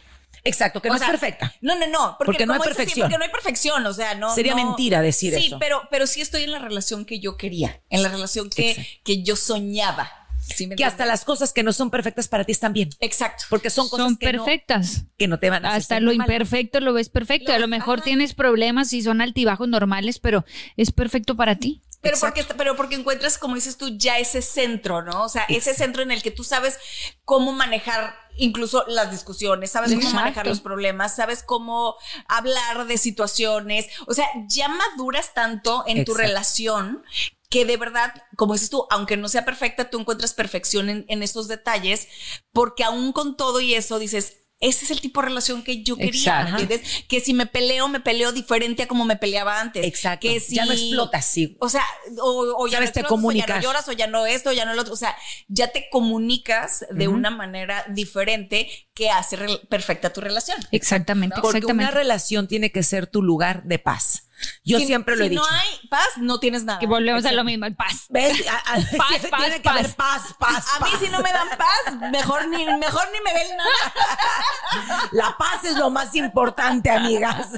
Exacto, 0.44 0.82
que 0.82 0.88
O 0.88 0.92
no 0.92 0.98
sea, 0.98 1.06
es 1.08 1.10
perfecta. 1.12 1.54
No, 1.60 1.74
no, 1.78 1.86
no. 1.86 2.16
Porque, 2.18 2.24
Porque 2.32 2.46
no 2.46 2.52
hay 2.54 2.58
dices, 2.58 2.72
sí, 2.72 2.76
perfección. 2.76 3.04
porque 3.06 3.18
no 3.18 3.24
hay 3.24 3.30
perfección, 3.30 3.86
o 3.86 3.92
sea, 3.94 4.14
no. 4.14 4.34
Sería 4.34 4.54
no- 4.54 4.64
mentira 4.66 5.00
decir 5.00 5.32
sí, 5.34 5.46
eso. 5.46 5.58
pero, 5.58 5.82
pero 5.90 6.06
sí 6.06 6.20
estoy 6.20 6.42
en 6.44 6.52
la 6.52 6.58
relación 6.58 7.04
que 7.04 7.18
yo 7.20 7.36
quería, 7.36 7.80
en 7.90 8.02
la 8.02 8.08
relación 8.08 8.50
que, 8.50 8.70
Exacto. 8.72 8.90
que 9.04 9.22
yo 9.22 9.36
soñaba. 9.36 10.10
¿Sí 10.40 10.66
me 10.66 10.76
Que 10.76 10.84
hasta 10.84 11.04
las 11.04 11.24
cosas 11.26 11.52
que 11.52 11.62
no 11.62 11.72
son 11.74 11.90
perfectas 11.90 12.26
para 12.26 12.44
ti 12.44 12.52
están 12.52 12.72
bien. 12.72 12.88
Exacto. 13.00 13.44
Porque 13.50 13.68
son 13.68 13.88
cosas 13.90 14.06
son 14.06 14.16
que, 14.16 14.32
no, 14.32 14.44
perfectas. 14.44 15.04
que 15.18 15.28
no 15.28 15.38
te 15.38 15.50
van 15.50 15.66
a 15.66 15.70
hacer 15.70 15.80
Hasta 15.82 16.00
lo 16.00 16.06
mal. 16.14 16.26
imperfecto 16.26 16.80
lo 16.80 16.94
ves 16.94 17.10
perfecto. 17.10 17.50
Lo 17.52 17.56
a 17.56 17.58
lo 17.58 17.68
mejor 17.68 17.98
ajá. 17.98 18.04
tienes 18.04 18.32
problemas 18.32 18.92
y 18.94 19.02
son 19.02 19.20
altibajos 19.20 19.68
normales, 19.68 20.18
pero 20.20 20.46
es 20.78 20.90
perfecto 20.90 21.36
para 21.36 21.56
ti. 21.56 21.82
Pero 22.00 22.14
Exacto. 22.14 22.42
porque, 22.42 22.54
pero 22.54 22.76
porque 22.76 22.94
encuentras, 22.94 23.38
como 23.38 23.56
dices 23.56 23.76
tú, 23.76 23.96
ya 23.96 24.18
ese 24.18 24.40
centro, 24.40 25.02
¿no? 25.02 25.24
O 25.24 25.28
sea, 25.28 25.44
ese 25.48 25.74
centro 25.74 26.02
en 26.02 26.12
el 26.12 26.22
que 26.22 26.30
tú 26.30 26.44
sabes 26.44 26.78
cómo 27.24 27.52
manejar 27.52 28.14
incluso 28.36 28.84
las 28.86 29.10
discusiones, 29.10 29.72
sabes 29.72 29.94
cómo 29.94 30.10
manejar 30.12 30.46
los 30.46 30.60
problemas, 30.60 31.16
sabes 31.16 31.42
cómo 31.42 31.96
hablar 32.28 32.86
de 32.86 32.98
situaciones. 32.98 33.88
O 34.06 34.14
sea, 34.14 34.28
ya 34.48 34.68
maduras 34.68 35.34
tanto 35.34 35.84
en 35.86 36.04
tu 36.04 36.14
relación 36.14 37.02
que 37.50 37.64
de 37.64 37.76
verdad, 37.76 38.12
como 38.36 38.52
dices 38.52 38.70
tú, 38.70 38.86
aunque 38.90 39.16
no 39.16 39.28
sea 39.28 39.44
perfecta, 39.44 39.90
tú 39.90 39.98
encuentras 39.98 40.34
perfección 40.34 40.90
en, 40.90 41.04
en 41.08 41.22
estos 41.22 41.48
detalles, 41.48 42.08
porque 42.52 42.84
aún 42.84 43.12
con 43.12 43.36
todo 43.36 43.60
y 43.60 43.74
eso 43.74 43.98
dices, 43.98 44.47
ese 44.60 44.84
es 44.84 44.90
el 44.90 45.00
tipo 45.00 45.20
de 45.20 45.28
relación 45.28 45.62
que 45.62 45.82
yo 45.84 45.96
quería, 45.96 46.10
Exacto. 46.42 46.60
¿entiendes? 46.60 47.04
Que 47.06 47.20
si 47.20 47.32
me 47.32 47.46
peleo, 47.46 47.86
me 47.86 48.00
peleo 48.00 48.32
diferente 48.32 48.82
a 48.82 48.88
como 48.88 49.04
me 49.04 49.16
peleaba 49.16 49.60
antes. 49.60 49.86
Exacto. 49.86 50.26
Que 50.26 50.40
si, 50.40 50.56
Ya 50.56 50.64
no 50.64 50.72
explotas, 50.72 51.24
sí. 51.26 51.56
O 51.60 51.68
sea, 51.68 51.84
o, 52.20 52.54
o 52.58 52.66
ya 52.66 52.80
no 52.80 52.90
te 52.90 52.98
explotas, 52.98 52.98
o 52.98 53.02
ya 53.02 53.08
comunicas. 53.08 53.56
no 53.56 53.62
lloras, 53.62 53.88
o 53.88 53.92
ya 53.92 54.06
no 54.08 54.26
esto, 54.26 54.50
o 54.50 54.52
ya 54.52 54.64
no 54.64 54.74
lo 54.74 54.82
otro. 54.82 54.94
O 54.94 54.96
sea, 54.96 55.16
ya 55.46 55.68
te 55.68 55.88
comunicas 55.90 56.84
de 56.90 57.06
una 57.06 57.30
manera 57.30 57.84
diferente 57.88 58.68
que 58.98 59.10
hace 59.10 59.38
perfecta 59.70 60.12
tu 60.12 60.20
relación. 60.20 60.58
Exactamente, 60.72 61.36
Porque 61.40 61.58
exactamente. 61.58 61.92
una 61.92 61.98
relación 61.98 62.48
tiene 62.48 62.72
que 62.72 62.82
ser 62.82 63.06
tu 63.06 63.22
lugar 63.22 63.62
de 63.62 63.78
paz. 63.78 64.24
Yo 64.64 64.78
Si- 64.78 64.86
siempre 64.86 65.16
lo 65.16 65.22
si 65.22 65.26
he 65.26 65.30
dicho. 65.30 65.42
no 65.42 65.48
hay 65.48 65.88
paz, 65.88 66.06
no 66.18 66.38
tienes 66.38 66.62
nada. 66.64 66.78
que 66.78 66.86
volvemos 66.86 67.24
a 67.24 67.32
lo 67.32 67.42
mismo, 67.42 67.64
el 67.66 67.74
paz. 67.74 68.06
¿Ves? 68.08 68.44
A- 68.48 68.72
a- 68.72 68.74
Paz, 68.96 69.08
tiene 69.20 69.28
paz, 69.30 69.50
que 69.54 69.60
paz. 69.60 69.78
haber 69.78 69.94
paz, 69.96 70.22
paz, 70.38 70.64
A 70.76 70.84
mí 70.84 70.90
paz. 70.92 71.00
si 71.00 71.08
no 71.10 71.20
me 71.20 71.32
dan 71.32 71.48
paz, 71.58 72.10
mejor 72.12 72.46
ni, 72.48 72.64
mejor 72.78 73.02
ni 73.12 73.20
me 73.20 73.34
ven 73.34 73.56
nada. 73.56 75.08
La 75.12 75.36
paz 75.38 75.64
es 75.64 75.76
lo 75.76 75.90
más 75.90 76.14
importante, 76.14 76.90
amigas. 76.90 77.48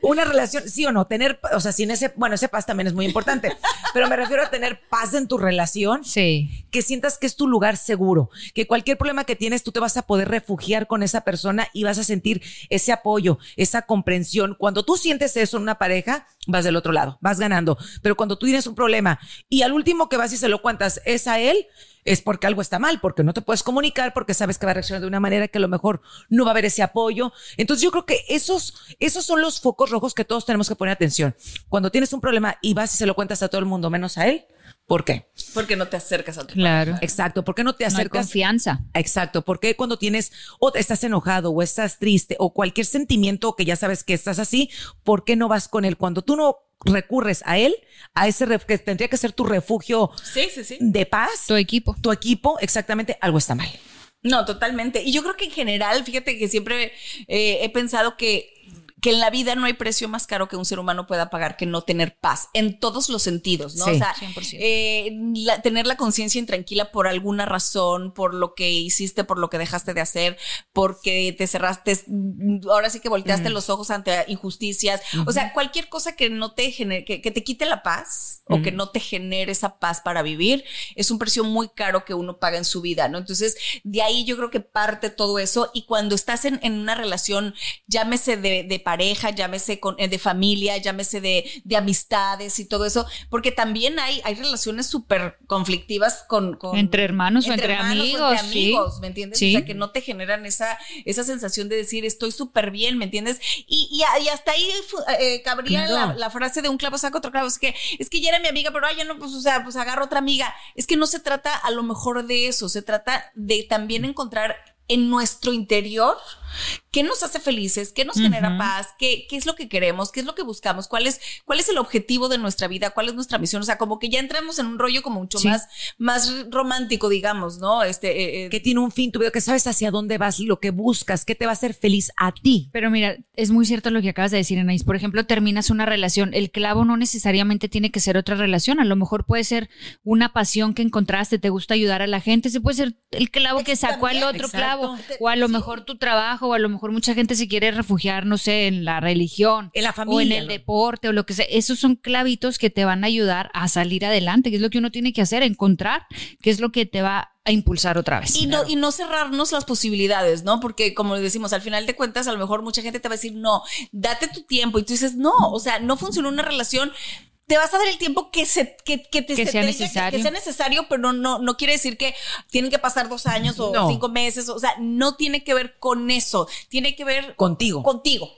Una 0.00 0.24
relación, 0.24 0.68
sí 0.68 0.86
o 0.86 0.92
no, 0.92 1.06
tener, 1.06 1.40
o 1.52 1.60
sea, 1.60 1.72
sin 1.72 1.90
ese, 1.90 2.12
bueno, 2.16 2.36
ese 2.36 2.48
paz 2.48 2.64
también 2.64 2.86
es 2.86 2.94
muy 2.94 3.04
importante, 3.04 3.56
pero 3.92 4.08
me 4.08 4.16
refiero 4.16 4.44
a 4.44 4.48
tener 4.50 4.80
paz 4.88 5.12
en 5.14 5.26
tu 5.28 5.36
relación, 5.38 6.04
Sí. 6.04 6.66
que 6.70 6.82
sientas 6.82 7.18
que 7.18 7.26
es 7.26 7.36
tu 7.36 7.48
lugar 7.48 7.76
seguro, 7.76 8.30
que 8.54 8.66
cualquier 8.66 8.96
problema 8.96 9.24
que 9.24 9.34
tienes 9.36 9.62
tú 9.64 9.72
te 9.72 9.80
vas 9.80 9.96
a 9.96 10.02
poder 10.02 10.28
refugiar 10.28 10.57
con 10.86 11.02
esa 11.02 11.22
persona 11.22 11.68
y 11.72 11.84
vas 11.84 11.98
a 11.98 12.04
sentir 12.04 12.42
ese 12.68 12.92
apoyo, 12.92 13.38
esa 13.56 13.82
comprensión. 13.82 14.56
Cuando 14.58 14.84
tú 14.84 14.96
sientes 14.96 15.36
eso 15.36 15.56
en 15.56 15.62
una 15.62 15.78
pareja, 15.78 16.26
vas 16.46 16.64
del 16.64 16.76
otro 16.76 16.92
lado, 16.92 17.18
vas 17.20 17.38
ganando. 17.38 17.78
Pero 18.02 18.16
cuando 18.16 18.36
tú 18.36 18.46
tienes 18.46 18.66
un 18.66 18.74
problema 18.74 19.18
y 19.48 19.62
al 19.62 19.72
último 19.72 20.08
que 20.08 20.16
vas 20.16 20.32
y 20.32 20.36
se 20.36 20.48
lo 20.48 20.60
cuentas 20.60 21.00
es 21.04 21.26
a 21.26 21.38
él, 21.38 21.66
es 22.04 22.22
porque 22.22 22.46
algo 22.46 22.62
está 22.62 22.78
mal, 22.78 23.00
porque 23.00 23.22
no 23.22 23.34
te 23.34 23.42
puedes 23.42 23.62
comunicar, 23.62 24.12
porque 24.14 24.34
sabes 24.34 24.58
que 24.58 24.66
va 24.66 24.70
a 24.70 24.74
reaccionar 24.74 25.02
de 25.02 25.08
una 25.08 25.20
manera 25.20 25.48
que 25.48 25.58
a 25.58 25.60
lo 25.60 25.68
mejor 25.68 26.00
no 26.28 26.44
va 26.44 26.50
a 26.50 26.52
haber 26.52 26.64
ese 26.64 26.82
apoyo. 26.82 27.32
Entonces 27.56 27.82
yo 27.82 27.90
creo 27.90 28.06
que 28.06 28.24
esos, 28.28 28.96
esos 28.98 29.24
son 29.24 29.40
los 29.40 29.60
focos 29.60 29.90
rojos 29.90 30.14
que 30.14 30.24
todos 30.24 30.46
tenemos 30.46 30.68
que 30.68 30.76
poner 30.76 30.92
atención. 30.92 31.34
Cuando 31.68 31.90
tienes 31.90 32.12
un 32.12 32.20
problema 32.20 32.56
y 32.62 32.74
vas 32.74 32.94
y 32.94 32.96
se 32.96 33.06
lo 33.06 33.14
cuentas 33.14 33.42
a 33.42 33.48
todo 33.48 33.60
el 33.60 33.66
mundo 33.66 33.90
menos 33.90 34.18
a 34.18 34.26
él, 34.26 34.46
¿por 34.88 35.04
qué? 35.04 35.28
Porque 35.54 35.76
no 35.76 35.86
te 35.86 35.96
acercas 35.96 36.38
a 36.38 36.46
tu 36.46 36.54
Claro. 36.54 36.96
Exacto, 37.00 37.44
¿por 37.44 37.54
qué 37.54 37.62
no 37.62 37.74
te 37.76 37.84
No 37.84 37.88
hay 37.90 37.94
acercas? 37.94 38.26
confianza. 38.26 38.80
Exacto, 38.94 39.42
porque 39.44 39.76
cuando 39.76 39.98
tienes 39.98 40.32
o 40.58 40.72
estás 40.74 41.04
enojado 41.04 41.50
o 41.52 41.62
estás 41.62 41.98
triste 41.98 42.34
o 42.40 42.52
cualquier 42.52 42.86
sentimiento 42.86 43.54
que 43.54 43.64
ya 43.64 43.76
sabes 43.76 44.02
que 44.02 44.14
estás 44.14 44.40
así, 44.40 44.70
¿por 45.04 45.24
qué 45.24 45.36
no 45.36 45.46
vas 45.46 45.68
con 45.68 45.84
él? 45.84 45.96
Cuando 45.96 46.22
tú 46.22 46.34
no 46.34 46.56
recurres 46.84 47.42
a 47.46 47.58
él, 47.58 47.74
a 48.14 48.26
ese 48.28 48.46
que 48.66 48.78
tendría 48.78 49.08
que 49.08 49.16
ser 49.16 49.32
tu 49.32 49.44
refugio 49.44 50.10
Sí, 50.22 50.48
sí, 50.52 50.64
sí. 50.64 50.78
de 50.80 51.06
paz, 51.06 51.46
Tu 51.46 51.54
equipo. 51.56 51.94
tu 52.00 52.10
equipo, 52.10 52.58
exactamente, 52.60 53.18
algo 53.20 53.38
está 53.38 53.54
mal. 53.54 53.68
No, 54.22 54.44
totalmente. 54.44 55.02
Y 55.04 55.12
yo 55.12 55.22
creo 55.22 55.36
que 55.36 55.44
en 55.44 55.50
general, 55.52 56.02
fíjate 56.04 56.36
que 56.38 56.48
siempre 56.48 56.92
eh, 57.28 57.58
he 57.62 57.68
pensado 57.70 58.16
que, 58.16 58.50
que 59.00 59.10
en 59.10 59.20
la 59.20 59.30
vida 59.30 59.54
no 59.54 59.64
hay 59.66 59.74
precio 59.74 60.08
más 60.08 60.26
caro 60.26 60.48
que 60.48 60.56
un 60.56 60.64
ser 60.64 60.78
humano 60.78 61.06
pueda 61.06 61.30
pagar 61.30 61.56
que 61.56 61.66
no 61.66 61.82
tener 61.82 62.16
paz, 62.20 62.48
en 62.52 62.80
todos 62.80 63.08
los 63.08 63.22
sentidos, 63.22 63.76
¿no? 63.76 63.84
Sí, 63.86 63.90
o 63.92 63.98
sea, 63.98 64.14
100%. 64.18 64.56
eh, 64.60 65.10
la- 65.34 65.62
tener 65.62 65.86
la 65.86 65.96
conciencia 65.96 66.38
intranquila 66.38 66.90
por 66.90 67.06
alguna 67.06 67.46
razón, 67.46 68.12
por 68.12 68.34
lo 68.34 68.54
que 68.54 68.70
hiciste, 68.70 69.24
por 69.24 69.38
lo 69.38 69.50
que 69.50 69.58
dejaste 69.58 69.94
de 69.94 70.00
hacer, 70.00 70.36
porque 70.72 71.34
te 71.36 71.46
cerraste, 71.46 71.96
ahora 72.70 72.90
sí 72.90 73.00
que 73.00 73.08
volteaste 73.08 73.50
los 73.50 73.70
ojos 73.70 73.90
ante 73.90 74.24
injusticias, 74.28 75.00
o 75.26 75.32
sea, 75.32 75.52
cualquier 75.52 75.88
cosa 75.88 76.16
que 76.16 76.30
no 76.30 76.52
te 76.54 76.70
genere, 76.72 77.04
que, 77.04 77.20
que 77.20 77.30
te 77.30 77.44
quite 77.44 77.66
la 77.66 77.82
paz 77.82 78.42
o 78.46 78.62
que 78.62 78.72
no 78.72 78.88
te 78.90 79.00
genere 79.00 79.52
esa 79.52 79.78
paz 79.78 80.00
para 80.00 80.22
vivir, 80.22 80.64
es 80.96 81.10
un 81.10 81.18
precio 81.18 81.44
muy 81.44 81.68
caro 81.68 82.04
que 82.04 82.14
uno 82.14 82.38
paga 82.38 82.56
en 82.58 82.64
su 82.64 82.80
vida, 82.80 83.08
¿no? 83.08 83.18
Entonces, 83.18 83.56
de 83.84 84.02
ahí 84.02 84.24
yo 84.24 84.36
creo 84.36 84.50
que 84.50 84.60
parte 84.60 85.10
todo 85.10 85.38
eso 85.38 85.70
y 85.74 85.84
cuando 85.84 86.14
estás 86.14 86.44
en, 86.46 86.58
en 86.62 86.72
una 86.74 86.94
relación, 86.94 87.54
llámese 87.86 88.36
de, 88.38 88.62
de 88.64 88.80
pareja, 88.88 89.28
llámese 89.28 89.80
con, 89.80 89.96
eh, 89.98 90.08
de 90.08 90.18
familia, 90.18 90.78
llámese 90.78 91.20
de, 91.20 91.44
de 91.62 91.76
amistades 91.76 92.58
y 92.58 92.64
todo 92.64 92.86
eso, 92.86 93.06
porque 93.28 93.52
también 93.52 93.98
hay, 93.98 94.22
hay 94.24 94.34
relaciones 94.34 94.86
súper 94.86 95.36
conflictivas 95.46 96.24
con, 96.26 96.56
con- 96.56 96.74
Entre 96.78 97.04
hermanos 97.04 97.46
o 97.46 97.52
entre 97.52 97.74
hermanos 97.74 97.98
amigos, 98.00 98.32
entre 98.32 98.48
sí. 98.50 98.64
amigos, 98.64 99.00
¿me 99.00 99.06
entiendes? 99.08 99.38
Sí. 99.38 99.54
O 99.54 99.58
sea, 99.58 99.66
que 99.66 99.74
no 99.74 99.90
te 99.90 100.00
generan 100.00 100.46
esa, 100.46 100.78
esa 101.04 101.22
sensación 101.22 101.68
de 101.68 101.76
decir 101.76 102.06
estoy 102.06 102.32
súper 102.32 102.70
bien, 102.70 102.96
¿me 102.96 103.04
entiendes? 103.04 103.40
Y, 103.66 103.90
y, 103.92 104.28
hasta 104.28 104.52
ahí 104.52 104.70
eh, 105.20 105.42
cabría 105.42 105.86
la, 105.86 106.14
la 106.14 106.30
frase 106.30 106.62
de 106.62 106.70
un 106.70 106.78
clavo 106.78 106.96
saca 106.96 107.18
otro 107.18 107.30
clavo, 107.30 107.46
es 107.46 107.58
que, 107.58 107.74
es 107.98 108.08
que 108.08 108.22
ya 108.22 108.30
era 108.30 108.40
mi 108.40 108.48
amiga, 108.48 108.70
pero 108.72 108.86
ay, 108.86 108.96
ya 108.96 109.04
no, 109.04 109.18
pues, 109.18 109.34
o 109.34 109.40
sea, 109.42 109.62
pues 109.64 109.76
agarro 109.76 110.06
otra 110.06 110.20
amiga. 110.20 110.54
Es 110.76 110.86
que 110.86 110.96
no 110.96 111.06
se 111.06 111.20
trata 111.20 111.54
a 111.54 111.70
lo 111.72 111.82
mejor 111.82 112.26
de 112.26 112.48
eso, 112.48 112.70
se 112.70 112.80
trata 112.80 113.30
de 113.34 113.66
también 113.68 114.06
encontrar 114.06 114.56
en 114.90 115.10
nuestro 115.10 115.52
interior 115.52 116.16
qué 116.90 117.02
nos 117.02 117.22
hace 117.22 117.38
felices, 117.40 117.92
qué 117.92 118.04
nos 118.04 118.16
genera 118.16 118.56
paz, 118.56 118.88
qué, 118.98 119.26
qué 119.28 119.36
es 119.36 119.44
lo 119.46 119.54
que 119.54 119.68
queremos, 119.68 120.10
qué 120.10 120.20
es 120.20 120.26
lo 120.26 120.34
que 120.34 120.42
buscamos, 120.42 120.88
cuál 120.88 121.06
es, 121.06 121.20
cuál 121.44 121.60
es 121.60 121.68
el 121.68 121.78
objetivo 121.78 122.28
de 122.28 122.38
nuestra 122.38 122.66
vida, 122.68 122.90
cuál 122.90 123.08
es 123.08 123.14
nuestra 123.14 123.38
misión. 123.38 123.60
O 123.62 123.64
sea, 123.64 123.76
como 123.78 123.98
que 123.98 124.08
ya 124.08 124.20
entramos 124.20 124.58
en 124.58 124.66
un 124.66 124.78
rollo 124.78 125.02
como 125.02 125.20
mucho 125.20 125.38
Sí. 125.38 125.48
más, 125.48 125.68
más 125.98 126.46
romántico, 126.50 127.08
digamos, 127.08 127.58
¿no? 127.58 127.82
Este, 127.82 128.08
eh, 128.10 128.46
eh, 128.46 128.50
Que 128.50 128.60
tiene 128.60 128.80
un 128.80 128.90
fin, 128.90 129.12
tu 129.12 129.18
vida, 129.18 129.30
que 129.30 129.40
sabes 129.40 129.66
hacia 129.66 129.90
dónde 129.90 130.18
vas, 130.18 130.40
lo 130.40 130.60
que 130.60 130.70
buscas, 130.70 131.24
qué 131.24 131.34
te 131.34 131.44
va 131.44 131.52
a 131.52 131.54
hacer 131.54 131.74
feliz 131.74 132.10
a 132.16 132.32
ti. 132.32 132.70
Pero 132.72 132.90
mira, 132.90 133.16
es 133.34 133.50
muy 133.50 133.66
cierto 133.66 133.90
lo 133.90 134.00
que 134.00 134.08
acabas 134.08 134.30
de 134.30 134.38
decir, 134.38 134.58
Anaís. 134.58 134.84
Por 134.84 134.96
ejemplo, 134.96 135.26
terminas 135.26 135.70
una 135.70 135.84
relación. 135.86 136.32
El 136.32 136.50
clavo 136.50 136.84
no 136.84 136.96
necesariamente 136.96 137.68
tiene 137.68 137.90
que 137.90 138.00
ser 138.00 138.16
otra 138.16 138.34
relación. 138.36 138.80
A 138.80 138.84
lo 138.84 138.96
mejor 138.96 139.26
puede 139.26 139.44
ser 139.44 139.68
una 140.04 140.32
pasión 140.32 140.72
que 140.74 140.82
encontraste, 140.82 141.38
te 141.38 141.50
gusta 141.50 141.74
ayudar 141.74 142.00
a 142.02 142.06
la 142.06 142.20
gente. 142.20 142.48
Se 142.50 142.60
puede 142.60 142.76
ser 142.76 142.96
el 143.10 143.30
clavo 143.30 143.62
que 143.64 143.76
sacó 143.76 144.06
al 144.06 144.22
otro 144.22 144.46
Exacto. 144.46 144.56
clavo. 144.58 144.98
O 145.20 145.28
a 145.28 145.36
lo 145.36 145.48
mejor 145.48 145.82
tu 145.82 145.98
trabajo, 145.98 146.48
o 146.48 146.54
a 146.54 146.58
lo 146.58 146.68
mejor 146.68 146.77
mucha 146.90 147.14
gente 147.14 147.34
se 147.34 147.48
quiere 147.48 147.70
refugiar, 147.70 148.26
no 148.26 148.38
sé, 148.38 148.66
en 148.66 148.84
la 148.84 149.00
religión. 149.00 149.70
En 149.74 149.84
la 149.84 149.90
O 149.90 149.92
en 149.92 149.96
familia, 149.96 150.38
el 150.38 150.46
¿no? 150.46 150.52
deporte 150.52 151.08
o 151.08 151.12
lo 151.12 151.26
que 151.26 151.34
sea. 151.34 151.46
Esos 151.48 151.78
son 151.78 151.96
clavitos 151.96 152.58
que 152.58 152.70
te 152.70 152.84
van 152.84 153.04
a 153.04 153.06
ayudar 153.06 153.50
a 153.54 153.68
salir 153.68 154.04
adelante, 154.04 154.50
que 154.50 154.56
es 154.56 154.62
lo 154.62 154.70
que 154.70 154.78
uno 154.78 154.90
tiene 154.90 155.12
que 155.12 155.22
hacer, 155.22 155.42
encontrar 155.42 156.06
qué 156.42 156.50
es 156.50 156.60
lo 156.60 156.70
que 156.70 156.86
te 156.86 157.02
va 157.02 157.32
a 157.44 157.52
impulsar 157.52 157.98
otra 157.98 158.20
vez. 158.20 158.36
Y 158.36 158.46
no, 158.46 158.66
y 158.68 158.76
no 158.76 158.92
cerrarnos 158.92 159.52
las 159.52 159.64
posibilidades, 159.64 160.44
¿no? 160.44 160.60
Porque 160.60 160.94
como 160.94 161.16
decimos, 161.16 161.52
al 161.52 161.62
final 161.62 161.86
de 161.86 161.96
cuentas, 161.96 162.28
a 162.28 162.32
lo 162.32 162.38
mejor 162.38 162.62
mucha 162.62 162.82
gente 162.82 163.00
te 163.00 163.08
va 163.08 163.14
a 163.14 163.16
decir, 163.16 163.34
no, 163.34 163.62
date 163.90 164.28
tu 164.28 164.42
tiempo. 164.42 164.78
Y 164.78 164.82
tú 164.82 164.92
dices, 164.92 165.16
no, 165.16 165.32
o 165.34 165.58
sea, 165.58 165.78
no 165.78 165.96
funcionó 165.96 166.28
una 166.28 166.42
relación. 166.42 166.92
Te 167.48 167.56
vas 167.58 167.72
a 167.74 167.78
dar 167.78 167.88
el 167.88 167.98
tiempo 167.98 168.30
que 168.30 168.46
se 168.46 168.76
que, 168.84 169.02
que 169.02 169.22
te 169.22 169.34
Que 169.34 169.46
se 169.46 169.50
sea 169.52 169.62
tenga- 169.62 169.66
necesario. 169.72 170.16
que 170.16 170.22
sea 170.22 170.30
necesario, 170.30 170.86
pero 170.88 171.00
no, 171.00 171.12
no, 171.12 171.38
no 171.40 171.56
quiere 171.56 171.72
decir 171.72 171.96
que 171.96 172.14
tienen 172.50 172.70
que 172.70 172.78
pasar 172.78 173.08
dos 173.08 173.26
años 173.26 173.58
o 173.58 173.72
No. 173.72 173.88
cinco 173.88 174.08
meses. 174.10 174.48
O 174.50 174.58
sea, 174.60 174.74
no 174.78 175.16
tiene 175.16 175.42
que 175.42 175.54
ver 175.54 175.78
con 175.78 176.10
eso. 176.10 176.46
Tiene 176.68 176.94
que 176.94 177.04
ver 177.04 177.34
Contigo. 177.36 177.82
contigo. 177.82 178.32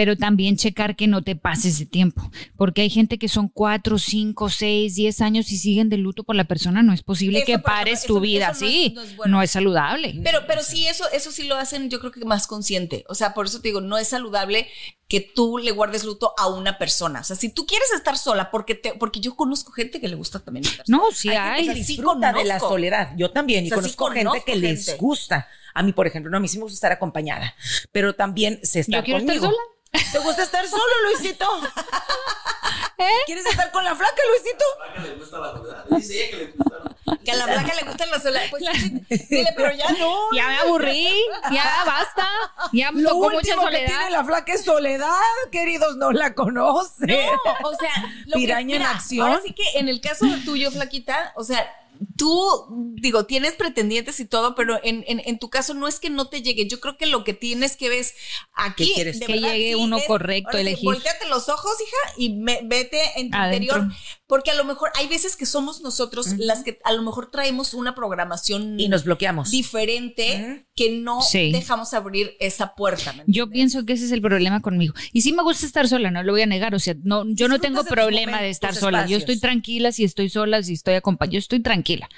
Pero 0.00 0.16
también 0.16 0.56
checar 0.56 0.96
que 0.96 1.06
no 1.06 1.20
te 1.22 1.36
pases 1.36 1.78
de 1.78 1.84
tiempo, 1.84 2.30
porque 2.56 2.80
hay 2.80 2.88
gente 2.88 3.18
que 3.18 3.28
son 3.28 3.48
cuatro, 3.50 3.98
cinco, 3.98 4.48
seis, 4.48 4.94
diez 4.94 5.20
años 5.20 5.52
y 5.52 5.58
siguen 5.58 5.90
de 5.90 5.98
luto 5.98 6.24
por 6.24 6.36
la 6.36 6.44
persona, 6.44 6.82
no 6.82 6.94
es 6.94 7.02
posible 7.02 7.40
Eso, 7.40 7.44
que 7.46 7.58
pares 7.58 7.98
eso- 7.98 8.06
tu 8.14 8.20
vida 8.20 8.48
eso 8.48 8.60
no 8.64 8.66
es- 8.66 8.72
así, 8.74 8.92
no 8.94 9.02
es 9.02 9.10
no, 9.10 9.16
bueno. 9.18 9.42
es 9.42 9.50
saludable. 9.50 10.18
Pero, 10.24 10.46
pero 10.46 10.62
sí, 10.62 10.86
eso, 10.86 11.04
eso 11.12 11.30
sí 11.32 11.42
lo 11.42 11.58
hacen, 11.58 11.90
yo 11.90 12.00
creo 12.00 12.12
que 12.12 12.24
más 12.24 12.46
consciente. 12.46 13.04
O 13.10 13.14
sea, 13.14 13.34
por 13.34 13.44
eso 13.44 13.60
te 13.60 13.68
digo, 13.68 13.82
no 13.82 13.98
es 13.98 14.08
saludable 14.08 14.68
que 15.06 15.20
tú 15.20 15.58
le 15.58 15.70
guardes 15.72 16.04
luto 16.04 16.32
a 16.38 16.48
una 16.48 16.78
persona. 16.78 17.20
O 17.20 17.24
sea, 17.24 17.36
si 17.36 17.50
tú 17.50 17.66
quieres 17.66 17.88
estar 17.94 18.16
sola, 18.16 18.50
porque 18.50 18.74
te, 18.74 18.94
porque 18.94 19.20
yo 19.20 19.36
conozco 19.36 19.70
gente 19.72 20.00
que 20.00 20.08
le 20.08 20.16
gusta 20.16 20.38
también 20.38 20.64
estar 20.64 20.86
sola. 20.86 20.96
No, 20.96 21.10
sí 21.12 21.28
Hay 21.28 21.36
hay. 21.36 21.64
gente 21.66 21.80
que 21.80 21.84
sí 21.84 21.92
disfruta 21.96 22.32
de 22.32 22.44
la 22.44 22.58
soledad. 22.58 23.10
Yo 23.18 23.32
también. 23.32 23.66
Y 23.66 23.68
O 23.70 23.74
sea, 23.74 23.76
sí 23.78 23.94
conozco 23.96 24.06
gente 24.12 24.24
conozco 24.24 24.44
que 24.46 24.56
les 24.56 24.96
gusta. 24.96 25.46
A 25.74 25.82
mí, 25.82 25.92
por 25.92 26.06
ejemplo, 26.06 26.30
no, 26.30 26.36
a 26.36 26.40
mí 26.40 26.48
sí 26.48 26.58
me 26.58 26.64
gusta 26.64 26.74
estar 26.74 26.92
acompañada. 26.92 27.54
Pero 27.92 28.14
también 28.14 28.60
se 28.64 28.80
está 28.80 29.02
quiero 29.02 29.20
estar 29.20 29.36
conmigo. 29.38 29.52
sola. 29.52 30.02
¿Te 30.12 30.18
gusta 30.20 30.42
estar 30.44 30.66
solo, 30.68 30.82
Luisito? 31.08 31.46
¿Quieres 33.26 33.46
estar 33.46 33.70
con 33.72 33.82
la 33.84 33.94
flaca, 33.94 34.22
Luisito? 34.30 34.64
que 34.94 35.00
le 35.08 35.14
gusta 35.16 35.38
la 35.38 35.52
soledad. 35.52 35.84
Dice 35.90 36.14
ella 36.14 36.30
que 36.30 36.36
le 36.36 36.46
gusta. 36.52 36.96
Que 37.24 37.32
a 37.32 37.36
la 37.36 37.46
blanca 37.46 37.74
le 37.74 37.82
gusta 37.86 38.06
la 38.06 38.20
soledad. 38.20 38.42
Pues 38.50 38.64
sí, 38.72 38.92
dile, 39.28 39.52
pero 39.56 39.74
ya 39.74 39.90
no. 39.92 40.16
Ya 40.34 40.46
me 40.48 40.56
aburrí, 40.58 41.08
ya 41.52 41.84
basta, 41.86 42.28
ya 42.72 42.92
me 42.92 43.02
Lo 43.02 43.10
tocó 43.10 43.30
mucha 43.30 43.36
último 43.54 43.68
que 43.70 43.84
tiene 43.86 44.10
la 44.10 44.24
flaca 44.24 44.52
es 44.52 44.64
soledad, 44.64 45.10
queridos, 45.52 45.96
no 45.96 46.12
la 46.12 46.34
conocen. 46.34 47.08
No, 47.08 47.68
o 47.68 47.74
sea, 47.74 48.14
lo 48.26 48.32
que- 48.34 48.38
Piraña 48.40 48.76
en 48.76 48.82
mira, 48.82 48.90
acción. 48.90 49.28
Ahora 49.28 49.40
sí 49.44 49.52
que 49.52 49.78
en 49.78 49.88
el 49.88 50.00
caso 50.00 50.26
de 50.26 50.38
tuyo, 50.38 50.70
flaquita, 50.70 51.32
o 51.36 51.44
sea, 51.44 51.68
tú, 52.16 52.66
digo, 52.94 53.26
tienes 53.26 53.54
pretendientes 53.54 54.20
y 54.20 54.24
todo, 54.24 54.54
pero 54.54 54.80
en, 54.82 55.04
en, 55.06 55.20
en 55.24 55.38
tu 55.38 55.50
caso 55.50 55.74
no 55.74 55.86
es 55.86 56.00
que 56.00 56.08
no 56.10 56.28
te 56.28 56.40
llegue. 56.42 56.66
Yo 56.66 56.80
creo 56.80 56.96
que 56.96 57.04
lo 57.06 57.24
que 57.24 57.34
tienes 57.34 57.76
que 57.76 57.88
ves 57.90 58.14
aquí. 58.54 58.88
¿Qué 58.88 58.94
quieres? 58.94 59.20
de 59.20 59.26
Que 59.26 59.32
verdad, 59.34 59.48
llegue 59.52 59.68
sí, 59.68 59.74
uno 59.74 59.98
es- 59.98 60.06
correcto, 60.06 60.52
sí, 60.52 60.58
elegir. 60.60 60.84
volteate 60.84 61.28
los 61.28 61.48
ojos, 61.50 61.72
hija, 61.80 62.14
y 62.16 62.30
me- 62.36 62.60
vete 62.64 63.02
en 63.20 63.30
tu 63.30 63.36
Adentro. 63.36 63.76
interior. 63.78 63.98
Porque 64.26 64.50
a 64.50 64.54
lo 64.54 64.64
mejor 64.64 64.90
hay 64.94 65.08
veces 65.08 65.36
que 65.36 65.44
somos 65.44 65.80
nosotros 65.82 66.28
las 66.38 66.62
que 66.62 66.78
a 66.84 66.92
lo 66.92 66.99
mejor 67.02 67.30
traemos 67.30 67.74
una 67.74 67.94
programación 67.94 68.78
Y 68.78 68.88
nos 68.88 69.04
bloqueamos. 69.04 69.50
diferente 69.50 70.66
que 70.74 70.90
no 70.90 71.20
Sí. 71.22 71.52
dejamos 71.52 71.92
abrir 71.94 72.32
esa 72.40 72.74
puerta. 72.74 73.12
¿me 73.12 73.24
Yo 73.26 73.48
pienso 73.50 73.84
que 73.84 73.92
ese 73.94 74.04
es 74.06 74.12
el 74.12 74.22
problema 74.22 74.60
conmigo. 74.60 74.94
Y 75.12 75.20
sí 75.22 75.32
me 75.32 75.42
gusta 75.42 75.66
estar 75.66 75.88
sola, 75.88 76.10
no 76.10 76.22
lo 76.22 76.32
voy 76.32 76.42
a 76.42 76.46
negar. 76.46 76.74
O 76.74 76.78
sea, 76.78 76.94
no, 77.02 77.24
yo 77.28 77.48
no 77.48 77.58
tengo 77.60 77.84
problema 77.84 78.40
de 78.40 78.50
estar 78.50 78.74
sola. 78.74 79.06
Yo 79.06 79.16
estoy 79.18 79.38
tranquila 79.38 79.92
si 79.92 80.04
estoy 80.04 80.28
sola, 80.28 80.62
si 80.62 80.72
estoy 80.74 80.94
acompañada. 80.94 81.32
Yo 81.32 81.38
estoy 81.38 81.60
tranquila. 81.60 82.08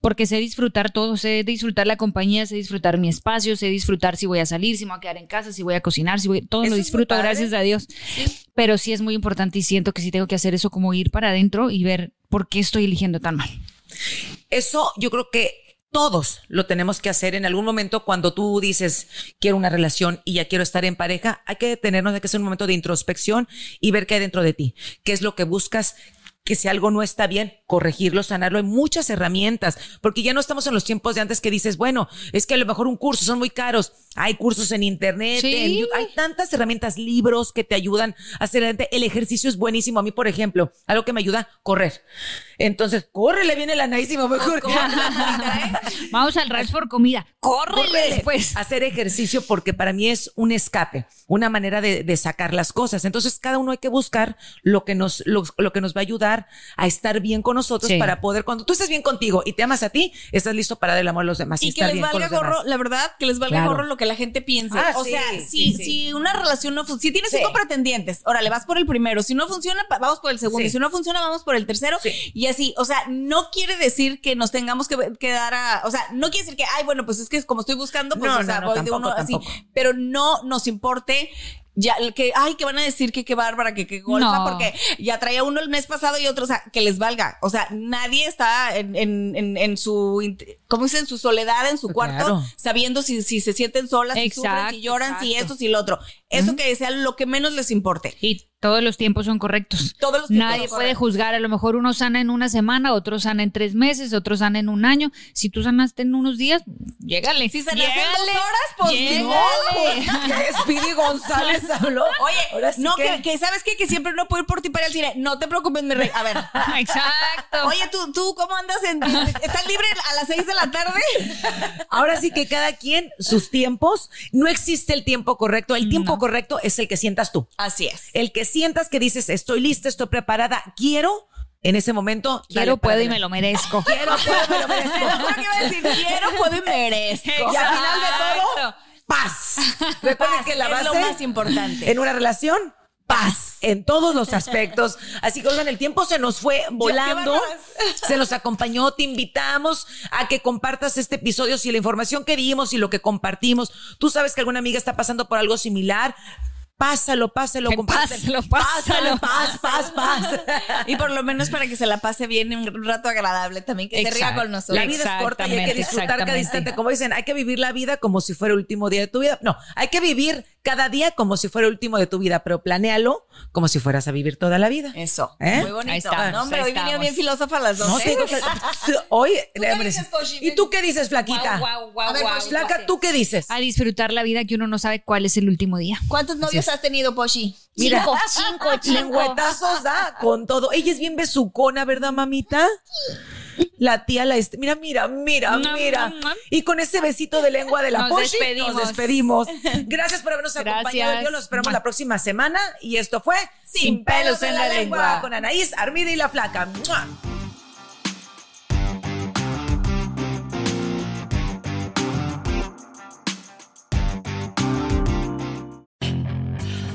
Porque 0.00 0.26
sé 0.26 0.38
disfrutar 0.38 0.90
todo, 0.90 1.16
sé 1.16 1.42
disfrutar 1.44 1.86
la 1.86 1.96
compañía, 1.96 2.46
sé 2.46 2.54
disfrutar 2.56 2.98
mi 2.98 3.08
espacio, 3.08 3.56
sé 3.56 3.66
disfrutar 3.68 4.16
si 4.16 4.26
voy 4.26 4.38
a 4.38 4.46
salir, 4.46 4.76
si 4.76 4.84
me 4.84 4.90
voy 4.90 4.98
a 4.98 5.00
quedar 5.00 5.16
en 5.18 5.26
casa, 5.26 5.52
si 5.52 5.62
voy 5.62 5.74
a 5.74 5.80
cocinar, 5.80 6.20
si 6.20 6.28
voy, 6.28 6.40
todo 6.42 6.64
lo 6.64 6.76
disfruto, 6.76 7.16
gracias 7.16 7.52
a 7.52 7.60
Dios. 7.60 7.86
Pero 8.54 8.78
sí 8.78 8.92
es 8.92 9.00
muy 9.02 9.14
importante 9.14 9.58
y 9.58 9.62
siento 9.62 9.92
que 9.92 10.00
sí 10.02 10.10
tengo 10.10 10.26
que 10.26 10.34
hacer 10.34 10.54
eso 10.54 10.70
como 10.70 10.94
ir 10.94 11.10
para 11.10 11.28
adentro 11.30 11.70
y 11.70 11.84
ver 11.84 12.12
por 12.28 12.48
qué 12.48 12.60
estoy 12.60 12.84
eligiendo 12.86 13.20
tan 13.20 13.36
mal. 13.36 13.50
Eso 14.50 14.92
yo 14.96 15.10
creo 15.10 15.30
que 15.30 15.66
todos 15.90 16.42
lo 16.48 16.66
tenemos 16.66 17.00
que 17.00 17.08
hacer 17.08 17.34
en 17.34 17.46
algún 17.46 17.64
momento 17.64 18.04
cuando 18.04 18.34
tú 18.34 18.60
dices 18.60 19.08
quiero 19.40 19.56
una 19.56 19.70
relación 19.70 20.20
y 20.24 20.34
ya 20.34 20.46
quiero 20.46 20.62
estar 20.62 20.84
en 20.84 20.96
pareja, 20.96 21.42
hay 21.46 21.56
que 21.56 21.68
detenernos, 21.68 22.12
hay 22.12 22.20
que 22.20 22.26
hacer 22.26 22.40
un 22.40 22.44
momento 22.44 22.66
de 22.66 22.74
introspección 22.74 23.48
y 23.80 23.92
ver 23.92 24.06
qué 24.06 24.14
hay 24.14 24.20
dentro 24.20 24.42
de 24.42 24.52
ti, 24.52 24.74
qué 25.04 25.12
es 25.12 25.22
lo 25.22 25.34
que 25.34 25.44
buscas, 25.44 25.96
que 26.44 26.54
si 26.54 26.68
algo 26.68 26.90
no 26.90 27.02
está 27.02 27.26
bien, 27.26 27.60
corregirlo, 27.66 28.22
sanarlo. 28.22 28.58
Hay 28.58 28.64
muchas 28.64 29.10
herramientas, 29.10 29.78
porque 30.00 30.22
ya 30.22 30.32
no 30.32 30.40
estamos 30.40 30.66
en 30.66 30.74
los 30.74 30.84
tiempos 30.84 31.14
de 31.14 31.20
antes 31.20 31.40
que 31.40 31.50
dices, 31.50 31.76
bueno, 31.76 32.08
es 32.32 32.46
que 32.46 32.54
a 32.54 32.56
lo 32.56 32.66
mejor 32.66 32.86
un 32.86 32.96
curso 32.96 33.24
son 33.24 33.38
muy 33.38 33.50
caros. 33.50 33.92
Hay 34.14 34.34
cursos 34.34 34.70
en 34.72 34.82
internet, 34.82 35.40
Sí. 35.42 35.54
en 35.54 35.72
YouTube, 35.78 35.94
hay 35.94 36.06
tantas 36.14 36.52
herramientas, 36.52 36.96
libros 36.96 37.52
que 37.52 37.64
te 37.64 37.74
ayudan 37.74 38.14
a 38.40 38.44
hacer 38.44 38.62
adelante. 38.62 38.88
El 38.92 39.02
ejercicio 39.02 39.50
es 39.50 39.56
buenísimo. 39.58 40.00
A 40.00 40.02
mí, 40.02 40.10
por 40.12 40.26
ejemplo, 40.26 40.72
algo 40.86 41.04
que 41.04 41.12
me 41.12 41.20
ayuda, 41.20 41.48
correr. 41.62 42.02
Entonces, 42.58 43.06
córrele 43.12 43.54
bien 43.56 43.68
el 43.68 43.80
anaísimo 43.80 44.28
mejor. 44.28 44.62
Vamos 46.12 46.36
al 46.36 46.48
rush 46.48 46.70
por 46.70 46.88
comida. 46.88 47.26
Córrele 47.40 47.86
Córrele. 47.88 48.14
después. 48.14 48.56
Hacer 48.56 48.82
ejercicio 48.82 49.42
porque 49.42 49.74
para 49.74 49.92
mí 49.92 50.08
es 50.08 50.32
un 50.36 50.52
escape, 50.52 51.06
una 51.26 51.50
manera 51.50 51.80
de, 51.80 52.02
de 52.02 52.16
sacar 52.16 52.54
las 52.54 52.72
cosas. 52.72 53.04
Entonces, 53.04 53.38
cada 53.38 53.58
uno 53.58 53.72
hay 53.72 53.78
que 53.78 53.88
buscar 53.88 54.36
lo 54.62 54.84
que 54.84 54.94
nos, 54.94 55.22
lo, 55.26 55.44
lo 55.58 55.72
que 55.72 55.80
nos 55.80 55.94
va 55.94 56.00
a 56.00 56.02
ayudar 56.02 56.46
a 56.76 56.86
estar 56.86 57.20
bien 57.20 57.42
con 57.42 57.55
nosotros 57.56 57.90
Sí. 57.90 57.98
para 57.98 58.20
poder, 58.20 58.44
cuando 58.44 58.64
tú 58.64 58.72
estés 58.74 58.88
bien 58.88 59.02
contigo 59.02 59.42
y 59.44 59.54
te 59.54 59.62
amas 59.64 59.82
a 59.82 59.90
ti, 59.90 60.12
estás 60.30 60.54
listo 60.54 60.76
para 60.76 60.92
dar 60.92 61.00
el 61.00 61.08
amor 61.08 61.22
a 61.22 61.24
los 61.26 61.38
demás. 61.38 61.60
Y 61.62 61.72
que 61.72 61.84
les 61.86 62.00
valga 62.00 62.28
demás. 62.28 62.30
gorro, 62.30 62.62
la 62.64 62.76
verdad, 62.76 63.12
que 63.18 63.26
les 63.26 63.38
valga 63.40 63.56
Claro. 63.58 63.70
gorro 63.72 63.84
lo 63.84 63.96
que 63.96 64.06
la 64.06 64.14
gente 64.14 64.42
piense. 64.42 64.78
Ah, 64.78 64.92
o 64.96 65.02
sí, 65.04 65.10
sea, 65.10 65.22
sí, 65.32 65.40
si, 65.40 65.72
sí. 65.74 65.84
si 65.84 66.12
una 66.12 66.32
relación 66.32 66.74
no 66.74 66.82
funciona, 66.84 67.00
si 67.02 67.12
tienes 67.12 67.30
Sí. 67.32 67.38
cinco 67.38 67.52
pretendientes, 67.52 68.22
órale, 68.24 68.48
vas 68.50 68.64
por 68.66 68.78
el 68.78 68.86
primero. 68.86 69.22
Si 69.22 69.34
no 69.34 69.48
funciona, 69.48 69.84
vamos 70.00 70.20
por 70.20 70.30
el 70.30 70.38
segundo. 70.38 70.60
Sí. 70.60 70.66
Y 70.66 70.70
si 70.70 70.78
no 70.78 70.90
funciona, 70.90 71.20
vamos 71.20 71.42
por 71.42 71.56
el 71.56 71.66
tercero. 71.66 71.98
Sí. 72.02 72.10
Y 72.34 72.46
así, 72.46 72.74
o 72.76 72.84
sea, 72.84 73.02
no 73.08 73.50
quiere 73.50 73.76
decir 73.76 74.20
que 74.20 74.36
nos 74.36 74.50
tengamos 74.52 74.86
que 74.88 74.96
quedar 75.18 75.54
a, 75.54 75.82
o 75.84 75.90
sea, 75.90 76.06
no 76.12 76.30
quiere 76.30 76.44
decir 76.44 76.56
que, 76.56 76.64
ay, 76.76 76.84
bueno, 76.84 77.04
pues 77.06 77.18
es 77.18 77.28
que 77.28 77.42
como 77.44 77.60
estoy 77.60 77.74
buscando, 77.76 78.16
pues, 78.16 78.30
No, 78.30 78.38
o 78.38 78.42
sea, 78.44 78.56
no, 78.56 78.60
no, 78.60 78.66
voy 78.68 78.74
de 78.84 78.90
tampoco, 78.90 79.08
uno 79.08 79.16
así. 79.16 79.38
Pero 79.72 79.92
no 79.94 80.42
nos 80.42 80.66
importe. 80.66 81.30
Ya, 81.78 81.92
el 82.00 82.14
que, 82.14 82.32
ay, 82.34 82.54
que 82.54 82.64
van 82.64 82.78
a 82.78 82.82
decir 82.82 83.12
que 83.12 83.24
qué 83.24 83.34
bárbara, 83.34 83.74
que 83.74 83.86
qué 83.86 84.00
golfa, 84.00 84.38
No. 84.38 84.44
porque 84.44 84.74
ya 84.98 85.18
traía 85.20 85.44
uno 85.44 85.60
el 85.60 85.68
mes 85.68 85.86
pasado 85.86 86.18
y 86.18 86.26
otro, 86.26 86.44
o 86.44 86.46
sea, 86.46 86.62
que 86.72 86.80
les 86.80 86.96
valga. 86.98 87.36
O 87.42 87.50
sea, 87.50 87.68
nadie 87.70 88.26
está 88.26 88.74
en, 88.76 88.96
en, 88.96 89.36
en, 89.36 89.56
en 89.58 89.76
su, 89.76 90.36
int- 90.66 90.68
¿cómo 90.68 90.84
dice? 90.84 90.98
En 90.98 91.06
su 91.06 91.18
soledad, 91.18 91.68
en 91.70 91.78
su 91.78 91.88
cuarto, 91.88 92.16
Claro. 92.24 92.42
sabiendo 92.56 93.02
si, 93.02 93.22
si 93.22 93.40
se 93.40 93.52
sienten 93.52 93.88
solas, 93.88 94.16
si 94.18 94.30
sufren, 94.30 94.52
Exacto, 94.52 94.74
si 94.76 94.80
lloran, 94.82 95.20
si 95.20 95.26
exacto. 95.32 95.42
esto, 95.52 95.56
si 95.56 95.68
lo 95.68 95.78
otro. 95.80 95.98
Eso 96.28 96.56
que 96.56 96.74
sea 96.76 96.90
lo 96.90 97.14
que 97.16 97.24
menos 97.26 97.52
les 97.52 97.70
importe. 97.70 98.16
Y 98.20 98.48
todos 98.58 98.82
los 98.82 98.96
tiempos 98.96 99.26
son 99.26 99.38
correctos. 99.38 99.94
Todos 100.00 100.18
los 100.22 100.28
tiempos 100.28 100.48
Nadie 100.50 100.68
son 100.68 100.78
puede 100.78 100.94
juzgar. 100.96 101.34
A 101.36 101.38
lo 101.38 101.48
mejor 101.48 101.76
uno 101.76 101.94
sana 101.94 102.20
en 102.20 102.30
una 102.30 102.48
semana, 102.48 102.94
otro 102.94 103.20
sana 103.20 103.44
en 103.44 103.52
tres 103.52 103.76
meses, 103.76 104.12
otro 104.12 104.36
sana 104.36 104.58
en 104.58 104.68
un 104.68 104.84
año. 104.84 105.12
Si 105.34 105.50
tú 105.50 105.62
sanaste 105.62 106.02
en 106.02 106.16
unos 106.16 106.36
días, 106.36 106.62
llégale. 106.98 107.48
Si 107.48 107.62
dos 107.62 107.74
Llégale, 107.74 108.30
horas, 108.32 108.68
pues 108.76 108.92
llégale. 108.92 109.22
no, 109.22 110.62
Speedy 110.62 110.92
González 110.94 111.62
habló. 111.70 112.04
Oye, 112.20 112.72
sí 112.74 112.80
no, 112.82 112.96
que- 112.96 113.04
que, 113.04 113.22
que 113.22 113.38
sabes 113.38 113.62
qué? 113.62 113.76
que 113.76 113.86
siempre 113.86 114.12
no 114.14 114.26
puedo 114.26 114.40
ir 114.42 114.46
por 114.46 114.60
ti 114.62 114.70
para 114.70 114.86
al 114.86 114.92
cine. 114.92 115.12
No 115.16 115.38
te 115.38 115.46
preocupes, 115.46 115.84
mi 115.84 115.94
rey. 115.94 116.10
A 116.12 116.24
ver. 116.24 116.36
Exacto. 116.78 117.66
Oye, 117.68 117.88
¿tú, 117.92 118.10
tú 118.12 118.34
cómo 118.36 118.54
andas? 118.56 118.82
En, 118.84 119.00
¿Estás 119.02 119.66
libre 119.68 119.86
a 120.10 120.14
las 120.14 120.26
seis 120.26 120.44
de 120.44 120.54
la 120.54 120.55
tarde? 120.70 121.00
Ahora 121.90 122.20
sí 122.20 122.30
que 122.30 122.46
cada 122.46 122.76
quien 122.76 123.10
sus 123.18 123.50
tiempos, 123.50 124.10
no 124.32 124.46
existe 124.48 124.92
el 124.92 125.04
tiempo 125.04 125.36
correcto. 125.36 125.76
El 125.76 125.88
tiempo 125.88 126.18
correcto 126.18 126.58
es 126.62 126.78
el 126.78 126.88
que 126.88 126.96
sientas 126.96 127.32
tú. 127.32 127.48
Así 127.56 127.86
es. 127.86 128.10
El 128.12 128.32
que 128.32 128.44
sientas 128.44 128.88
que 128.88 128.98
dices, 128.98 129.28
estoy 129.28 129.60
lista, 129.60 129.88
estoy 129.88 130.06
preparada, 130.06 130.62
quiero, 130.76 131.28
en 131.62 131.76
ese 131.76 131.92
momento. 131.92 132.42
Quiero, 132.48 132.76
puedo 132.76 133.00
y 133.00 133.08
me 133.08 133.18
lo 133.18 133.28
merezco. 133.28 133.82
Quiero, 133.82 134.16
puedo, 134.16 134.48
me 134.48 134.60
lo 134.60 134.68
merezco. 134.68 134.98
Te 134.98 135.04
lo 135.04 135.10
juro 135.10 135.34
que 135.34 135.42
iba 135.42 135.56
a 135.56 135.62
decir, 135.62 135.82
quiero, 135.82 136.30
puedo 136.38 136.56
y 136.56 136.62
merezco. 136.62 137.52
Y 137.52 137.56
al 137.56 137.76
final 137.76 138.00
de 138.00 138.54
todo, 138.54 138.74
paz. 139.06 139.56
Recuerden 140.02 140.44
que 140.44 140.54
la 140.54 140.64
es 140.66 140.84
lo 140.84 140.92
base 140.94 141.00
más 141.00 141.20
importante. 141.20 141.90
en 141.90 141.98
una 141.98 142.12
relación, 142.12 142.74
paz 143.06 143.56
en 143.60 143.84
todos 143.84 144.14
los 144.14 144.32
aspectos. 144.32 144.98
Así 145.22 145.42
que, 145.42 145.48
oigan, 145.48 145.68
el 145.68 145.78
tiempo 145.78 146.04
se 146.04 146.18
nos 146.18 146.38
fue 146.38 146.62
volando. 146.70 147.40
Se 148.06 148.16
nos 148.16 148.32
acompañó. 148.32 148.90
Te 148.92 149.04
invitamos 149.04 149.86
a 150.10 150.28
que 150.28 150.40
compartas 150.40 150.98
este 150.98 151.16
episodio. 151.16 151.58
Si 151.58 151.70
la 151.72 151.78
información 151.78 152.24
que 152.24 152.36
dimos 152.36 152.72
y 152.72 152.78
lo 152.78 152.90
que 152.90 153.00
compartimos, 153.00 153.72
tú 153.98 154.10
sabes 154.10 154.34
que 154.34 154.40
alguna 154.40 154.58
amiga 154.58 154.78
está 154.78 154.96
pasando 154.96 155.28
por 155.28 155.38
algo 155.38 155.56
similar. 155.56 156.14
Pásalo, 156.76 157.32
pásalo, 157.32 157.70
compártelo. 157.72 158.42
pásalo, 158.42 159.16
pásalo. 159.16 159.18
Paz, 159.18 159.58
paz, 159.62 159.92
paz. 159.92 160.40
Y 160.86 160.96
por 160.96 161.10
lo 161.10 161.22
menos 161.22 161.48
para 161.48 161.66
que 161.66 161.74
se 161.74 161.86
la 161.86 161.98
pase 161.98 162.26
bien 162.26 162.52
en 162.52 162.58
un 162.58 162.84
rato 162.84 163.08
agradable 163.08 163.62
también, 163.62 163.88
que 163.88 164.02
se 164.02 164.10
ría 164.10 164.34
con 164.34 164.50
nosotros. 164.50 164.76
La 164.76 164.84
vida 164.84 165.04
es 165.04 165.22
corta 165.22 165.48
y 165.48 165.52
hay 165.52 165.64
que 165.64 165.74
disfrutar 165.74 166.18
cada 166.18 166.36
instante. 166.36 166.74
Como 166.74 166.90
dicen, 166.90 167.14
hay 167.14 167.22
que 167.22 167.32
vivir 167.32 167.58
la 167.58 167.72
vida 167.72 167.96
como 167.96 168.20
si 168.20 168.34
fuera 168.34 168.52
el 168.52 168.58
último 168.58 168.90
día 168.90 169.00
de 169.00 169.06
tu 169.06 169.20
vida. 169.20 169.38
No, 169.40 169.56
hay 169.74 169.88
que 169.88 170.00
vivir 170.00 170.44
cada 170.66 170.88
día 170.88 171.12
como 171.12 171.36
si 171.36 171.48
fuera 171.48 171.68
el 171.68 171.74
último 171.74 171.96
de 171.96 172.08
tu 172.08 172.18
vida, 172.18 172.40
pero 172.42 172.60
planéalo 172.60 173.24
como 173.52 173.68
si 173.68 173.78
fueras 173.78 174.08
a 174.08 174.10
vivir 174.10 174.36
toda 174.36 174.58
la 174.58 174.68
vida. 174.68 174.92
Eso. 174.96 175.36
¿Eh? 175.38 175.60
Muy 175.62 175.70
bonito. 175.70 175.92
Ahí 175.92 175.98
estamos, 175.98 176.32
no, 176.32 176.42
hombre, 176.42 176.58
ahí 176.58 176.64
hoy 176.64 176.72
vinieron 176.72 177.00
bien 177.00 177.14
filósofas 177.14 177.62
las 177.62 177.78
dos. 177.78 177.88
No 177.88 178.00
¿eh? 178.00 178.02
te 178.02 178.10
digo 178.10 178.24
que- 178.26 178.40
hoy. 179.10 179.30
qué 179.54 179.84
dices, 179.84 180.06
Poshi? 180.08 180.38
¿Y 180.40 180.56
tú 180.56 180.68
qué 180.68 180.82
dices, 180.82 181.08
flaquita? 181.08 181.58
Guau, 181.60 181.92
guau, 181.92 182.08
A 182.08 182.12
ver, 182.12 182.24
Poshi. 182.24 182.48
Flaca, 182.48 182.84
¿tú 182.84 182.98
qué 182.98 183.12
dices? 183.12 183.46
A 183.48 183.58
disfrutar 183.58 184.12
la 184.12 184.24
vida 184.24 184.44
que 184.44 184.56
uno 184.56 184.66
no 184.66 184.80
sabe 184.80 185.04
cuál 185.04 185.24
es 185.24 185.36
el 185.36 185.48
último 185.48 185.78
día. 185.78 186.00
¿Cuántos 186.08 186.36
novios 186.36 186.66
has 186.66 186.82
tenido, 186.82 187.14
Poshi? 187.14 187.54
Mira, 187.76 188.00
Cinco, 188.00 188.16
cinco, 188.28 188.68
cinco. 188.82 188.98
lengüetazos 189.00 189.84
da 189.84 190.16
con 190.20 190.48
todo. 190.48 190.72
Ella 190.72 190.90
es 190.90 190.98
bien 190.98 191.14
besucona, 191.14 191.84
¿verdad, 191.84 192.10
mamita? 192.10 192.66
La 193.78 194.06
tía 194.06 194.24
la 194.24 194.36
mira, 194.58 194.74
mira, 194.76 195.06
mira, 195.08 195.56
mira. 195.58 196.12
Y 196.50 196.62
con 196.62 196.80
ese 196.80 197.00
besito 197.00 197.42
de 197.42 197.50
lengua 197.50 197.82
de 197.82 197.90
la 197.90 198.00
Nos 198.00 198.10
Poshi, 198.10 198.22
despedimos. 198.38 198.74
nos 198.74 198.88
despedimos. 198.88 199.48
Gracias 199.86 200.22
por 200.22 200.32
habernos 200.32 200.54
Gracias. 200.54 200.74
acompañado. 200.74 201.22
Yo 201.22 201.30
los 201.30 201.42
esperamos 201.42 201.72
la 201.72 201.82
próxima 201.82 202.18
semana. 202.18 202.58
Y 202.80 202.96
esto 202.96 203.20
fue 203.20 203.36
Sin 203.64 204.04
pelos 204.04 204.42
en 204.42 204.54
la 204.54 204.68
lengua. 204.68 205.20
con 205.20 205.34
Anaís, 205.34 205.72
Armida 205.76 206.10
y 206.10 206.16
la 206.16 206.28
Flaca. 206.28 206.66
¡Mua! 206.66 207.35